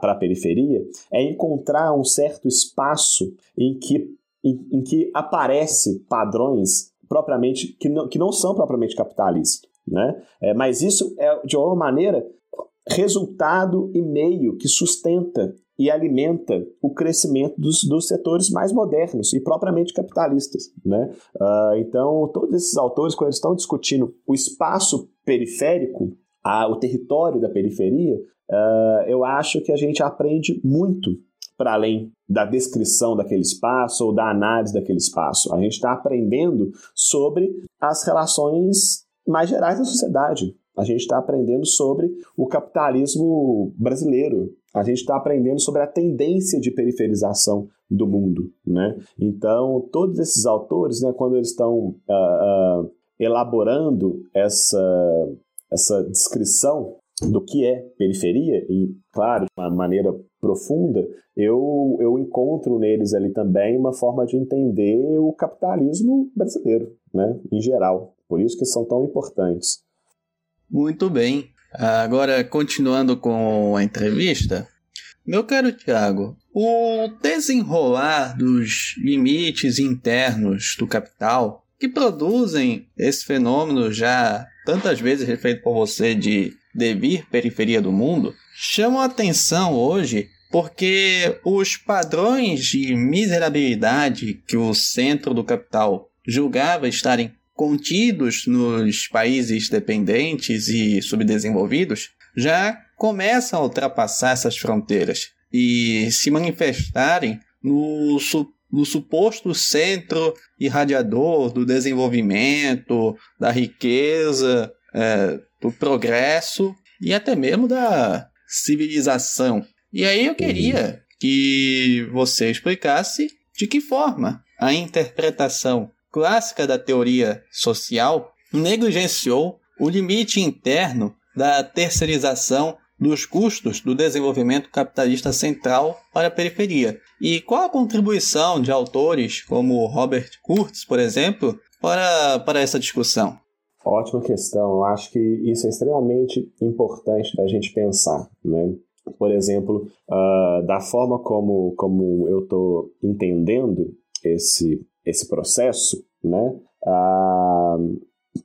a 0.00 0.14
periferia 0.14 0.80
é 1.12 1.22
encontrar 1.22 1.92
um 1.92 2.04
certo 2.04 2.46
espaço 2.46 3.34
em 3.58 3.78
que, 3.78 4.14
em, 4.44 4.68
em 4.72 4.82
que 4.82 5.10
aparece 5.14 6.04
padrões 6.08 6.92
propriamente 7.08 7.68
que 7.78 7.88
não, 7.88 8.08
que 8.08 8.18
não 8.18 8.32
são 8.32 8.54
propriamente 8.54 8.94
capitalistas. 8.94 9.68
Né? 9.86 10.20
É, 10.40 10.54
mas 10.54 10.82
isso 10.82 11.14
é, 11.18 11.46
de 11.46 11.56
alguma 11.56 11.76
maneira, 11.76 12.26
resultado 12.88 13.90
e 13.94 14.02
meio 14.02 14.56
que 14.56 14.68
sustenta 14.68 15.54
e 15.78 15.90
alimenta 15.90 16.66
o 16.80 16.94
crescimento 16.94 17.60
dos, 17.60 17.84
dos 17.84 18.08
setores 18.08 18.48
mais 18.50 18.72
modernos 18.72 19.32
e 19.34 19.40
propriamente 19.40 19.92
capitalistas. 19.92 20.72
Né? 20.84 21.12
Uh, 21.34 21.76
então, 21.76 22.30
todos 22.32 22.54
esses 22.54 22.76
autores, 22.76 23.14
quando 23.14 23.28
eles 23.28 23.36
estão 23.36 23.54
discutindo 23.54 24.14
o 24.26 24.34
espaço 24.34 25.10
periférico, 25.24 26.16
a, 26.42 26.68
o 26.68 26.76
território 26.76 27.40
da 27.40 27.48
periferia, 27.48 28.16
uh, 28.16 29.02
eu 29.06 29.24
acho 29.24 29.60
que 29.60 29.72
a 29.72 29.76
gente 29.76 30.02
aprende 30.02 30.60
muito 30.64 31.10
para 31.58 31.74
além 31.74 32.12
da 32.28 32.44
descrição 32.44 33.16
daquele 33.16 33.40
espaço 33.40 34.04
ou 34.04 34.14
da 34.14 34.30
análise 34.30 34.74
daquele 34.74 34.98
espaço. 34.98 35.54
A 35.54 35.60
gente 35.60 35.72
está 35.72 35.92
aprendendo 35.92 36.70
sobre 36.94 37.50
as 37.80 38.04
relações 38.04 39.04
mais 39.26 39.48
gerais 39.48 39.78
da 39.78 39.84
sociedade. 39.84 40.54
A 40.76 40.84
gente 40.84 41.00
está 41.00 41.18
aprendendo 41.18 41.66
sobre 41.66 42.10
o 42.36 42.46
capitalismo 42.46 43.72
brasileiro. 43.78 44.50
A 44.74 44.82
gente 44.82 44.98
está 44.98 45.16
aprendendo 45.16 45.60
sobre 45.60 45.80
a 45.80 45.86
tendência 45.86 46.60
de 46.60 46.70
periferização 46.70 47.68
do 47.90 48.06
mundo, 48.06 48.50
né? 48.66 48.98
Então, 49.18 49.88
todos 49.92 50.18
esses 50.18 50.44
autores, 50.44 51.00
né, 51.00 51.12
quando 51.12 51.36
eles 51.36 51.50
estão 51.50 51.94
uh, 52.08 52.82
uh, 52.82 52.90
elaborando 53.18 54.22
essa, 54.34 55.28
essa 55.72 56.02
descrição 56.04 56.96
do 57.30 57.40
que 57.40 57.64
é 57.64 57.80
periferia, 57.96 58.66
e, 58.68 58.94
claro, 59.12 59.46
de 59.46 59.50
uma 59.56 59.70
maneira 59.70 60.14
profunda, 60.40 61.06
eu, 61.34 61.96
eu 62.00 62.18
encontro 62.18 62.78
neles 62.78 63.14
ali 63.14 63.30
também 63.30 63.78
uma 63.78 63.92
forma 63.92 64.26
de 64.26 64.36
entender 64.36 65.18
o 65.18 65.32
capitalismo 65.32 66.30
brasileiro, 66.36 66.92
né, 67.14 67.40
em 67.50 67.60
geral. 67.60 68.14
Por 68.28 68.40
isso 68.40 68.58
que 68.58 68.64
são 68.66 68.84
tão 68.84 69.04
importantes. 69.04 69.85
Muito 70.70 71.08
bem. 71.08 71.50
Agora, 71.72 72.42
continuando 72.42 73.16
com 73.16 73.76
a 73.76 73.84
entrevista, 73.84 74.66
meu 75.26 75.44
caro 75.44 75.72
Tiago, 75.72 76.36
o 76.54 77.08
desenrolar 77.20 78.36
dos 78.36 78.94
limites 78.96 79.78
internos 79.78 80.76
do 80.78 80.86
capital 80.86 81.66
que 81.78 81.88
produzem 81.88 82.88
esse 82.96 83.24
fenômeno 83.24 83.92
já 83.92 84.46
tantas 84.64 85.00
vezes 85.00 85.26
refeito 85.26 85.62
por 85.62 85.74
você 85.74 86.14
de 86.14 86.52
devir 86.74 87.26
periferia 87.30 87.80
do 87.80 87.92
mundo, 87.92 88.34
chamam 88.54 89.00
a 89.00 89.04
atenção 89.04 89.74
hoje 89.74 90.28
porque 90.50 91.38
os 91.44 91.76
padrões 91.76 92.64
de 92.64 92.94
miserabilidade 92.94 94.42
que 94.46 94.56
o 94.56 94.72
centro 94.74 95.34
do 95.34 95.44
capital 95.44 96.08
julgava 96.26 96.88
estarem 96.88 97.32
contidos 97.56 98.46
nos 98.46 99.08
países 99.08 99.68
dependentes 99.68 100.68
e 100.68 101.00
subdesenvolvidos 101.00 102.10
já 102.36 102.78
começam 102.96 103.60
a 103.60 103.62
ultrapassar 103.62 104.32
essas 104.32 104.56
fronteiras 104.58 105.30
e 105.52 106.10
se 106.12 106.30
manifestarem 106.30 107.40
no, 107.62 108.18
su 108.20 108.46
no 108.70 108.84
suposto 108.84 109.54
centro 109.54 110.34
irradiador 110.58 111.52
do 111.52 111.64
desenvolvimento, 111.64 113.16
da 113.38 113.50
riqueza, 113.50 114.70
é, 114.92 115.38
do 115.62 115.70
progresso 115.70 116.74
e 117.00 117.14
até 117.14 117.36
mesmo 117.36 117.68
da 117.68 118.28
civilização. 118.46 119.64
E 119.92 120.04
aí 120.04 120.26
eu 120.26 120.34
queria 120.34 121.00
que 121.18 122.06
você 122.12 122.50
explicasse 122.50 123.28
de 123.56 123.66
que 123.66 123.80
forma 123.80 124.42
a 124.58 124.74
interpretação 124.74 125.90
clássica 126.16 126.66
da 126.66 126.78
teoria 126.78 127.42
social 127.52 128.32
negligenciou 128.50 129.58
o 129.78 129.86
limite 129.86 130.40
interno 130.40 131.14
da 131.36 131.62
terceirização 131.62 132.78
dos 132.98 133.26
custos 133.26 133.82
do 133.82 133.94
desenvolvimento 133.94 134.70
capitalista 134.70 135.30
central 135.30 136.00
para 136.14 136.28
a 136.28 136.30
periferia. 136.30 136.98
E 137.20 137.42
qual 137.42 137.64
a 137.64 137.68
contribuição 137.68 138.62
de 138.62 138.72
autores 138.72 139.42
como 139.42 139.84
Robert 139.84 140.30
Kurtz, 140.42 140.86
por 140.86 140.98
exemplo, 140.98 141.60
para, 141.82 142.38
para 142.38 142.60
essa 142.60 142.78
discussão? 142.78 143.36
Ótima 143.84 144.22
questão. 144.22 144.70
Eu 144.70 144.84
acho 144.84 145.10
que 145.12 145.20
isso 145.20 145.66
é 145.66 145.68
extremamente 145.68 146.50
importante 146.62 147.36
da 147.36 147.46
gente 147.46 147.74
pensar. 147.74 148.26
Né? 148.42 148.74
Por 149.18 149.30
exemplo, 149.30 149.86
uh, 150.08 150.66
da 150.66 150.80
forma 150.80 151.18
como, 151.18 151.74
como 151.76 152.26
eu 152.26 152.44
estou 152.44 152.90
entendendo 153.02 153.94
esse, 154.24 154.80
esse 155.06 155.28
processo, 155.28 156.04
né? 156.22 156.56
Uh, 156.84 158.00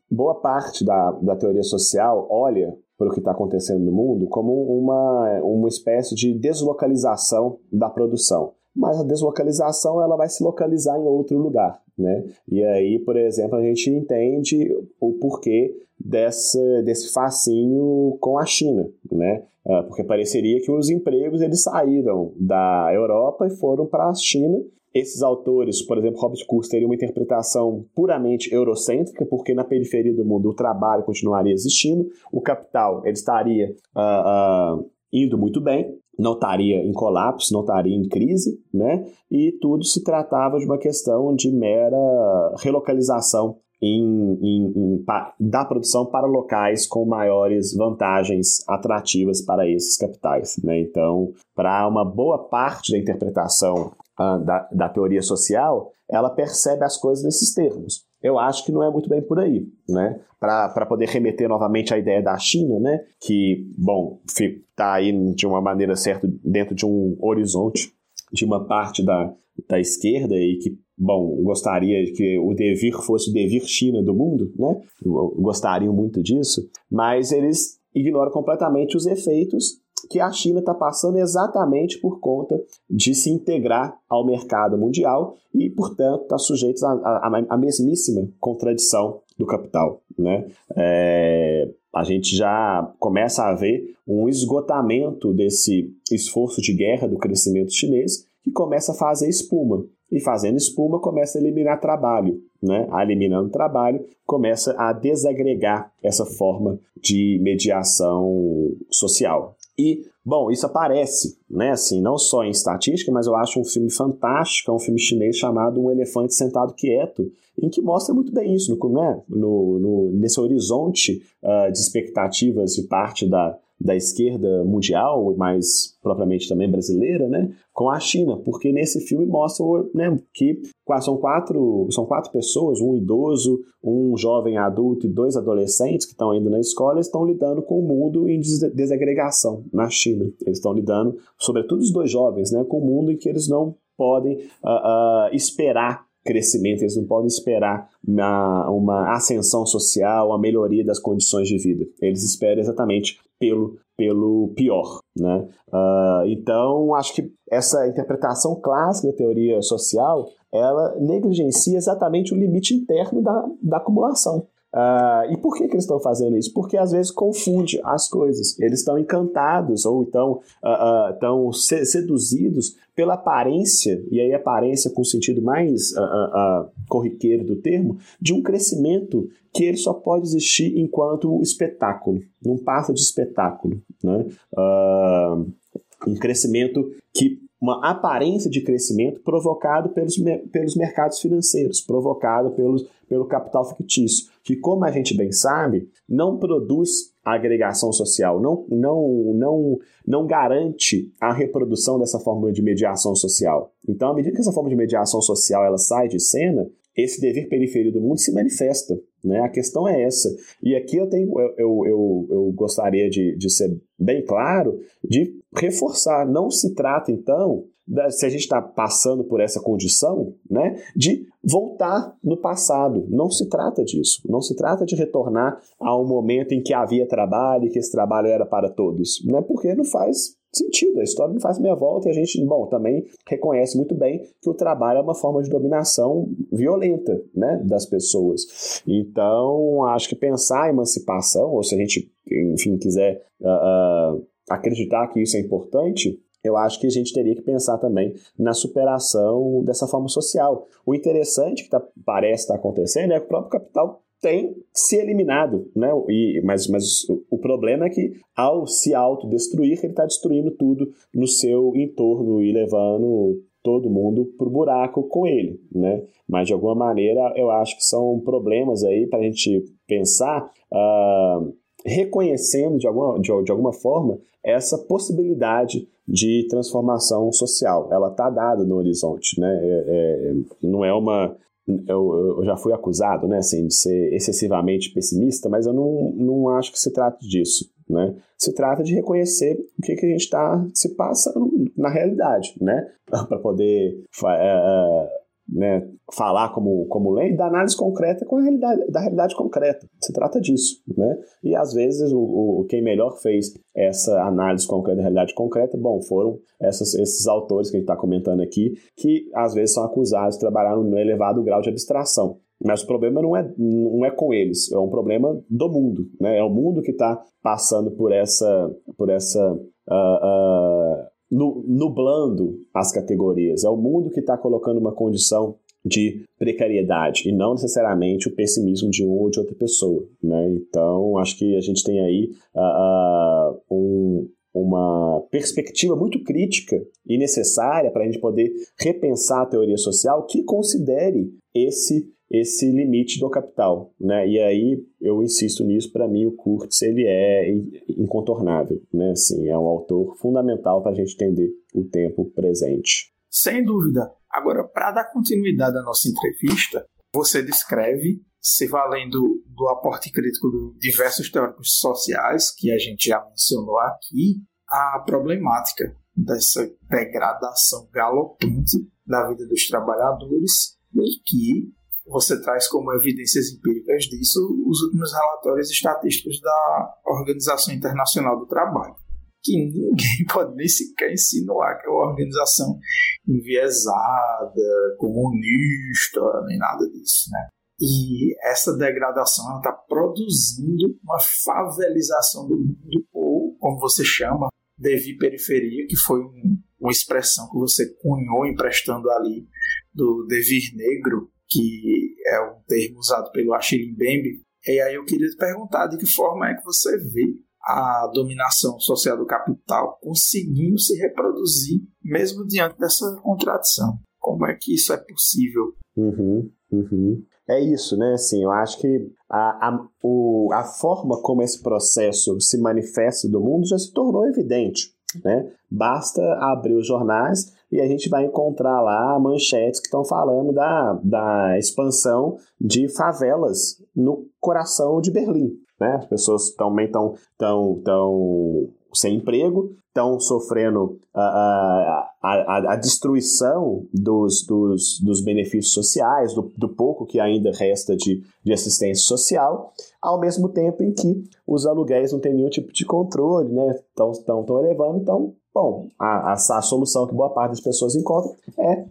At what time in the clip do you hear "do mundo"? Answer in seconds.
30.14-30.50, 74.04-74.54, 207.92-208.20, 315.50-316.04, 392.48-393.08, 423.28-423.68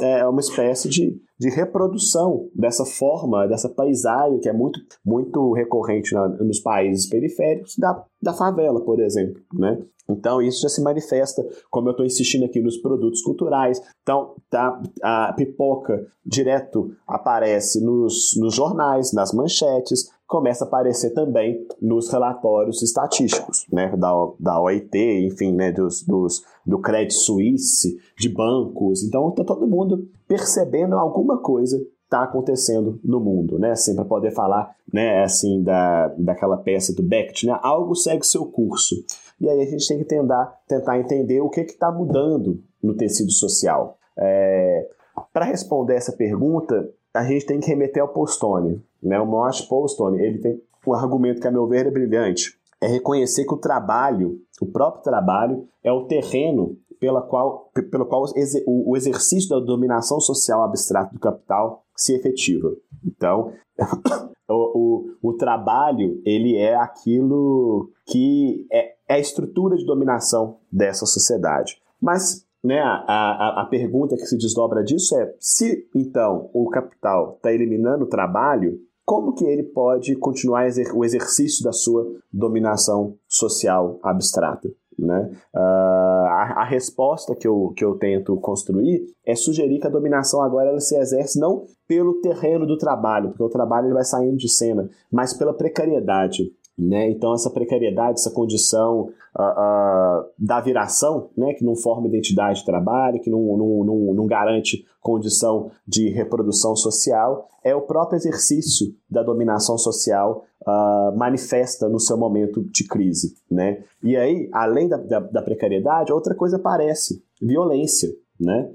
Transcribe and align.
é 0.00 0.26
uma 0.28 0.40
espécie 0.40 0.88
de, 0.88 1.20
de 1.38 1.50
reprodução 1.50 2.48
dessa 2.54 2.84
forma, 2.84 3.48
dessa 3.48 3.68
paisagem 3.68 4.38
que 4.38 4.48
é 4.48 4.52
muito, 4.52 4.78
muito 5.04 5.52
recorrente 5.52 6.14
na, 6.14 6.28
nos 6.28 6.60
países 6.60 7.08
periféricos 7.08 7.74
da, 7.76 8.04
da 8.22 8.32
favela, 8.32 8.80
por 8.80 9.00
exemplo. 9.00 9.42
Né? 9.52 9.84
Então, 10.08 10.40
isso 10.40 10.60
já 10.60 10.68
se 10.68 10.82
manifesta, 10.82 11.44
como 11.70 11.88
eu 11.88 11.92
estou 11.92 12.06
insistindo 12.06 12.44
aqui, 12.44 12.60
nos 12.60 12.76
produtos 12.76 13.22
culturais. 13.22 13.80
Então, 14.02 14.36
tá, 14.50 14.80
a 15.02 15.32
pipoca 15.32 16.06
direto 16.24 16.94
aparece 17.06 17.82
nos, 17.84 18.36
nos 18.36 18.54
jornais, 18.54 19.12
nas 19.12 19.32
manchetes, 19.32 20.10
começa 20.34 20.64
a 20.64 20.66
aparecer 20.66 21.10
também 21.10 21.64
nos 21.80 22.10
relatórios 22.10 22.82
estatísticos, 22.82 23.64
né, 23.72 23.96
da, 23.96 24.12
da 24.40 24.60
OIT, 24.60 24.98
enfim, 25.30 25.52
né, 25.52 25.70
dos, 25.70 26.02
dos, 26.02 26.42
do 26.66 26.80
Credit 26.80 27.14
Suisse, 27.14 27.96
de 28.18 28.28
bancos. 28.28 29.04
Então, 29.04 29.28
está 29.28 29.44
todo 29.44 29.64
mundo 29.64 30.08
percebendo 30.26 30.96
alguma 30.96 31.38
coisa 31.38 31.80
está 32.02 32.24
acontecendo 32.24 33.00
no 33.02 33.20
mundo, 33.20 33.58
né? 33.58 33.70
Assim, 33.70 33.94
para 33.94 34.04
poder 34.04 34.32
falar, 34.32 34.74
né, 34.92 35.22
assim, 35.22 35.62
da, 35.62 36.08
daquela 36.18 36.56
peça 36.56 36.92
do 36.92 37.02
Beckett, 37.02 37.46
né? 37.46 37.56
Algo 37.62 37.94
segue 37.94 38.26
seu 38.26 38.44
curso. 38.46 38.96
E 39.40 39.48
aí 39.48 39.62
a 39.62 39.66
gente 39.66 39.86
tem 39.86 39.98
que 39.98 40.04
tentar, 40.04 40.46
tentar 40.68 40.98
entender 40.98 41.40
o 41.40 41.48
que 41.48 41.60
está 41.60 41.90
mudando 41.90 42.60
no 42.82 42.96
tecido 42.96 43.30
social. 43.30 43.98
É, 44.16 44.88
para 45.32 45.44
responder 45.44 45.94
essa 45.94 46.12
pergunta, 46.12 46.88
a 47.14 47.22
gente 47.22 47.46
tem 47.46 47.60
que 47.60 47.68
remeter 47.68 48.02
ao 48.02 48.08
Postone. 48.08 48.82
Né? 49.00 49.18
O 49.20 49.26
Mosh 49.26 49.60
Postone 49.60 50.20
ele 50.20 50.38
tem 50.38 50.60
um 50.86 50.92
argumento 50.92 51.40
que, 51.40 51.46
a 51.46 51.50
meu 51.50 51.66
ver, 51.66 51.86
é 51.86 51.90
brilhante. 51.90 52.58
É 52.80 52.88
reconhecer 52.88 53.44
que 53.44 53.54
o 53.54 53.58
trabalho, 53.58 54.40
o 54.60 54.66
próprio 54.66 55.02
trabalho, 55.02 55.66
é 55.82 55.92
o 55.92 56.04
terreno 56.04 56.76
pela 56.98 57.22
qual, 57.22 57.70
pelo 57.90 58.06
qual 58.06 58.24
o 58.66 58.96
exercício 58.96 59.48
da 59.48 59.60
dominação 59.60 60.20
social 60.20 60.62
abstrata 60.62 61.12
do 61.12 61.20
capital 61.20 61.84
se 61.96 62.14
efetiva. 62.14 62.74
Então, 63.04 63.52
o, 64.48 65.08
o, 65.22 65.30
o, 65.30 65.32
trabalho 65.34 66.20
ele 66.24 66.56
é 66.56 66.74
aquilo 66.74 67.90
que 68.06 68.66
é, 68.70 68.94
é, 69.08 69.14
a 69.14 69.18
estrutura 69.18 69.76
de 69.76 69.86
dominação 69.86 70.58
dessa 70.70 71.06
sociedade. 71.06 71.80
Mas 72.00 72.43
né, 72.64 72.80
a, 72.80 73.02
a, 73.06 73.62
a 73.62 73.66
pergunta 73.66 74.16
que 74.16 74.24
se 74.24 74.38
desdobra 74.38 74.82
disso 74.82 75.14
é: 75.18 75.34
se 75.38 75.86
então 75.94 76.48
o 76.54 76.70
capital 76.70 77.34
está 77.36 77.52
eliminando 77.52 78.04
o 78.04 78.08
trabalho, 78.08 78.80
como 79.04 79.34
que 79.34 79.44
ele 79.44 79.64
pode 79.64 80.16
continuar 80.16 80.66
o 80.94 81.04
exercício 81.04 81.62
da 81.62 81.72
sua 81.72 82.06
dominação 82.32 83.16
social 83.28 83.98
abstrata? 84.02 84.70
Né? 84.98 85.30
Uh, 85.52 85.58
a, 85.58 86.54
a, 86.58 86.64
resposta 86.64 87.34
que 87.34 87.48
eu, 87.48 87.72
que 87.76 87.84
eu 87.84 87.96
tento 87.96 88.36
construir 88.36 89.04
é 89.26 89.34
sugerir 89.34 89.80
que 89.80 89.88
a 89.88 89.90
dominação 89.90 90.40
agora 90.40 90.70
ela 90.70 90.78
se 90.78 90.96
exerce 90.96 91.38
não 91.38 91.64
pelo 91.86 92.20
terreno 92.20 92.64
do 92.64 92.78
trabalho, 92.78 93.30
porque 93.30 93.42
o 93.42 93.48
trabalho 93.48 93.88
ele 93.88 93.94
vai 93.94 94.04
saindo 94.04 94.36
de 94.36 94.48
cena, 94.48 94.88
mas 95.10 95.34
pela 95.34 95.52
precariedade. 95.52 96.44
Né? 96.76 97.08
Então, 97.10 97.32
essa 97.32 97.50
precariedade, 97.50 98.18
essa 98.18 98.32
condição 98.32 99.02
uh, 99.38 99.42
uh, 99.42 100.24
da 100.36 100.60
viração, 100.60 101.30
né? 101.36 101.54
que 101.54 101.64
não 101.64 101.76
forma 101.76 102.08
identidade 102.08 102.60
de 102.60 102.66
trabalho, 102.66 103.20
que 103.20 103.30
não, 103.30 103.56
não, 103.56 103.84
não, 103.84 104.14
não, 104.14 104.26
garante 104.26 104.84
condição 105.00 105.70
de 105.86 106.08
reprodução 106.08 106.74
social, 106.74 107.48
é 107.62 107.74
o 107.76 107.82
próprio 107.82 108.16
exercício 108.16 108.88
da 109.08 109.22
dominação 109.22 109.78
social 109.78 110.44
uh, 110.62 111.16
manifesta 111.16 111.88
no 111.88 112.00
seu 112.00 112.16
momento 112.16 112.64
de 112.64 112.88
crise. 112.88 113.36
Né? 113.48 113.84
E 114.02 114.16
aí, 114.16 114.48
além 114.52 114.88
da, 114.88 114.96
da, 114.96 115.20
da 115.20 115.42
precariedade, 115.42 116.12
outra 116.12 116.34
coisa 116.34 116.56
aparece: 116.56 117.22
violência. 117.40 118.10
Né? 118.38 118.68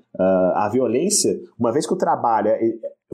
a 0.55 0.69
violência, 0.71 1.37
uma 1.59 1.73
vez 1.73 1.85
que 1.85 1.93
o 1.93 1.97
trabalho 1.97 2.47
é, 2.47 2.61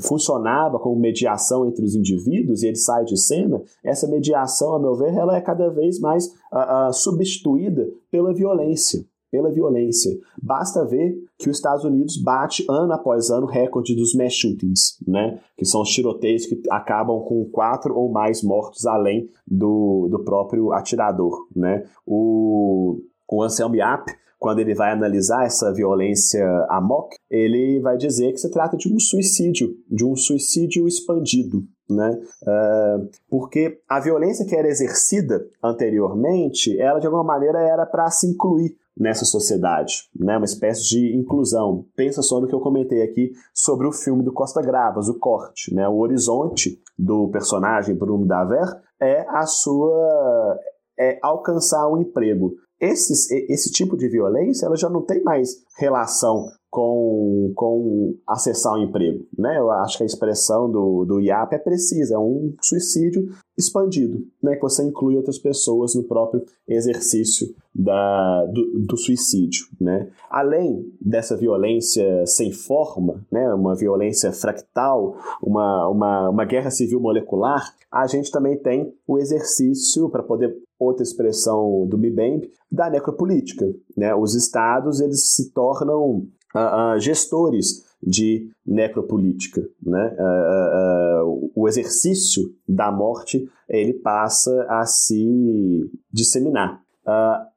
funcionava 0.02 0.80
como 0.80 1.00
mediação 1.00 1.66
entre 1.66 1.86
os 1.86 1.96
indivíduos 1.96 2.64
e 2.64 2.68
ele 2.68 2.76
sai 2.76 3.06
de 3.06 3.18
cena, 3.18 3.62
essa 3.84 4.08
mediação, 4.08 4.74
a 4.76 4.80
meu 4.80 4.96
ver, 4.96 5.14
ela 5.14 5.36
é 5.36 5.42
cada 5.42 5.70
vez 5.70 6.00
mais 6.00 6.28
uh, 6.52 6.90
uh, 6.90 6.94
substituída 6.94 7.88
pela 8.12 8.34
violência. 8.34 9.06
Pela 9.32 9.52
violência. 9.52 10.18
Basta 10.42 10.86
ver 10.86 11.18
que 11.38 11.50
os 11.50 11.58
Estados 11.58 11.84
Unidos 11.84 12.16
bate 12.22 12.66
ano 12.70 12.94
após 12.94 13.30
ano 13.30 13.46
recorde 13.46 13.94
dos 13.94 14.14
mass 14.16 14.34
shootings, 14.34 14.98
né? 15.06 15.40
que 15.58 15.66
são 15.66 15.82
os 15.82 15.90
tiroteios 15.90 16.46
que 16.46 16.62
acabam 16.70 17.20
com 17.22 17.44
quatro 17.52 17.98
ou 17.98 18.10
mais 18.10 18.42
mortos 18.42 18.86
além 18.86 19.30
do, 19.46 20.08
do 20.10 20.24
próprio 20.24 20.72
atirador. 20.72 21.48
Né? 21.54 21.84
O, 22.06 23.02
o 23.30 23.44
Anselmo 23.44 23.76
Yap, 23.76 24.08
quando 24.40 24.60
ele 24.60 24.74
vai 24.74 24.92
analisar 24.92 25.46
essa 25.46 25.74
violência 25.74 26.46
amok, 26.70 27.18
ele 27.30 27.80
vai 27.80 27.98
dizer 27.98 28.32
que 28.32 28.40
se 28.40 28.50
trata 28.52 28.78
de 28.78 28.94
um 28.94 29.00
suicídio, 29.00 29.76
de 29.90 30.06
um 30.06 30.16
suicídio 30.16 30.88
expandido. 30.88 31.64
Né? 31.90 32.20
Uh, 32.42 33.10
porque 33.30 33.80
a 33.88 34.00
violência 34.00 34.46
que 34.46 34.56
era 34.56 34.68
exercida 34.68 35.46
anteriormente, 35.64 36.80
ela 36.80 37.00
de 37.00 37.06
alguma 37.06 37.24
maneira 37.24 37.60
era 37.60 37.86
para 37.86 38.10
se 38.10 38.28
incluir 38.28 38.76
nessa 38.98 39.26
sociedade, 39.26 40.10
né? 40.18 40.38
uma 40.38 40.46
espécie 40.46 40.88
de 40.88 41.16
inclusão. 41.16 41.86
Pensa 41.96 42.22
só 42.22 42.40
no 42.40 42.48
que 42.48 42.56
eu 42.56 42.60
comentei 42.60 43.04
aqui 43.04 43.34
sobre 43.54 43.86
o 43.86 43.92
filme 43.92 44.24
do 44.24 44.34
Costa 44.34 44.62
Gravas, 44.62 45.10
o 45.10 45.20
corte. 45.20 45.74
Né? 45.74 45.88
O 45.88 45.98
horizonte 45.98 46.82
do 46.98 47.28
personagem 47.30 47.96
Bruno 47.96 48.26
Daver 48.26 48.82
é 49.00 49.26
a 49.30 49.46
sua 49.46 50.58
é 50.98 51.20
alcançar 51.22 51.88
um 51.90 52.02
emprego. 52.02 52.54
Esses, 52.80 53.30
esse 53.32 53.72
tipo 53.72 53.98
de 53.98 54.08
violência 54.08 54.66
ela 54.66 54.76
já 54.76 54.90
não 54.90 55.02
tem 55.02 55.22
mais 55.24 55.58
relação 55.78 56.48
com, 56.76 57.54
com 57.56 58.18
acessar 58.28 58.74
o 58.74 58.76
um 58.76 58.84
emprego. 58.84 59.26
Né? 59.38 59.58
Eu 59.58 59.72
acho 59.72 59.96
que 59.96 60.04
a 60.04 60.06
expressão 60.06 60.70
do, 60.70 61.06
do 61.06 61.22
IAP 61.22 61.54
é 61.54 61.58
precisa, 61.58 62.16
é 62.16 62.20
um 62.20 62.54
suicídio 62.62 63.30
expandido, 63.58 64.28
né? 64.44 64.58
que 64.58 64.62
você 64.62 64.84
inclui 64.84 65.16
outras 65.16 65.40
pessoas 65.40 65.96
no 65.96 66.04
próprio 66.04 66.44
exercício 66.68 67.48
da, 67.74 68.46
do, 68.48 68.80
do 68.86 68.98
suicídio. 68.98 69.68
Né? 69.80 70.10
Além 70.30 70.86
dessa 71.00 71.38
violência 71.38 72.26
sem 72.26 72.52
forma, 72.52 73.26
né? 73.32 73.54
uma 73.54 73.74
violência 73.74 74.34
fractal, 74.34 75.16
uma, 75.42 75.88
uma, 75.88 76.30
uma 76.30 76.44
guerra 76.44 76.72
civil 76.72 77.00
molecular, 77.00 77.74
a 77.90 78.06
gente 78.06 78.30
também 78.30 78.58
tem 78.58 78.94
o 79.08 79.18
exercício, 79.18 80.10
para 80.10 80.22
poder 80.22 80.54
outra 80.78 81.04
expressão 81.04 81.88
do 81.88 81.98
MIBEMP, 81.98 82.52
da 82.70 82.90
necropolítica. 82.90 83.66
Né? 83.96 84.14
Os 84.14 84.36
estados 84.36 85.00
eles 85.00 85.34
se 85.34 85.54
tornam 85.54 86.28
uh, 86.56 87.00
gestores 87.00 87.84
de 88.02 88.50
necropolítica. 88.66 89.62
Né? 89.84 90.16
Uh, 90.18 91.52
o 91.56 91.68
exercício 91.68 92.44
da 92.68 92.92
morte 92.92 93.48
ele 93.68 93.94
passa 93.94 94.66
a 94.70 94.86
se 94.86 95.90
disseminar. 96.12 96.82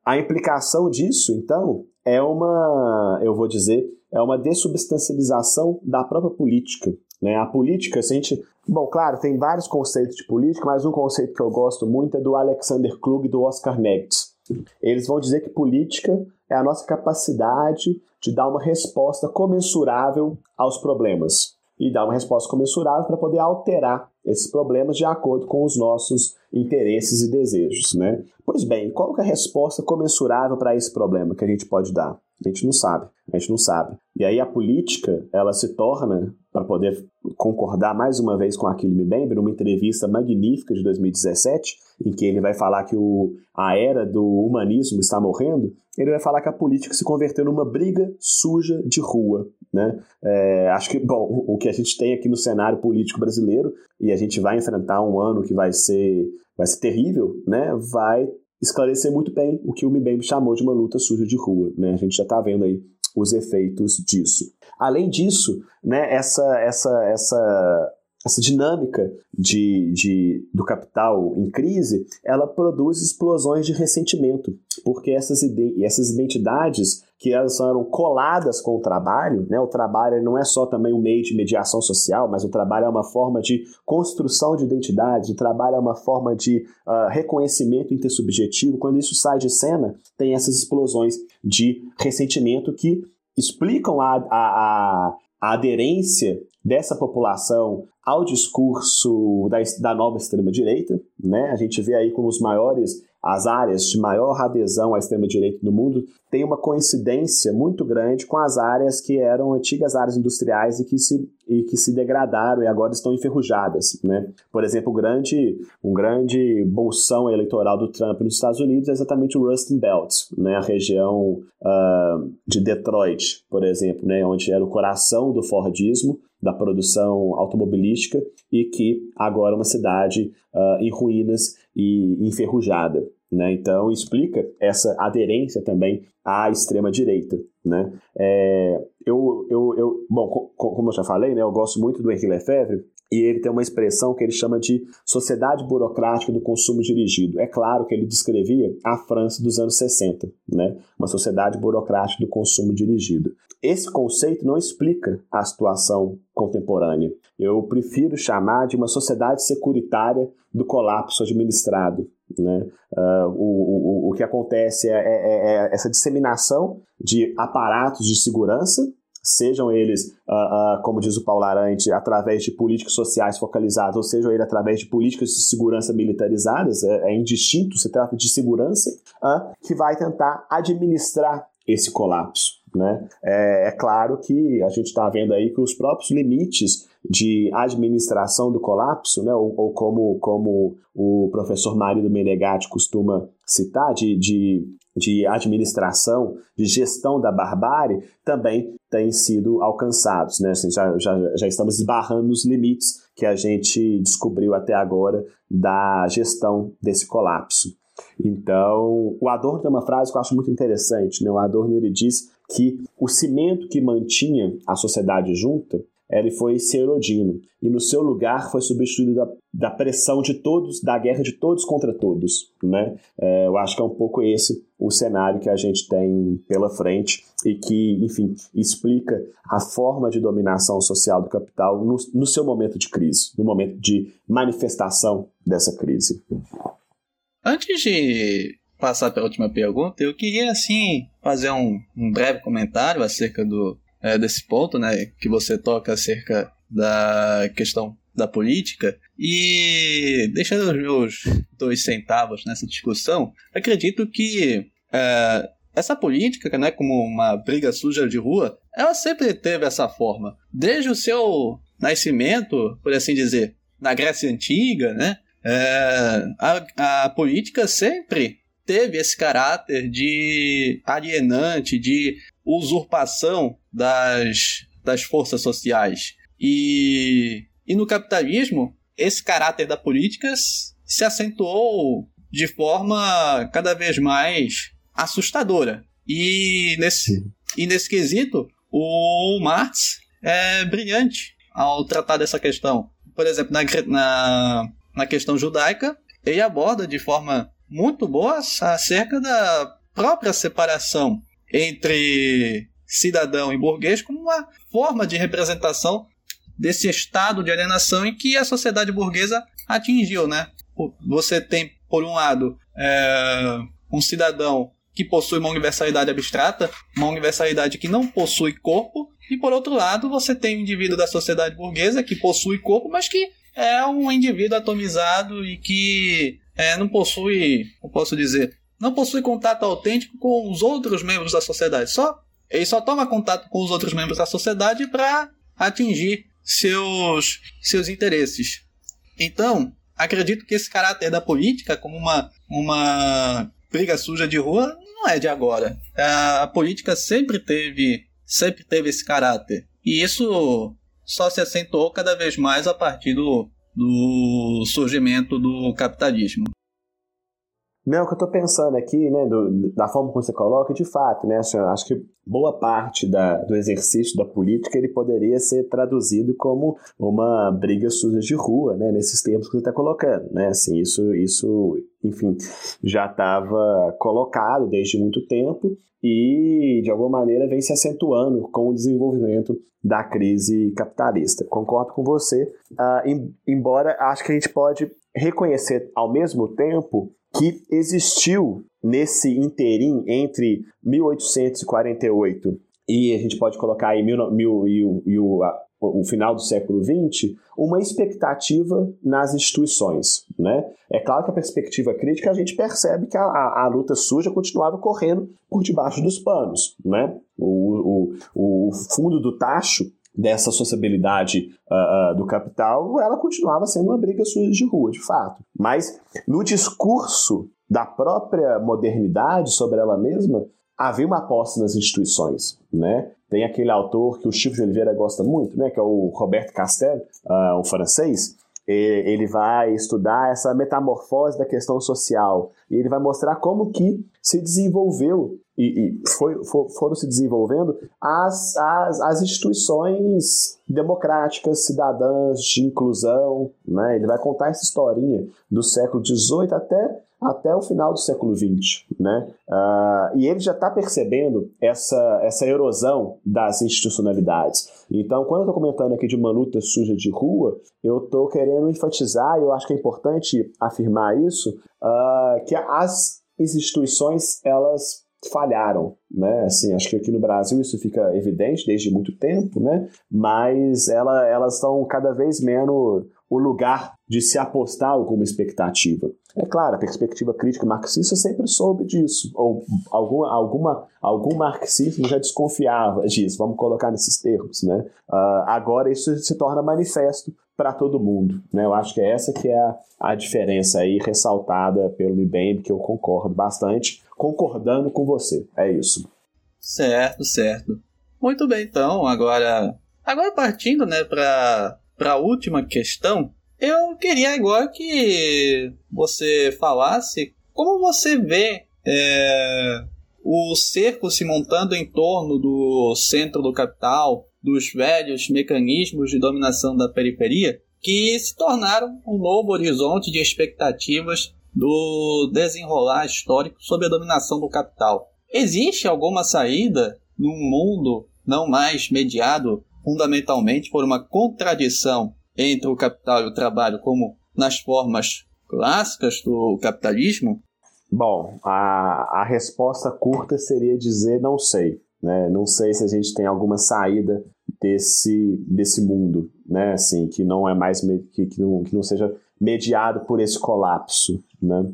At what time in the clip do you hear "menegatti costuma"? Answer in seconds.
192.11-193.29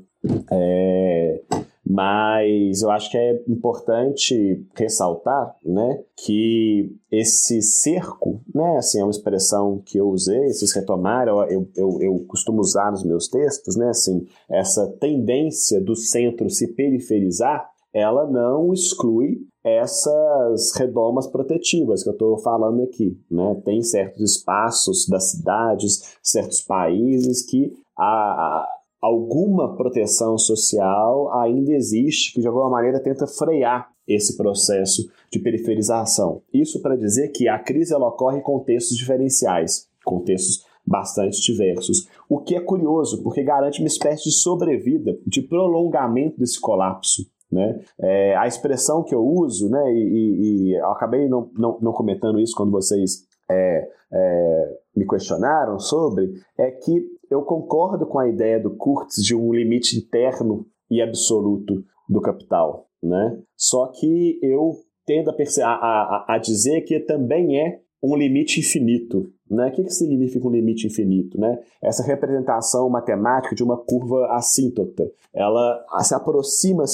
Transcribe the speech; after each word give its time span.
É, 0.50 1.42
mas 1.86 2.82
eu 2.82 2.90
acho 2.90 3.10
que 3.10 3.18
é 3.18 3.42
importante 3.46 4.66
ressaltar, 4.74 5.54
né, 5.64 6.02
que 6.16 6.96
esse 7.10 7.60
cerco, 7.60 8.40
né, 8.54 8.76
assim, 8.78 9.00
é 9.00 9.04
uma 9.04 9.10
expressão 9.10 9.82
que 9.84 9.98
eu 9.98 10.08
usei, 10.08 10.48
vocês 10.48 10.72
retomaram, 10.72 11.42
eu, 11.44 11.68
eu, 11.76 11.98
eu 12.00 12.24
costumo 12.26 12.60
usar 12.60 12.90
nos 12.90 13.04
meus 13.04 13.28
textos, 13.28 13.76
né, 13.76 13.90
assim, 13.90 14.26
essa 14.48 14.86
tendência 14.98 15.80
do 15.80 15.94
centro 15.94 16.48
se 16.48 16.68
periferizar, 16.74 17.68
ela 17.92 18.26
não 18.26 18.72
exclui 18.72 19.46
essas 19.62 20.74
redomas 20.74 21.26
protetivas 21.26 22.02
que 22.02 22.08
eu 22.08 22.12
estou 22.12 22.36
falando 22.38 22.82
aqui. 22.82 23.16
Né? 23.30 23.62
Tem 23.64 23.80
certos 23.82 24.20
espaços 24.20 25.08
das 25.08 25.30
cidades, 25.30 26.16
certos 26.20 26.60
países 26.60 27.40
que 27.42 27.72
a, 27.96 28.66
alguma 29.04 29.76
proteção 29.76 30.38
social 30.38 31.30
ainda 31.38 31.72
existe, 31.72 32.32
que 32.32 32.40
de 32.40 32.46
alguma 32.46 32.70
maneira 32.70 32.98
tenta 32.98 33.26
frear 33.26 33.90
esse 34.08 34.34
processo 34.34 35.10
de 35.30 35.38
periferização. 35.38 36.40
Isso 36.52 36.80
para 36.80 36.96
dizer 36.96 37.28
que 37.28 37.46
a 37.46 37.58
crise 37.58 37.92
ela 37.92 38.08
ocorre 38.08 38.38
em 38.38 38.42
contextos 38.42 38.96
diferenciais, 38.96 39.90
contextos 40.02 40.64
bastante 40.86 41.40
diversos. 41.42 42.08
O 42.28 42.38
que 42.38 42.56
é 42.56 42.60
curioso, 42.60 43.22
porque 43.22 43.42
garante 43.42 43.80
uma 43.80 43.88
espécie 43.88 44.24
de 44.24 44.32
sobrevida, 44.32 45.18
de 45.26 45.42
prolongamento 45.42 46.38
desse 46.38 46.58
colapso. 46.58 47.26
Né? 47.52 47.80
É, 48.00 48.34
a 48.36 48.46
expressão 48.46 49.02
que 49.02 49.14
eu 49.14 49.24
uso, 49.24 49.68
né, 49.68 49.92
e, 49.92 49.98
e, 49.98 50.70
e 50.70 50.76
acabei 50.80 51.28
não, 51.28 51.50
não, 51.56 51.78
não, 51.80 51.92
comentando 51.92 52.40
isso 52.40 52.56
quando 52.56 52.72
vocês 52.72 53.26
é, 53.50 53.88
é, 54.10 54.78
me 54.96 55.06
questionaram 55.06 55.78
sobre, 55.78 56.32
é 56.58 56.70
que 56.70 57.13
eu 57.30 57.42
concordo 57.42 58.06
com 58.06 58.18
a 58.18 58.28
ideia 58.28 58.60
do 58.60 58.76
Kurtz 58.76 59.22
de 59.22 59.34
um 59.34 59.52
limite 59.52 59.96
interno 59.96 60.66
e 60.90 61.00
absoluto 61.00 61.84
do 62.08 62.20
capital. 62.20 62.88
Né? 63.02 63.38
Só 63.56 63.86
que 63.88 64.38
eu 64.42 64.72
tendo 65.06 65.30
a, 65.30 65.34
a, 65.64 66.24
a 66.34 66.38
dizer 66.38 66.82
que 66.82 66.98
também 67.00 67.60
é 67.60 67.80
um 68.02 68.16
limite 68.16 68.60
infinito. 68.60 69.30
Né? 69.50 69.68
O 69.68 69.72
que, 69.72 69.84
que 69.84 69.90
significa 69.90 70.46
um 70.46 70.50
limite 70.50 70.86
infinito? 70.86 71.38
Né? 71.38 71.58
Essa 71.82 72.02
representação 72.02 72.88
matemática 72.88 73.54
de 73.54 73.62
uma 73.62 73.76
curva 73.76 74.26
assíntota. 74.32 75.10
Ela 75.32 75.84
se 76.02 76.14
aproxima 76.14 76.84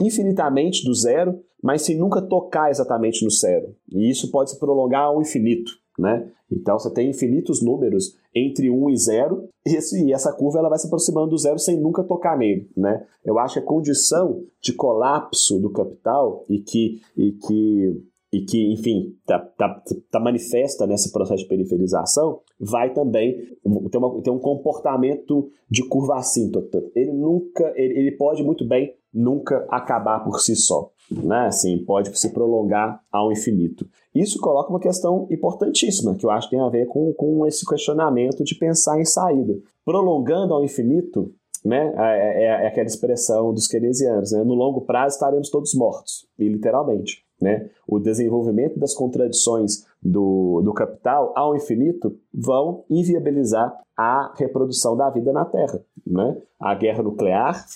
infinitamente 0.00 0.84
do 0.84 0.94
zero, 0.94 1.40
mas 1.62 1.82
sem 1.82 1.96
nunca 1.96 2.20
tocar 2.20 2.70
exatamente 2.70 3.24
no 3.24 3.30
zero. 3.30 3.74
E 3.90 4.10
isso 4.10 4.30
pode 4.30 4.50
se 4.50 4.58
prolongar 4.58 5.04
ao 5.04 5.20
infinito. 5.20 5.72
Né? 5.98 6.28
Então 6.50 6.78
você 6.78 6.92
tem 6.92 7.10
infinitos 7.10 7.62
números 7.62 8.16
entre 8.34 8.68
1 8.68 8.90
e 8.90 8.96
0, 8.96 9.48
e, 9.66 10.12
essa 10.12 10.32
curva 10.32 10.58
ela 10.58 10.68
vai 10.68 10.78
se 10.78 10.86
aproximando 10.86 11.30
do 11.30 11.38
zero 11.38 11.58
sem 11.58 11.80
nunca 11.80 12.02
tocar 12.02 12.36
nele. 12.36 12.68
Né? 12.76 13.06
Eu 13.24 13.38
acho 13.38 13.54
que 13.54 13.60
a 13.60 13.66
condição 13.66 14.42
de 14.60 14.72
colapso 14.72 15.60
do 15.60 15.70
capital 15.70 16.44
e 16.48 16.58
que, 16.58 17.00
e 17.16 17.32
que 17.32 18.02
e 18.34 18.40
que, 18.40 18.72
enfim, 18.72 19.16
está 19.20 19.38
tá, 19.38 19.80
tá 20.10 20.18
manifesta 20.18 20.88
nesse 20.88 21.12
processo 21.12 21.44
de 21.44 21.48
periferização, 21.48 22.40
vai 22.58 22.92
também 22.92 23.56
ter, 23.92 23.96
uma, 23.96 24.22
ter 24.22 24.30
um 24.30 24.40
comportamento 24.40 25.48
de 25.70 25.86
curva 25.86 26.16
assíntota. 26.16 26.82
Ele 26.96 27.12
nunca, 27.12 27.72
ele, 27.76 27.96
ele 27.96 28.12
pode 28.16 28.42
muito 28.42 28.66
bem 28.66 28.92
nunca 29.14 29.64
acabar 29.70 30.24
por 30.24 30.40
si 30.40 30.56
só, 30.56 30.90
né? 31.10 31.46
Assim, 31.46 31.78
pode 31.84 32.18
se 32.18 32.30
prolongar 32.32 33.00
ao 33.12 33.30
infinito. 33.30 33.86
Isso 34.14 34.40
coloca 34.40 34.70
uma 34.70 34.80
questão 34.80 35.26
importantíssima, 35.30 36.14
que 36.14 36.26
eu 36.26 36.30
acho 36.30 36.48
que 36.48 36.56
tem 36.56 36.64
a 36.64 36.68
ver 36.68 36.86
com, 36.86 37.12
com 37.12 37.46
esse 37.46 37.64
questionamento 37.64 38.42
de 38.42 38.54
pensar 38.56 39.00
em 39.00 39.04
saída. 39.04 39.56
Prolongando 39.84 40.54
ao 40.54 40.64
infinito, 40.64 41.32
né? 41.64 41.94
É, 41.96 42.44
é, 42.44 42.64
é 42.64 42.66
aquela 42.66 42.86
expressão 42.86 43.52
dos 43.52 43.66
keynesianos, 43.66 44.32
né? 44.32 44.42
No 44.42 44.54
longo 44.54 44.82
prazo 44.82 45.14
estaremos 45.14 45.48
todos 45.48 45.74
mortos, 45.74 46.26
e 46.38 46.48
literalmente. 46.48 47.24
Né? 47.40 47.68
O 47.86 47.98
desenvolvimento 47.98 48.78
das 48.78 48.94
contradições 48.94 49.84
do, 50.00 50.62
do 50.62 50.72
capital 50.72 51.32
ao 51.36 51.54
infinito 51.56 52.16
vão 52.32 52.84
inviabilizar 52.88 53.76
a 53.96 54.32
reprodução 54.36 54.96
da 54.96 55.10
vida 55.10 55.32
na 55.32 55.44
Terra. 55.44 55.80
Né? 56.06 56.40
A 56.60 56.74
guerra 56.74 57.02
nuclear, 57.02 57.66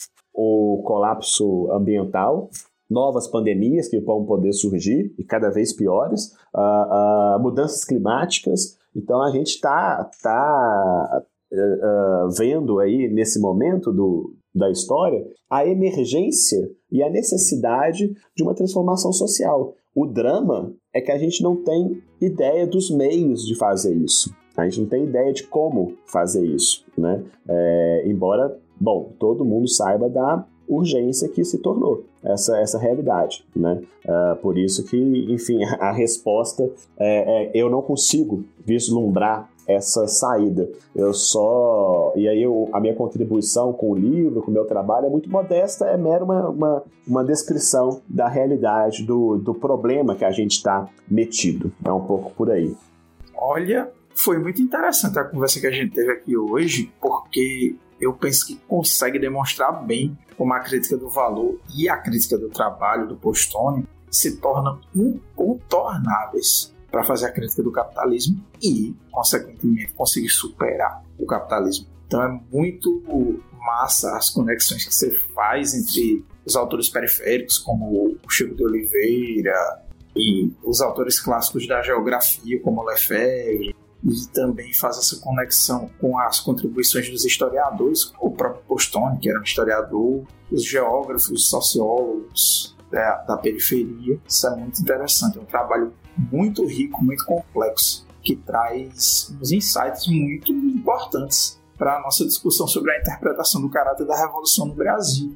o 0.40 0.80
colapso 0.84 1.68
ambiental, 1.72 2.48
novas 2.88 3.26
pandemias 3.26 3.88
que 3.88 3.98
vão 3.98 4.24
poder 4.24 4.52
surgir 4.52 5.12
e 5.18 5.24
cada 5.24 5.50
vez 5.50 5.72
piores, 5.72 6.32
uh, 6.54 7.36
uh, 7.36 7.42
mudanças 7.42 7.84
climáticas. 7.84 8.78
Então 8.94 9.20
a 9.20 9.32
gente 9.32 9.48
está 9.48 10.08
tá, 10.22 11.22
uh, 11.52 12.30
vendo 12.38 12.78
aí 12.78 13.08
nesse 13.08 13.40
momento 13.40 13.92
do, 13.92 14.36
da 14.54 14.70
história 14.70 15.26
a 15.50 15.66
emergência 15.66 16.70
e 16.90 17.02
a 17.02 17.10
necessidade 17.10 18.14
de 18.36 18.42
uma 18.44 18.54
transformação 18.54 19.12
social. 19.12 19.74
O 19.92 20.06
drama 20.06 20.72
é 20.94 21.00
que 21.00 21.10
a 21.10 21.18
gente 21.18 21.42
não 21.42 21.56
tem 21.56 22.00
ideia 22.20 22.64
dos 22.64 22.92
meios 22.92 23.44
de 23.44 23.56
fazer 23.56 23.92
isso. 23.96 24.32
A 24.56 24.64
gente 24.68 24.82
não 24.82 24.88
tem 24.88 25.04
ideia 25.04 25.32
de 25.32 25.42
como 25.44 25.94
fazer 26.06 26.44
isso, 26.44 26.84
né? 26.96 27.24
É, 27.48 28.04
embora, 28.06 28.56
bom, 28.80 29.12
todo 29.18 29.44
mundo 29.44 29.68
saiba 29.68 30.08
da 30.08 30.44
urgência 30.68 31.28
que 31.28 31.44
se 31.44 31.58
tornou 31.58 32.04
essa, 32.22 32.58
essa 32.58 32.78
realidade, 32.78 33.44
né? 33.56 33.80
Uh, 34.04 34.36
por 34.36 34.58
isso 34.58 34.84
que, 34.84 34.96
enfim, 35.32 35.64
a, 35.80 35.90
resposta 35.92 36.70
é, 36.98 37.46
é, 37.46 37.50
eu 37.54 37.70
não 37.70 37.80
consigo 37.80 38.44
vislumbrar 38.64 39.48
essa 39.66 40.06
saída. 40.06 40.68
Eu 40.96 41.12
só. 41.12 42.12
E 42.16 42.26
aí 42.26 42.42
eu, 42.42 42.68
a 42.72 42.80
minha 42.80 42.94
contribuição 42.94 43.72
com 43.72 43.90
o 43.90 43.94
livro, 43.94 44.42
com 44.42 44.50
o 44.50 44.54
meu 44.54 44.64
trabalho, 44.64 45.06
é 45.06 45.10
muito 45.10 45.30
modesta, 45.30 45.86
é 45.86 45.96
mero 45.96 46.24
uma, 46.24 46.48
uma, 46.48 46.82
uma 47.06 47.24
descrição 47.24 48.00
da 48.08 48.28
realidade, 48.28 49.04
do, 49.04 49.36
do 49.36 49.54
problema 49.54 50.14
que 50.14 50.24
a 50.24 50.30
gente 50.30 50.52
está 50.52 50.88
metido. 51.08 51.70
É 51.84 51.92
um 51.92 52.00
pouco 52.00 52.32
por 52.34 52.50
aí. 52.50 52.74
Olha, 53.36 53.90
foi 54.14 54.38
muito 54.38 54.60
interessante 54.60 55.18
a 55.18 55.24
conversa 55.24 55.60
que 55.60 55.66
a 55.66 55.70
gente 55.70 55.94
teve 55.94 56.10
aqui 56.10 56.36
hoje, 56.36 56.90
porque 57.00 57.76
eu 58.00 58.12
penso 58.12 58.46
que 58.46 58.56
consegue 58.66 59.18
demonstrar 59.18 59.72
bem 59.84 60.16
como 60.36 60.52
a 60.54 60.60
crítica 60.60 60.96
do 60.96 61.08
valor 61.08 61.58
e 61.76 61.88
a 61.88 61.96
crítica 61.96 62.38
do 62.38 62.48
trabalho 62.48 63.06
do 63.06 63.16
Postone 63.16 63.86
se 64.10 64.36
tornam 64.36 64.80
incontornáveis 64.94 66.74
para 66.90 67.04
fazer 67.04 67.26
a 67.26 67.32
crítica 67.32 67.62
do 67.62 67.70
capitalismo 67.70 68.42
e, 68.62 68.94
consequentemente, 69.10 69.92
conseguir 69.92 70.30
superar 70.30 71.02
o 71.18 71.26
capitalismo. 71.26 71.86
Então 72.06 72.22
é 72.22 72.40
muito 72.50 73.02
massa 73.58 74.16
as 74.16 74.30
conexões 74.30 74.84
que 74.84 74.94
você 74.94 75.18
faz 75.34 75.74
entre 75.74 76.24
os 76.46 76.56
autores 76.56 76.88
periféricos, 76.88 77.58
como 77.58 78.16
o 78.24 78.30
Chico 78.30 78.54
de 78.54 78.64
Oliveira, 78.64 79.82
e 80.16 80.50
os 80.64 80.80
autores 80.80 81.20
clássicos 81.20 81.66
da 81.68 81.82
geografia, 81.82 82.60
como 82.60 82.82
Lefebvre, 82.82 83.76
e 84.04 84.26
também 84.28 84.72
faz 84.72 84.96
essa 84.98 85.16
conexão 85.16 85.90
com 86.00 86.18
as 86.18 86.40
contribuições 86.40 87.10
dos 87.10 87.24
historiadores, 87.24 88.12
o 88.20 88.30
próprio 88.30 88.62
Postone, 88.64 89.18
que 89.18 89.28
era 89.28 89.40
um 89.40 89.42
historiador, 89.42 90.24
os 90.50 90.64
geógrafos, 90.64 91.48
sociólogos 91.48 92.76
da, 92.90 93.16
da 93.22 93.36
periferia. 93.36 94.20
Isso 94.26 94.46
é 94.46 94.56
muito 94.56 94.80
interessante, 94.80 95.38
é 95.38 95.40
um 95.40 95.46
trabalho 95.46 95.92
muito 96.16 96.64
rico, 96.66 97.04
muito 97.04 97.24
complexo, 97.24 98.06
que 98.22 98.36
traz 98.36 99.34
uns 99.40 99.52
insights 99.52 100.06
muito 100.06 100.52
importantes 100.52 101.58
para 101.76 101.96
a 101.96 102.00
nossa 102.00 102.24
discussão 102.24 102.66
sobre 102.66 102.90
a 102.90 102.98
interpretação 102.98 103.60
do 103.60 103.70
caráter 103.70 104.04
da 104.04 104.16
Revolução 104.16 104.66
no 104.66 104.74
Brasil, 104.74 105.32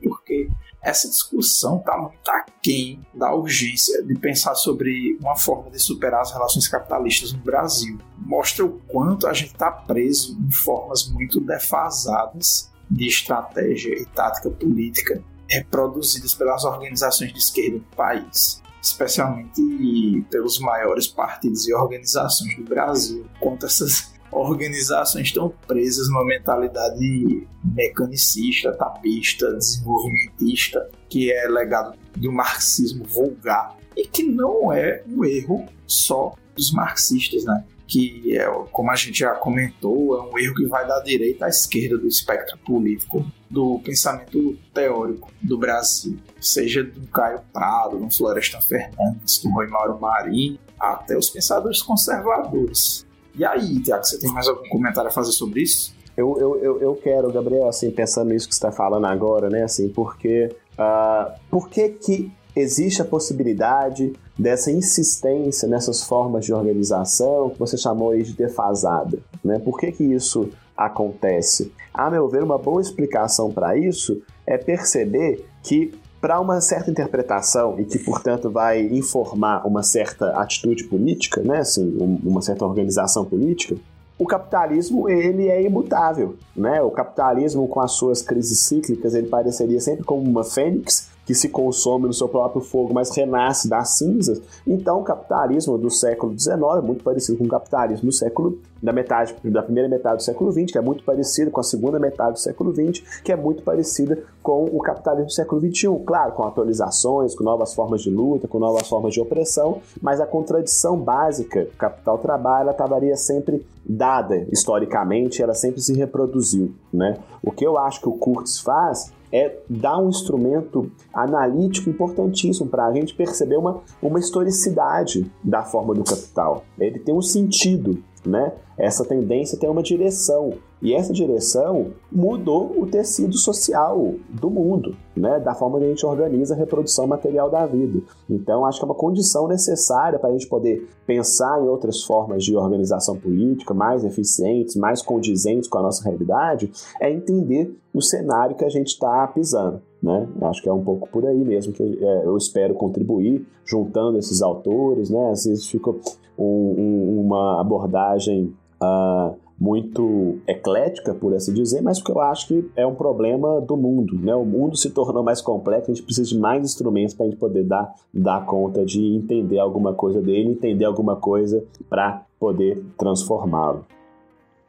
essa 0.82 1.08
discussão 1.08 1.78
está 1.78 1.96
muito 1.96 2.28
aquém 2.28 3.06
da 3.14 3.32
urgência 3.32 4.02
de 4.02 4.14
pensar 4.16 4.54
sobre 4.56 5.16
uma 5.20 5.36
forma 5.36 5.70
de 5.70 5.78
superar 5.78 6.22
as 6.22 6.32
relações 6.32 6.66
capitalistas 6.66 7.32
no 7.32 7.38
Brasil. 7.38 7.98
Mostra 8.18 8.64
o 8.64 8.80
quanto 8.88 9.28
a 9.28 9.32
gente 9.32 9.52
está 9.52 9.70
preso 9.70 10.36
em 10.40 10.50
formas 10.50 11.08
muito 11.08 11.40
defasadas 11.40 12.70
de 12.90 13.06
estratégia 13.06 13.94
e 13.94 14.04
tática 14.06 14.50
política 14.50 15.22
reproduzidas 15.48 16.34
pelas 16.34 16.64
organizações 16.64 17.32
de 17.32 17.38
esquerda 17.38 17.76
no 17.76 17.96
país 17.96 18.62
especialmente 18.82 20.26
pelos 20.28 20.58
maiores 20.58 21.06
partidos 21.06 21.68
e 21.68 21.72
organizações 21.72 22.56
do 22.56 22.64
Brasil, 22.64 23.24
quanto 23.38 23.64
essas 23.64 24.11
organizações 24.32 25.28
estão 25.28 25.52
presas 25.66 26.08
numa 26.08 26.24
mentalidade 26.24 27.46
mecanicista, 27.62 28.72
tapista, 28.72 29.52
desenvolvimentista, 29.52 30.88
que 31.08 31.30
é 31.30 31.46
legado 31.46 31.96
do 32.16 32.32
marxismo 32.32 33.04
vulgar 33.04 33.76
e 33.96 34.06
que 34.06 34.22
não 34.22 34.72
é 34.72 35.02
um 35.06 35.24
erro 35.24 35.66
só 35.86 36.34
dos 36.56 36.72
marxistas, 36.72 37.44
né? 37.44 37.64
que 37.92 38.38
é, 38.38 38.46
como 38.72 38.90
a 38.90 38.96
gente 38.96 39.18
já 39.18 39.34
comentou, 39.34 40.16
é 40.16 40.22
um 40.22 40.38
erro 40.38 40.54
que 40.54 40.64
vai 40.64 40.86
da 40.86 40.98
direita 41.00 41.44
à 41.44 41.48
esquerda 41.50 41.98
do 41.98 42.08
espectro 42.08 42.56
político 42.64 43.22
do 43.50 43.80
pensamento 43.80 44.56
teórico 44.72 45.30
do 45.42 45.58
Brasil, 45.58 46.18
seja 46.40 46.82
do 46.82 47.06
Caio 47.08 47.42
Prado, 47.52 47.98
do 47.98 48.10
Florestan 48.10 48.62
Fernandes, 48.62 49.42
do 49.42 49.50
Rui 49.50 49.66
Mauro 49.66 50.00
Marinho, 50.00 50.58
até 50.80 51.18
os 51.18 51.28
pensadores 51.28 51.82
conservadores. 51.82 53.06
E 53.34 53.44
aí, 53.44 53.80
Tiago, 53.80 54.04
você 54.04 54.18
tem 54.18 54.30
mais 54.32 54.46
algum 54.48 54.68
comentário 54.68 55.08
a 55.08 55.12
fazer 55.12 55.32
sobre 55.32 55.62
isso? 55.62 55.94
Eu, 56.16 56.36
eu, 56.38 56.56
eu, 56.58 56.80
eu 56.82 56.94
quero, 56.96 57.32
Gabriel, 57.32 57.68
assim, 57.68 57.90
pensando 57.90 58.30
nisso 58.30 58.46
que 58.46 58.54
você 58.54 58.58
está 58.58 58.70
falando 58.70 59.06
agora, 59.06 59.48
né, 59.48 59.62
assim, 59.62 59.88
porque 59.88 60.54
uh, 60.74 61.32
por 61.50 61.70
que 61.70 61.88
que 61.88 62.32
existe 62.54 63.00
a 63.00 63.04
possibilidade 63.04 64.12
dessa 64.38 64.70
insistência 64.70 65.68
nessas 65.68 66.02
formas 66.02 66.44
de 66.44 66.52
organização 66.52 67.50
que 67.50 67.58
você 67.58 67.76
chamou 67.76 68.10
aí 68.10 68.22
de 68.22 68.32
defasada. 68.32 69.18
Né? 69.42 69.58
Por 69.58 69.78
que, 69.78 69.92
que 69.92 70.04
isso 70.04 70.50
acontece? 70.76 71.72
A 71.92 72.10
meu 72.10 72.28
ver, 72.28 72.42
uma 72.42 72.58
boa 72.58 72.80
explicação 72.80 73.50
para 73.50 73.76
isso 73.76 74.22
é 74.46 74.56
perceber 74.56 75.46
que 75.62 75.92
para 76.22 76.40
uma 76.40 76.60
certa 76.60 76.88
interpretação 76.88 77.80
e 77.80 77.84
que, 77.84 77.98
portanto, 77.98 78.48
vai 78.48 78.80
informar 78.80 79.66
uma 79.66 79.82
certa 79.82 80.30
atitude 80.40 80.84
política, 80.84 81.42
né, 81.42 81.58
assim, 81.58 81.98
uma 82.22 82.40
certa 82.40 82.64
organização 82.64 83.24
política, 83.24 83.76
o 84.16 84.24
capitalismo 84.24 85.08
ele 85.08 85.48
é 85.48 85.60
imutável, 85.62 86.36
né? 86.54 86.80
O 86.80 86.92
capitalismo 86.92 87.66
com 87.66 87.80
as 87.80 87.92
suas 87.92 88.22
crises 88.22 88.60
cíclicas 88.60 89.14
ele 89.14 89.26
pareceria 89.26 89.80
sempre 89.80 90.04
como 90.04 90.22
uma 90.22 90.44
fênix 90.44 91.08
que 91.24 91.34
se 91.34 91.48
consome 91.48 92.06
no 92.06 92.12
seu 92.12 92.28
próprio 92.28 92.62
fogo, 92.62 92.92
mas 92.92 93.14
renasce 93.14 93.68
das 93.68 93.96
cinzas. 93.96 94.40
Então, 94.66 95.00
o 95.00 95.04
capitalismo 95.04 95.78
do 95.78 95.90
século 95.90 96.38
XIX 96.38 96.58
é 96.78 96.80
muito 96.80 97.04
parecido 97.04 97.38
com 97.38 97.44
o 97.44 97.48
capitalismo 97.48 98.06
do 98.06 98.12
século 98.12 98.58
da 98.82 98.92
metade 98.92 99.36
da 99.44 99.62
primeira 99.62 99.88
metade 99.88 100.16
do 100.16 100.22
século 100.22 100.50
XX, 100.50 100.72
que 100.72 100.78
é 100.78 100.80
muito 100.80 101.04
parecido 101.04 101.52
com 101.52 101.60
a 101.60 101.62
segunda 101.62 102.00
metade 102.00 102.32
do 102.32 102.38
século 102.40 102.74
XX, 102.74 103.04
que 103.22 103.30
é 103.30 103.36
muito 103.36 103.62
parecida 103.62 104.18
com 104.42 104.64
o 104.64 104.80
capitalismo 104.80 105.26
do 105.26 105.32
século 105.32 105.60
XXI. 105.60 106.04
Claro, 106.04 106.32
com 106.32 106.42
atualizações, 106.42 107.34
com 107.34 107.44
novas 107.44 107.72
formas 107.74 108.02
de 108.02 108.10
luta, 108.10 108.48
com 108.48 108.58
novas 108.58 108.88
formas 108.88 109.14
de 109.14 109.20
opressão, 109.20 109.80
mas 110.00 110.20
a 110.20 110.26
contradição 110.26 110.96
básica, 110.96 111.68
o 111.72 111.76
capital 111.76 112.18
trabalho, 112.18 112.62
ela 112.62 112.72
estaria 112.72 113.16
sempre 113.16 113.64
dada 113.84 114.46
historicamente, 114.50 115.42
ela 115.42 115.54
sempre 115.54 115.80
se 115.80 115.94
reproduziu, 115.94 116.74
né? 116.92 117.18
O 117.42 117.50
que 117.50 117.66
eu 117.66 117.78
acho 117.78 118.00
que 118.00 118.08
o 118.08 118.12
Kurtz 118.12 118.60
faz 118.60 119.12
é 119.32 119.58
dar 119.68 119.98
um 119.98 120.08
instrumento 120.08 120.92
analítico 121.12 121.88
importantíssimo 121.88 122.68
para 122.68 122.86
a 122.86 122.92
gente 122.92 123.14
perceber 123.14 123.56
uma, 123.56 123.80
uma 124.00 124.18
historicidade 124.18 125.30
da 125.42 125.62
forma 125.62 125.94
do 125.94 126.04
capital. 126.04 126.64
Ele 126.78 126.98
tem 126.98 127.14
um 127.14 127.22
sentido, 127.22 128.02
né? 128.24 128.52
Essa 128.76 129.04
tendência 129.04 129.58
tem 129.58 129.70
uma 129.70 129.82
direção. 129.82 130.52
E 130.82 130.92
essa 130.92 131.12
direção 131.12 131.92
mudou 132.10 132.76
o 132.76 132.86
tecido 132.86 133.36
social 133.36 134.14
do 134.28 134.50
mundo, 134.50 134.96
né? 135.16 135.38
da 135.38 135.54
forma 135.54 135.78
que 135.78 135.84
a 135.84 135.88
gente 135.88 136.04
organiza 136.04 136.54
a 136.54 136.56
reprodução 136.56 137.06
material 137.06 137.48
da 137.48 137.64
vida. 137.64 138.00
Então, 138.28 138.66
acho 138.66 138.80
que 138.80 138.84
é 138.84 138.88
uma 138.88 138.94
condição 138.94 139.46
necessária 139.46 140.18
para 140.18 140.30
a 140.30 140.32
gente 140.32 140.48
poder 140.48 140.88
pensar 141.06 141.62
em 141.62 141.68
outras 141.68 142.02
formas 142.02 142.44
de 142.44 142.56
organização 142.56 143.16
política 143.16 143.72
mais 143.72 144.04
eficientes, 144.04 144.74
mais 144.74 145.00
condizentes 145.00 145.68
com 145.68 145.78
a 145.78 145.82
nossa 145.82 146.02
realidade, 146.02 146.70
é 147.00 147.12
entender 147.12 147.72
o 147.94 148.02
cenário 148.02 148.56
que 148.56 148.64
a 148.64 148.68
gente 148.68 148.88
está 148.88 149.24
pisando. 149.28 149.80
Né? 150.02 150.28
Acho 150.42 150.60
que 150.60 150.68
é 150.68 150.72
um 150.72 150.82
pouco 150.82 151.08
por 151.08 151.24
aí 151.24 151.44
mesmo 151.44 151.72
que 151.72 151.82
é, 151.82 152.26
eu 152.26 152.36
espero 152.36 152.74
contribuir, 152.74 153.46
juntando 153.64 154.18
esses 154.18 154.42
autores, 154.42 155.10
né? 155.10 155.30
Às 155.30 155.44
vezes 155.44 155.68
fica 155.68 155.92
um, 156.36 156.44
um, 156.44 157.20
uma 157.20 157.60
abordagem 157.60 158.52
uh, 158.82 159.36
muito 159.62 160.40
eclética, 160.44 161.14
por 161.14 161.32
assim 161.34 161.54
dizer, 161.54 161.82
mas 161.82 162.00
porque 162.00 162.10
eu 162.10 162.20
acho 162.20 162.48
que 162.48 162.68
é 162.74 162.84
um 162.84 162.96
problema 162.96 163.60
do 163.60 163.76
mundo. 163.76 164.18
Né? 164.18 164.34
O 164.34 164.44
mundo 164.44 164.76
se 164.76 164.90
tornou 164.90 165.22
mais 165.22 165.40
complexo, 165.40 165.88
a 165.88 165.94
gente 165.94 166.04
precisa 166.04 166.28
de 166.28 166.36
mais 166.36 166.64
instrumentos 166.64 167.14
para 167.14 167.26
a 167.26 167.28
gente 167.28 167.38
poder 167.38 167.62
dar, 167.62 167.94
dar 168.12 168.44
conta 168.44 168.84
de 168.84 169.00
entender 169.14 169.60
alguma 169.60 169.94
coisa 169.94 170.20
dele, 170.20 170.50
entender 170.50 170.84
alguma 170.84 171.14
coisa 171.14 171.62
para 171.88 172.26
poder 172.40 172.82
transformá-lo. 172.98 173.86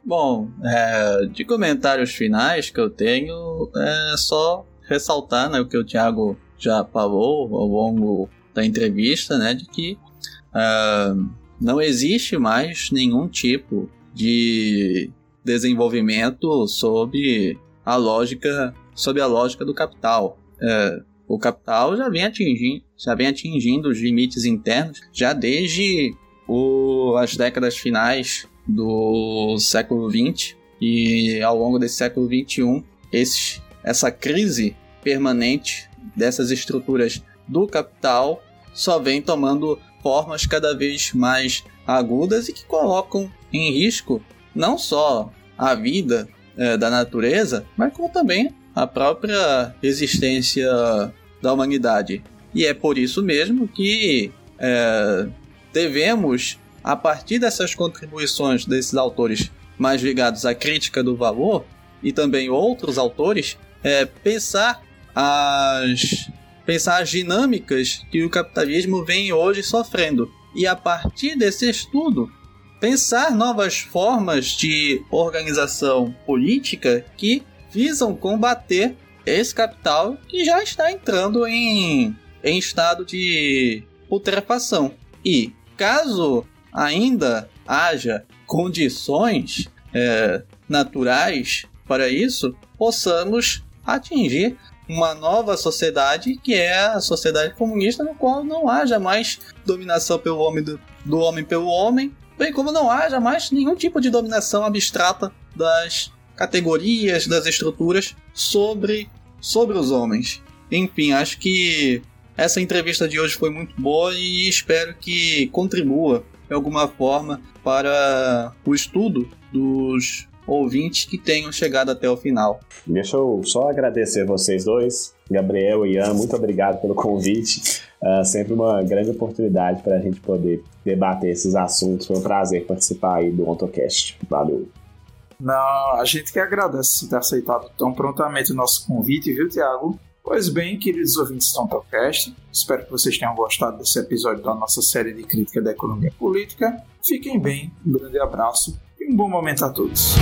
Bom, 0.04 0.46
é, 0.62 1.26
de 1.26 1.44
comentários 1.44 2.12
finais 2.12 2.70
que 2.70 2.78
eu 2.78 2.88
tenho, 2.88 3.68
é 3.76 4.14
só 4.16 4.64
ressaltar 4.82 5.50
né, 5.50 5.58
o 5.58 5.66
que 5.66 5.76
o 5.76 5.84
Thiago 5.84 6.36
já 6.56 6.84
falou 6.84 7.52
ao 7.56 7.66
longo 7.66 8.28
da 8.54 8.64
entrevista, 8.64 9.36
né, 9.38 9.54
de 9.54 9.64
que 9.66 9.98
uh, 10.54 11.28
não 11.60 11.80
existe 11.80 12.38
mais 12.38 12.92
nenhum 12.92 13.26
tipo 13.26 13.90
de 14.14 15.10
desenvolvimento 15.44 16.66
sob 16.66 17.58
a 17.84 17.96
lógica, 17.96 18.74
sob 18.94 19.20
a 19.20 19.26
lógica 19.26 19.64
do 19.64 19.74
capital. 19.74 20.38
É, 20.62 21.02
o 21.26 21.38
capital 21.38 21.96
já 21.96 22.08
vem 22.08 22.24
atingindo, 22.24 22.82
já 22.96 23.14
vem 23.14 23.26
atingindo 23.26 23.88
os 23.88 23.98
limites 23.98 24.44
internos 24.44 25.00
já 25.12 25.32
desde 25.32 26.14
o, 26.46 27.16
as 27.18 27.36
décadas 27.36 27.76
finais 27.76 28.46
do 28.66 29.58
século 29.58 30.10
XX 30.10 30.56
e 30.80 31.40
ao 31.42 31.58
longo 31.58 31.78
desse 31.78 31.96
século 31.96 32.26
XXI 32.26 32.82
esse, 33.12 33.60
essa 33.82 34.10
crise 34.10 34.76
permanente 35.02 35.88
dessas 36.16 36.50
estruturas 36.50 37.22
do 37.46 37.66
capital 37.66 38.42
só 38.72 38.98
vem 38.98 39.20
tomando 39.22 39.78
formas 40.04 40.44
cada 40.44 40.76
vez 40.76 41.14
mais 41.14 41.64
agudas 41.86 42.50
e 42.50 42.52
que 42.52 42.66
colocam 42.66 43.32
em 43.50 43.72
risco 43.72 44.22
não 44.54 44.76
só 44.76 45.32
a 45.56 45.74
vida 45.74 46.28
é, 46.58 46.76
da 46.76 46.90
natureza, 46.90 47.64
mas 47.74 47.90
como 47.94 48.10
também 48.10 48.54
a 48.74 48.86
própria 48.86 49.74
existência 49.82 50.68
da 51.40 51.54
humanidade. 51.54 52.22
E 52.54 52.66
é 52.66 52.74
por 52.74 52.98
isso 52.98 53.22
mesmo 53.22 53.66
que 53.66 54.30
é, 54.58 55.26
devemos, 55.72 56.58
a 56.82 56.94
partir 56.94 57.38
dessas 57.38 57.74
contribuições 57.74 58.66
desses 58.66 58.94
autores 58.94 59.50
mais 59.78 60.02
ligados 60.02 60.44
à 60.44 60.54
crítica 60.54 61.02
do 61.02 61.16
valor, 61.16 61.64
e 62.02 62.12
também 62.12 62.50
outros 62.50 62.98
autores, 62.98 63.56
é, 63.82 64.04
pensar 64.04 64.82
as 65.14 66.28
pensar 66.64 67.02
as 67.02 67.10
dinâmicas 67.10 68.04
que 68.10 68.24
o 68.24 68.30
capitalismo 68.30 69.04
vem 69.04 69.32
hoje 69.32 69.62
sofrendo. 69.62 70.30
E 70.54 70.66
a 70.66 70.76
partir 70.76 71.36
desse 71.36 71.68
estudo, 71.68 72.30
pensar 72.80 73.32
novas 73.32 73.78
formas 73.78 74.46
de 74.46 75.02
organização 75.10 76.14
política 76.26 77.04
que 77.16 77.42
visam 77.70 78.14
combater 78.14 78.96
esse 79.26 79.54
capital 79.54 80.16
que 80.28 80.44
já 80.44 80.62
está 80.62 80.92
entrando 80.92 81.46
em, 81.46 82.16
em 82.42 82.58
estado 82.58 83.04
de 83.04 83.82
putrefação. 84.08 84.94
E 85.24 85.52
caso 85.76 86.46
ainda 86.72 87.48
haja 87.66 88.24
condições 88.46 89.68
é, 89.92 90.42
naturais 90.68 91.64
para 91.86 92.08
isso, 92.08 92.54
possamos 92.76 93.64
atingir 93.84 94.56
uma 94.88 95.14
nova 95.14 95.56
sociedade 95.56 96.38
que 96.42 96.54
é 96.54 96.74
a 96.74 97.00
sociedade 97.00 97.54
comunista, 97.54 98.04
no 98.04 98.14
qual 98.14 98.44
não 98.44 98.68
haja 98.68 98.98
mais 98.98 99.38
dominação 99.64 100.18
pelo 100.18 100.38
homem 100.38 100.62
do, 100.62 100.80
do 101.04 101.18
homem 101.18 101.44
pelo 101.44 101.66
homem, 101.66 102.14
bem 102.38 102.52
como 102.52 102.72
não 102.72 102.90
haja 102.90 103.20
mais 103.20 103.50
nenhum 103.50 103.74
tipo 103.74 104.00
de 104.00 104.10
dominação 104.10 104.64
abstrata 104.64 105.32
das 105.54 106.12
categorias, 106.36 107.26
das 107.26 107.46
estruturas 107.46 108.14
sobre, 108.32 109.08
sobre 109.40 109.78
os 109.78 109.90
homens. 109.90 110.42
Enfim, 110.70 111.12
acho 111.12 111.38
que 111.38 112.02
essa 112.36 112.60
entrevista 112.60 113.08
de 113.08 113.20
hoje 113.20 113.34
foi 113.34 113.50
muito 113.50 113.80
boa 113.80 114.12
e 114.14 114.48
espero 114.48 114.94
que 114.94 115.46
contribua 115.48 116.24
de 116.48 116.54
alguma 116.54 116.88
forma 116.88 117.40
para 117.62 118.52
o 118.64 118.74
estudo 118.74 119.30
dos 119.52 120.26
ouvintes 120.46 121.04
que 121.04 121.18
tenham 121.18 121.50
chegado 121.50 121.90
até 121.90 122.08
o 122.08 122.16
final. 122.16 122.60
Deixa 122.86 123.16
eu 123.16 123.40
só 123.44 123.68
agradecer 123.68 124.24
vocês 124.24 124.64
dois, 124.64 125.14
Gabriel 125.30 125.86
e 125.86 125.94
Ian, 125.94 126.14
muito 126.14 126.36
obrigado 126.36 126.80
pelo 126.80 126.94
convite. 126.94 127.82
Uh, 128.02 128.24
sempre 128.24 128.52
uma 128.52 128.82
grande 128.82 129.10
oportunidade 129.10 129.82
para 129.82 129.96
a 129.96 129.98
gente 129.98 130.20
poder 130.20 130.62
debater 130.84 131.30
esses 131.30 131.54
assuntos. 131.54 132.06
Foi 132.06 132.16
um 132.16 132.22
prazer 132.22 132.66
participar 132.66 133.16
aí 133.16 133.30
do 133.30 133.48
OntoCast. 133.48 134.18
Valeu. 134.28 134.68
Não, 135.40 136.00
a 136.00 136.04
gente 136.04 136.30
que 136.30 136.38
agradece 136.38 137.08
ter 137.08 137.16
aceitado 137.16 137.70
tão 137.78 137.92
prontamente 137.94 138.52
o 138.52 138.54
nosso 138.54 138.86
convite, 138.86 139.32
viu, 139.32 139.48
Tiago? 139.48 139.98
Pois 140.22 140.48
bem, 140.48 140.78
queridos 140.78 141.16
ouvintes 141.16 141.52
do 141.52 141.62
OntoCast, 141.62 142.34
espero 142.52 142.84
que 142.84 142.90
vocês 142.90 143.16
tenham 143.18 143.34
gostado 143.34 143.78
desse 143.78 143.98
episódio 143.98 144.42
da 144.42 144.54
nossa 144.54 144.80
série 144.80 145.12
de 145.12 145.22
crítica 145.22 145.60
da 145.60 145.72
economia 145.72 146.12
política. 146.18 146.82
Fiquem 147.02 147.38
bem, 147.38 147.72
um 147.86 147.92
grande 147.92 148.18
abraço 148.18 148.78
um 149.08 149.16
bom 149.16 149.28
momento 149.28 149.64
a 149.64 149.70
todos. 149.70 150.16